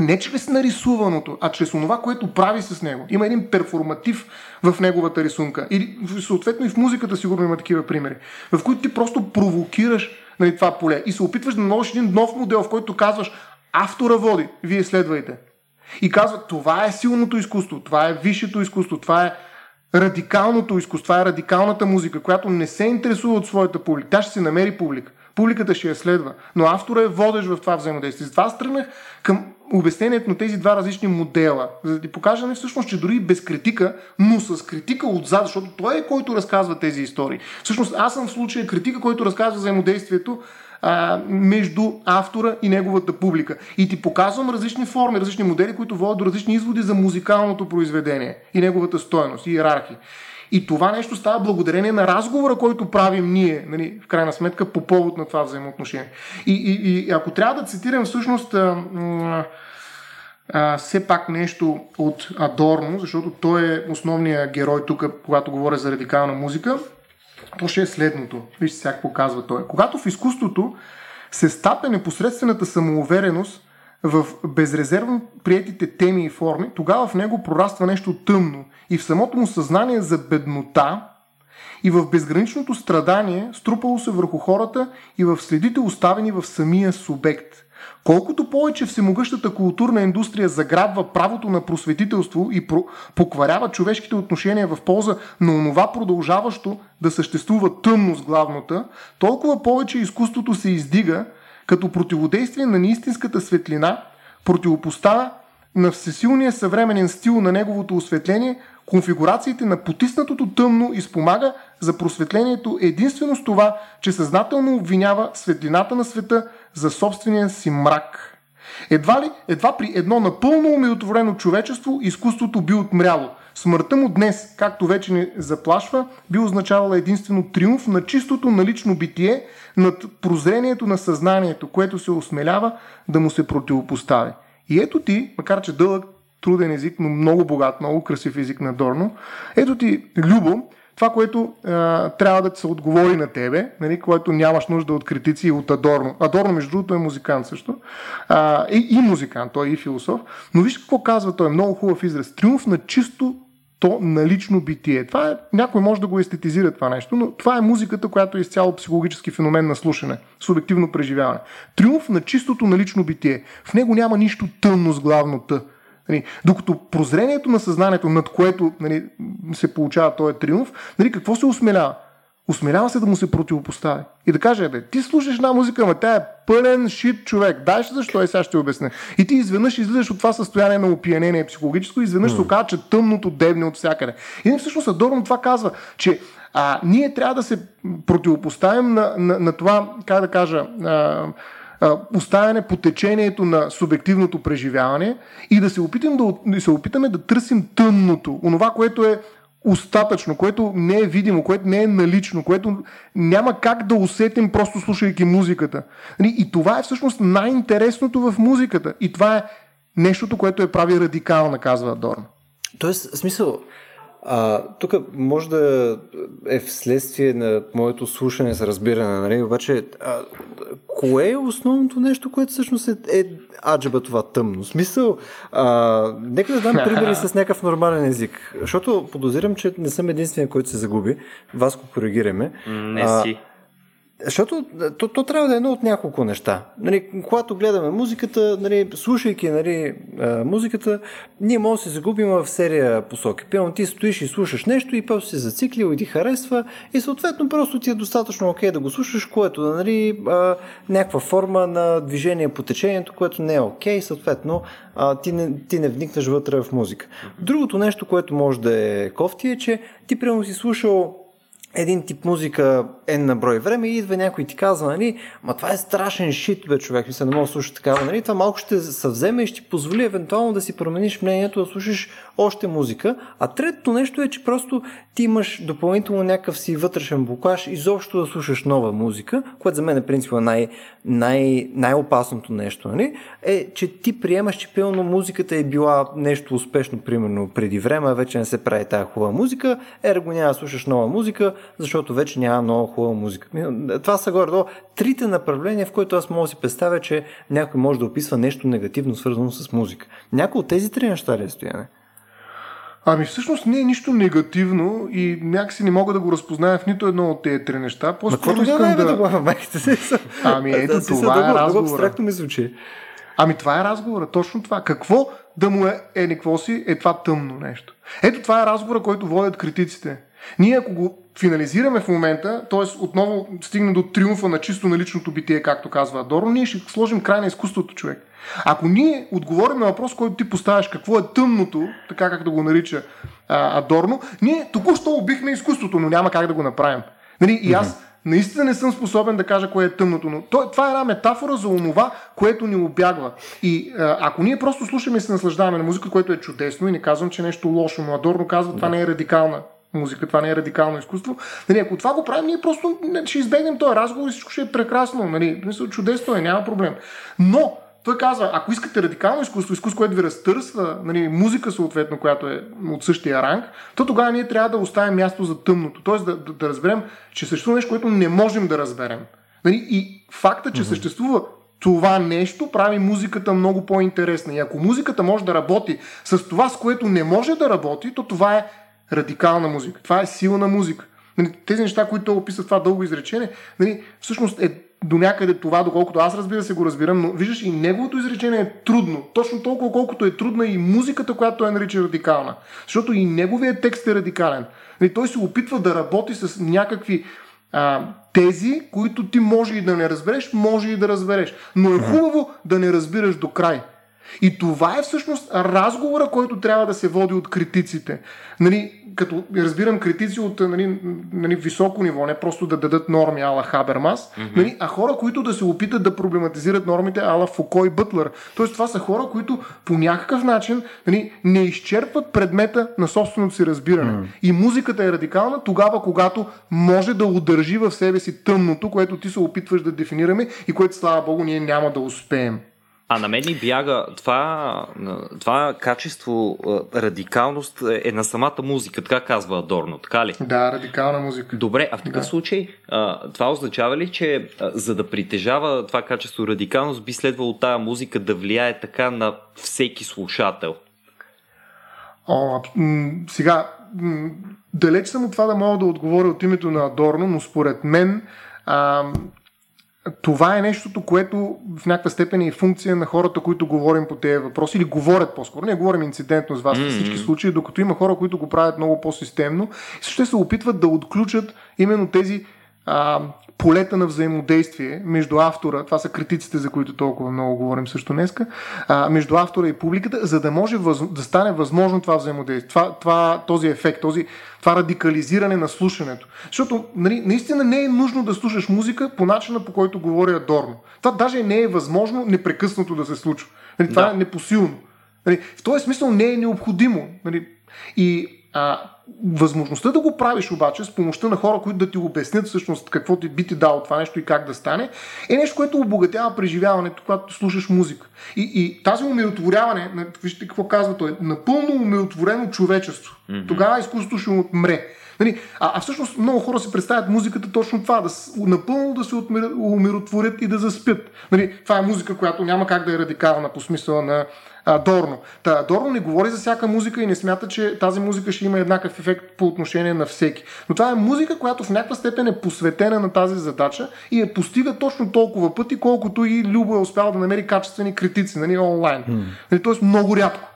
[0.00, 3.06] не чрез нарисуваното, а чрез това, което прави с него.
[3.10, 4.26] Има един перформатив
[4.62, 5.66] в неговата рисунка.
[5.70, 8.16] И съответно и в музиката сигурно има такива примери,
[8.52, 10.10] в които ти просто провокираш
[10.40, 13.32] нали, това поле и се опитваш да наложиш един нов модел, в който казваш
[13.72, 15.32] автора води, вие следвайте.
[16.02, 19.32] И казва, това е силното изкуство, това е висшето изкуство, това е
[19.94, 24.08] радикалното изкуство, това е радикалната музика, която не се интересува от своята публика.
[24.10, 25.12] Тя ще се намери публика.
[25.34, 26.34] Публиката ще я следва.
[26.56, 28.26] Но автора е водещ в това взаимодействие.
[28.26, 28.86] Затова аз тръгнах
[29.22, 33.20] към обяснението на тези два различни модела, за да ти покажа не всъщност, че дори
[33.20, 37.38] без критика, но с критика отзад, защото той е който разказва тези истории.
[37.64, 40.38] Всъщност аз съм в случая критика, който разказва взаимодействието
[40.82, 43.56] а, между автора и неговата публика.
[43.78, 48.36] И ти показвам различни форми, различни модели, които водят до различни изводи за музикалното произведение
[48.54, 49.98] и неговата стоеност и иерархия.
[50.52, 54.80] И това нещо става благодарение на разговора, който правим ние, нали, в крайна сметка, по
[54.80, 56.08] повод на това взаимоотношение.
[56.46, 58.84] И, и, и ако трябва да цитирам всъщност а,
[60.52, 65.92] а, все пак нещо от Адорно, защото той е основният герой тук, когато говоря за
[65.92, 66.78] радикална музика,
[67.58, 68.42] то ще е следното.
[68.60, 69.66] Вижте сега какво казва той.
[69.66, 70.76] Когато в изкуството
[71.30, 73.67] се стапя непосредствената самоувереност
[74.02, 79.36] в безрезервно приетите теми и форми, тогава в него прораства нещо тъмно и в самото
[79.36, 81.02] му съзнание за беднота
[81.84, 87.64] и в безграничното страдание, струпало се върху хората и в следите оставени в самия субект.
[88.04, 92.66] Колкото повече всемогъщата културна индустрия заграбва правото на просветителство и
[93.14, 98.84] покварява човешките отношения в полза на онова продължаващо да съществува тъмно с главната,
[99.18, 101.26] толкова повече изкуството се издига
[101.68, 104.02] като противодействие на неистинската светлина,
[104.44, 105.30] противопоставя
[105.74, 112.78] на всесилния съвременен стил на неговото осветление конфигурациите на потиснатото тъмно и спомага за просветлението
[112.80, 118.38] единствено с това, че съзнателно обвинява светлината на света за собствения си мрак.
[118.90, 123.30] Едва ли, едва при едно напълно умиротворено човечество изкуството би отмряло.
[123.62, 129.44] Смъртта му днес, както вече ни заплашва, би означавала единствено триумф на чистото налично битие,
[129.76, 132.72] над прозрението на съзнанието, което се осмелява
[133.08, 134.30] да му се противопостави.
[134.68, 136.04] И ето ти, макар че дълъг,
[136.40, 139.14] труден език, но много богат, много красив език на Дорно,
[139.56, 140.62] ето ти, Любо,
[140.96, 145.48] това, което а, трябва да се отговори на тебе, нали, което нямаш нужда от критици
[145.48, 146.14] и от Адорно.
[146.20, 147.76] Адорно, между другото, е музикант също.
[148.28, 150.20] А, и, и музикант, той е и философ.
[150.54, 152.34] Но виж какво казва той, е много хубав израз.
[152.34, 153.36] Триумф на чисто
[153.80, 155.06] то налично битие.
[155.06, 158.40] Това е, някой може да го естетизира това нещо, но това е музиката, която е
[158.40, 161.38] изцяло психологически феномен на слушане, субективно преживяване.
[161.76, 163.42] Триумф на чистото налично битие.
[163.64, 165.60] В него няма нищо тъмно с главното.
[166.08, 169.04] Нали, докато прозрението на съзнанието, над което нали,
[169.52, 171.94] се получава този триумф, нали, какво се осмелява?
[172.48, 174.02] Осмелява се да му се противопостави.
[174.26, 177.56] И да каже, бе, ти слушаш една музика, ама тя е пълен шит човек.
[177.66, 178.90] Дай ще защо и сега ще обясня.
[179.18, 182.34] И ти изведнъж излизаш от това състояние на опиянение психологическо и изведнъж mm.
[182.34, 184.14] се оказва, че тъмното дебне от всякъде.
[184.44, 186.20] И всъщност Адорно това казва, че
[186.54, 187.58] а, ние трябва да се
[188.06, 191.26] противопоставим на, на, на това, как да кажа, а,
[192.14, 195.16] оставяне по течението на субективното преживяване
[195.50, 199.20] и да се, опитам да, да се опитаме да търсим тъмното, онова, което е
[199.64, 204.80] остатъчно, което не е видимо, което не е налично, което няма как да усетим просто
[204.80, 205.82] слушайки музиката.
[206.20, 208.94] Нали, и това е всъщност най-интересното в музиката.
[209.00, 209.42] И това е
[209.96, 212.24] нещото, което е прави радикална, казва Дорн.
[212.78, 213.60] Тоест, смисъл,
[214.22, 215.96] а, тук може да
[216.48, 219.42] е вследствие на моето слушане с разбиране, нали?
[219.42, 220.20] обаче а,
[220.86, 223.24] кое е основното нещо, което всъщност е, е
[223.66, 224.64] аджаба това тъмно?
[224.64, 225.18] Смисъл,
[225.52, 230.48] а, нека да дам примери с някакъв нормален език, защото подозирам, че не съм единствения,
[230.48, 231.16] който се загуби.
[231.54, 232.52] Вас го коригираме.
[232.66, 233.38] Не си.
[234.24, 234.64] Защото
[234.98, 236.64] то, то трябва да е едно от няколко неща.
[236.78, 239.94] Нали, когато гледаме музиката, нали, слушайки нали,
[240.44, 241.00] музиката,
[241.40, 243.44] ние може да се загубим в серия посоки.
[243.44, 246.64] Пълно ти стоиш и слушаш нещо и просто се зациклил и ти харесва
[246.94, 250.56] и съответно просто ти е достатъчно окей да го слушаш, което нали, а,
[250.88, 254.62] някаква форма на движение по течението, което не е окей, съответно
[254.96, 257.06] а, ти, не, ти не вникнеш вътре в музика.
[257.38, 261.27] Другото нещо, което може да е кофти е, че ти примерно си слушал
[261.78, 265.56] един тип музика е на брой време и идва някой и ти казва, нали, ма
[265.56, 268.58] това е страшен шит, бе, човек, мисля, не мога да слушаш такава, нали, това малко
[268.58, 272.08] ще съвземе и ще ти позволи евентуално да си промениш мнението, да слушаш
[272.38, 273.16] още музика.
[273.38, 274.82] А третото нещо е, че просто
[275.14, 279.96] ти имаш допълнително някакъв си вътрешен блокаж, изобщо да слушаш нова музика, което за мен
[279.96, 280.68] е принципа най-
[281.04, 286.98] най- най-опасното нещо, нали, е, че ти приемаш, че пълно музиката е била нещо успешно,
[286.98, 291.06] примерно преди време, вече не се прави тази хубава музика, ерго няма да слушаш нова
[291.06, 293.48] музика, защото вече няма много хубава музика.
[294.02, 294.50] Това са горе
[294.96, 298.68] трите направления, в които аз мога да си представя, че някой може да описва нещо
[298.68, 300.06] негативно, свързано с музика.
[300.32, 301.88] Някой от тези три неща ли е стояне?
[303.10, 307.06] Ами всъщност не е нищо негативно и някакси не мога да го разпозная в нито
[307.06, 308.12] едно от тези три неща.
[308.12, 309.16] По-скоро искам да...
[309.16, 309.40] да...
[309.40, 312.12] майките си Ами ето да, това е разговора.
[312.18, 312.74] ми звучи.
[313.36, 314.84] Ами това е разговора, точно това.
[314.84, 317.94] Какво да му е, е какво си, е това тъмно нещо.
[318.22, 320.16] Ето това е разговора, който водят критиците.
[320.58, 322.80] Ние ако го финализираме в момента, т.е.
[323.00, 327.40] отново стигне до триумфа на чисто наличното битие, както казва Адорно, ние ще сложим край
[327.40, 328.24] на изкуството, човек.
[328.64, 332.62] Ако ние отговорим на въпрос, който ти поставяш, какво е тъмното, така как да го
[332.62, 333.02] нарича
[333.48, 337.02] а, Адорно, ние току-що убихме изкуството, но няма как да го направим.
[337.40, 337.60] Нали?
[337.62, 341.04] И аз наистина не съм способен да кажа кое е тъмното, но това е една
[341.04, 343.32] метафора за онова, което ни обягва.
[343.62, 346.92] И а, ако ние просто слушаме и се наслаждаваме на музика, което е чудесно и
[346.92, 349.58] не казвам, че е нещо лошо, но Адорно казва, това не е радикална
[349.94, 351.36] музика, това не е радикално изкуство.
[351.68, 354.72] Нали, ако това го правим, ние просто ще избегнем този разговор и всичко ще е
[354.72, 355.24] прекрасно.
[355.24, 356.94] Нали, чудесно е, няма проблем.
[357.38, 362.48] Но той казва, ако искате радикално изкуство, изкуство, което ви разтърсва, нали, музика съответно, която
[362.48, 366.02] е от същия ранг, то тогава ние трябва да оставим място за тъмното.
[366.02, 367.02] Тоест да, да, да разберем,
[367.32, 369.20] че съществува нещо, което не можем да разберем.
[369.64, 370.88] Нали, и факта, че mm-hmm.
[370.88, 371.42] съществува
[371.80, 374.54] това нещо прави музиката много по-интересна.
[374.54, 378.22] И ако музиката може да работи с това, с което не може да работи, то
[378.22, 378.66] това е
[379.12, 380.00] радикална музика.
[380.02, 381.06] Това е силна музика.
[381.38, 385.54] Нали, тези неща, които той описва в това дълго изречение, нали, всъщност е до някъде
[385.54, 389.22] това, доколкото аз разбира се го разбирам, но виждаш и неговото изречение е трудно.
[389.34, 392.54] Точно толкова, колкото е трудна и музиката, която той нарича радикална.
[392.86, 394.64] Защото и неговият текст е радикален.
[395.00, 397.24] Нали, той се опитва да работи с някакви
[397.72, 401.54] а, тези, които ти може и да не разбереш, може и да разбереш.
[401.76, 403.82] Но е хубаво да не разбираш до край.
[404.42, 408.20] И това е всъщност разговора, който трябва да се води от критиците.
[408.60, 410.98] Нали, като разбирам критици от нали,
[411.32, 414.56] нали, високо ниво, не просто да дадат норми ала Хабермас, mm-hmm.
[414.56, 418.30] нали, а хора, които да се опитат да проблематизират нормите ала Фуко и Бътлер.
[418.56, 423.66] Тоест това са хора, които по някакъв начин нали, не изчерпват предмета на собственото си
[423.66, 424.12] разбиране.
[424.12, 424.26] Mm-hmm.
[424.42, 429.28] И музиката е радикална тогава, когато може да удържи в себе си тъмното, което ти
[429.28, 432.60] се опитваш да дефинираме и което, слава Богу, ние няма да успеем.
[433.10, 434.86] А на мен ми бяга това,
[435.40, 436.58] това качество,
[436.94, 440.34] радикалност е на самата музика, така казва Адорно, така ли?
[440.40, 441.56] Да, радикална музика.
[441.56, 442.26] Добре, а в такъв да.
[442.28, 442.68] случай
[443.34, 448.34] това означава ли, че за да притежава това качество радикалност, би следвало тази музика да
[448.34, 450.74] влияе така на всеки слушател?
[452.28, 452.62] О,
[453.30, 453.70] сега,
[454.74, 458.22] далеч съм от това да мога да отговоря от името на Адорно, но според мен
[458.66, 459.04] а,
[460.22, 464.38] това е нещото, което в някаква степен е функция на хората, които говорим по тези
[464.38, 465.66] въпроси или говорят по-скоро.
[465.66, 466.88] Не говорим инцидентно с вас mm-hmm.
[466.88, 469.68] всички случаи, докато има хора, които го правят много по-системно
[470.00, 472.46] и ще се опитват да отключат именно тези
[472.86, 473.20] а,
[473.58, 478.46] полета на взаимодействие между автора, това са критиците, за които толкова много говорим също днеска,
[478.88, 482.94] а, между автора и публиката, за да може въз, да стане възможно това взаимодействие, това,
[483.00, 484.26] това, този ефект, този,
[484.60, 486.26] това радикализиране на слушането.
[486.46, 490.76] Защото нали, наистина не е нужно да слушаш музика по начина по който говори Адорно.
[491.02, 493.48] Това даже не е възможно непрекъснато да се случва.
[493.78, 494.14] Нали, това да.
[494.14, 494.78] е непосилно.
[495.26, 497.08] Нали, в този смисъл не е необходимо.
[497.24, 497.48] Нали,
[497.96, 498.80] и а,
[499.24, 503.16] възможността да го правиш обаче с помощта на хора, които да ти обяснят всъщност какво
[503.16, 504.88] ти би ти дало това нещо и как да стане,
[505.28, 508.06] е нещо, което обогатява преживяването, когато слушаш музика.
[508.36, 509.90] И, и тази умиротворяване,
[510.22, 513.16] вижте какво казва той, напълно умиротворено човечество.
[513.30, 513.48] Mm-hmm.
[513.48, 514.86] Тогава изкуството ще отмре.
[515.20, 519.14] Нали, а, а всъщност много хора си представят музиката точно това, да напълно да се
[519.58, 521.10] умиротворят и да заспят.
[521.32, 524.26] Нали, това е музика, която няма как да е радикална по смисъла на
[524.68, 525.18] а, Дорно.
[525.42, 528.58] Та, Дорно не говори за всяка музика и не смята, че тази музика ще има
[528.58, 530.44] еднакъв ефект по отношение на всеки.
[530.68, 534.34] Но това е музика, която в някаква степен е посветена на тази задача и я
[534.34, 539.04] постига точно толкова пъти, колкото и Любо е успял да намери качествени критици нали, онлайн.
[539.04, 539.22] Mm.
[539.50, 540.48] Нали, Тоест много рядко.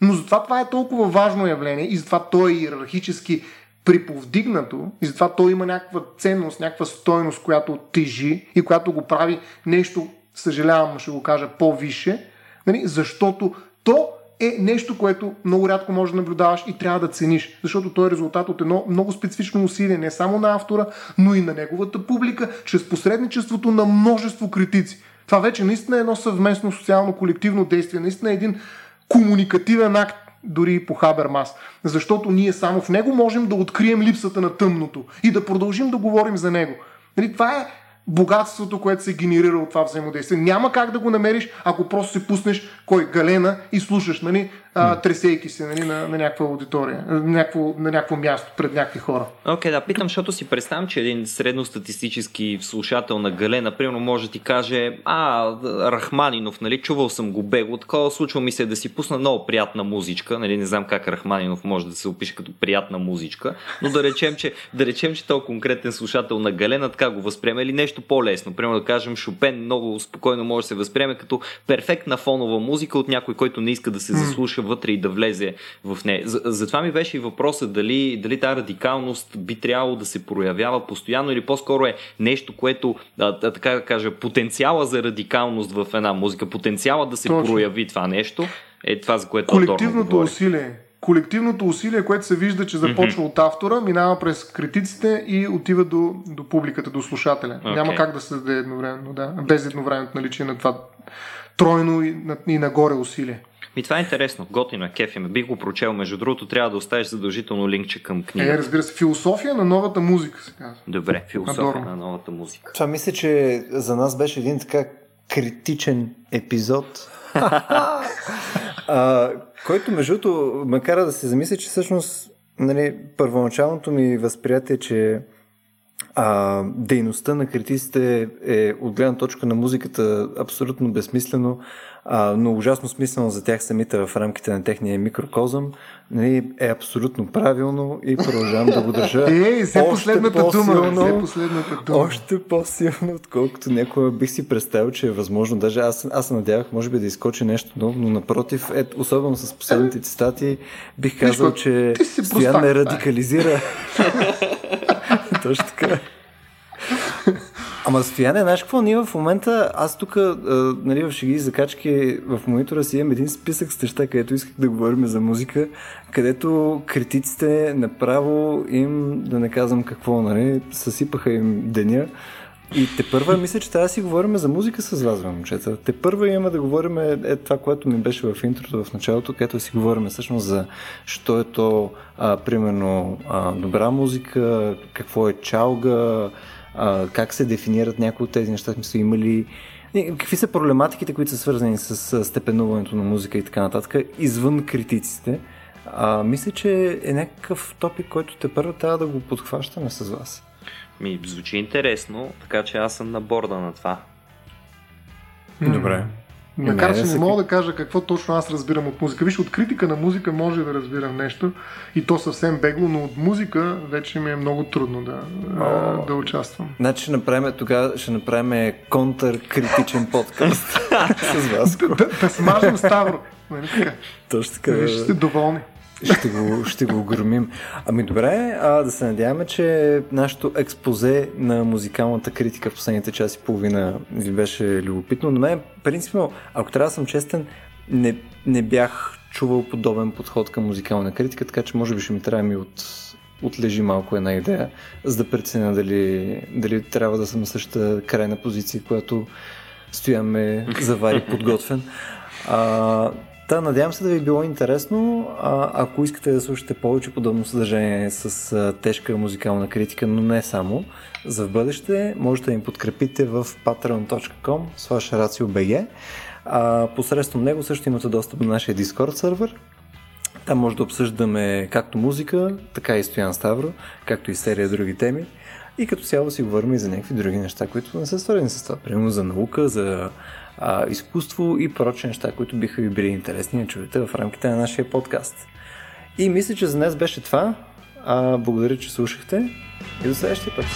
[0.00, 3.44] Но затова това е толкова важно явление и затова то е иерархически
[3.84, 9.40] приповдигнато и затова то има някаква ценност, някаква стойност, която тежи и която го прави
[9.66, 12.24] нещо, съжалявам, ще го кажа, по-више,
[12.68, 12.82] Нали?
[12.84, 13.54] Защото
[13.84, 14.08] то
[14.40, 18.10] е нещо, което много рядко можеш да наблюдаваш и трябва да цениш, защото то е
[18.10, 20.86] резултат от едно много специфично усилие, не само на автора,
[21.18, 25.02] но и на неговата публика, чрез посредничеството на множество критици.
[25.26, 28.60] Това вече наистина е едно съвместно социално колективно действие, наистина е един
[29.08, 31.54] комуникативен акт, дори и по Хабермас,
[31.84, 35.96] защото ние само в него можем да открием липсата на тъмното и да продължим да
[35.96, 36.74] говорим за него.
[37.16, 37.66] Нали, това е
[38.08, 40.38] богатството, което се генерира от това взаимодействие.
[40.38, 45.00] Няма как да го намериш, ако просто си пуснеш кой галена и слушаш, нали, а,
[45.00, 49.24] тресейки се нали, на, на някаква аудитория, на някакво, на някакво място пред някакви хора.
[49.46, 54.26] Окей, okay, да, питам, защото си представям, че един средностатистически слушател на галена, примерно, може
[54.26, 55.50] да ти каже, а,
[55.92, 59.84] Рахманинов, нали, чувал съм го бегло, такова случва ми се да си пусна много приятна
[59.84, 64.02] музичка, нали, не знам как Рахманинов може да се опише като приятна музичка, но да
[64.02, 68.00] речем, че, да речем, че този конкретен слушател на галена така го възприема или нещо
[68.00, 68.54] по-лесно.
[68.54, 73.08] Примерно да кажем, Шопен много спокойно може да се възприеме като перфектна фонова музика от
[73.08, 75.54] някой, който не иска да се заслуша вътре и да влезе
[75.84, 76.22] в нея.
[76.26, 81.30] Затова ми беше и въпросът дали, дали тази радикалност би трябвало да се проявява постоянно
[81.30, 86.46] или по-скоро е нещо, което, а, така да кажа, потенциала за радикалност в една музика,
[86.46, 87.52] потенциала да се Точно.
[87.52, 88.44] прояви това нещо,
[88.84, 93.26] е това, за което Колективното усилие колективното усилие, което се вижда, че започва mm-hmm.
[93.26, 97.60] от автора, минава през критиците и отива до, до публиката, до слушателя.
[97.64, 97.74] Okay.
[97.74, 100.78] Няма как да се даде едновременно, да, без едновременното наличие на това
[101.56, 102.16] тройно и,
[102.46, 103.40] и нагоре усилие.
[103.78, 105.28] Ми това е интересно, готино е, кефи ме.
[105.28, 108.54] Бих го прочел, между другото трябва да оставиш задължително линкче към книга.
[108.54, 110.76] Е, разбира се, философия на новата музика се казва.
[110.88, 111.84] Добре, философия Адорно.
[111.84, 112.72] на новата музика.
[112.72, 114.84] Това мисля, че за нас беше един така
[115.28, 117.10] критичен епизод.
[117.34, 119.30] а,
[119.66, 125.20] който, между другото, ме кара да се замисля, че всъщност нали, първоначалното ми възприятие, че
[126.14, 131.58] а, дейността на критиците е от гледна точка на музиката абсолютно безсмислено,
[132.04, 135.72] а, но ужасно смислено за тях самите в рамките на техния микрокозъм,
[136.10, 139.26] нали, е абсолютно правилно и продължавам да го държа.
[139.48, 140.92] Е, все последната дума.
[140.92, 141.98] Все последната дума.
[141.98, 145.56] Още по-силно, отколкото някога бих си представил, че е възможно.
[145.56, 149.36] Даже аз, аз се надявах, може би да изкочи нещо ново, но напротив, е, особено
[149.36, 150.58] с последните цитати,
[150.98, 151.94] бих казал, че
[152.24, 153.60] Стоян ме радикализира.
[155.42, 155.98] Точно така.
[157.88, 158.82] Ама Стояне, знаеш какво?
[158.82, 160.16] Ние в момента, аз тук,
[160.84, 164.54] нали, в шеги и закачки в монитора си имам един списък с неща, където исках
[164.58, 165.68] да говорим за музика,
[166.10, 172.06] където критиците направо им, да не казвам какво, нали, съсипаха им деня.
[172.76, 175.76] И те първа, мисля, че трябва да си говорим за музика с вас, момчета.
[175.76, 179.32] Те първа имаме да говорим е, е това, което ми беше в интрото в началото,
[179.32, 180.66] където си говорим всъщност за
[181.06, 186.30] що е то, а, примерно, а, добра музика, какво е чалга,
[186.78, 189.46] а, как се дефинират някои от тези неща, смисъл има ли
[189.94, 195.40] Какви са проблематиките, които са свързани с степенуването на музика и така нататък, извън критиците?
[195.86, 200.44] А, мисля, че е някакъв топик, който те първо трябва да го подхващаме с вас.
[201.00, 204.00] Ми, звучи интересно, така че аз съм на борда на това.
[205.60, 206.04] Добре.
[206.58, 209.24] Макар, че не, мога да кажа какво точно аз разбирам от музика.
[209.24, 211.52] Виж, от критика на музика може да разбирам нещо
[211.94, 215.20] и то съвсем бегло, но от музика вече ми е много трудно да,
[215.60, 216.68] О, да участвам.
[216.80, 220.66] Значи ще направим тогава, ще направим контър-критичен подкаст
[221.22, 221.76] с вас.
[221.76, 223.20] да, да, смажем Ставро.
[223.50, 223.90] Нали
[224.28, 224.72] Точно така.
[224.72, 225.58] Виж, сте доволни
[226.04, 227.50] ще го, ще го громим.
[227.86, 233.38] Ами добре, а, да се надяваме, че нашето експозе на музикалната критика в последните часи
[233.42, 235.30] и половина ви беше любопитно.
[235.30, 237.46] Но мен, принципно, ако трябва да съм честен,
[237.90, 238.16] не,
[238.46, 242.42] не бях чувал подобен подход към музикална критика, така че може би ще ми трябва
[242.42, 242.84] ми от,
[243.42, 244.70] отлежи малко една идея,
[245.04, 249.26] за да преценя дали, дали трябва да съм на същата крайна позиция, която
[249.92, 251.82] стояме завари подготвен.
[252.48, 253.10] А,
[253.48, 255.28] Та, надявам се да ви е било интересно.
[255.40, 260.42] А, ако искате да слушате повече подобно съдържание с а, тежка музикална критика, но не
[260.42, 260.84] само,
[261.26, 265.86] за в бъдеще можете да им подкрепите в patreon.com RACIOBG.
[266.44, 269.54] А, посредством него също имате достъп до нашия Discord сервер.
[270.46, 273.72] Там може да обсъждаме както музика, така и Стоян Ставро,
[274.06, 275.24] както и серия други теми.
[275.78, 278.62] И като цяло си говорим и за някакви други неща, които не са свързани с
[278.62, 278.76] това.
[278.76, 280.10] Примерно за наука, за
[280.58, 284.56] а, изкуство и прочи неща, които биха ви били интересни да чуете в рамките на
[284.56, 285.46] нашия подкаст.
[286.18, 287.54] И мисля, че за днес беше това.
[288.04, 289.50] А, благодаря, че слушахте
[290.04, 290.66] и до следващия път.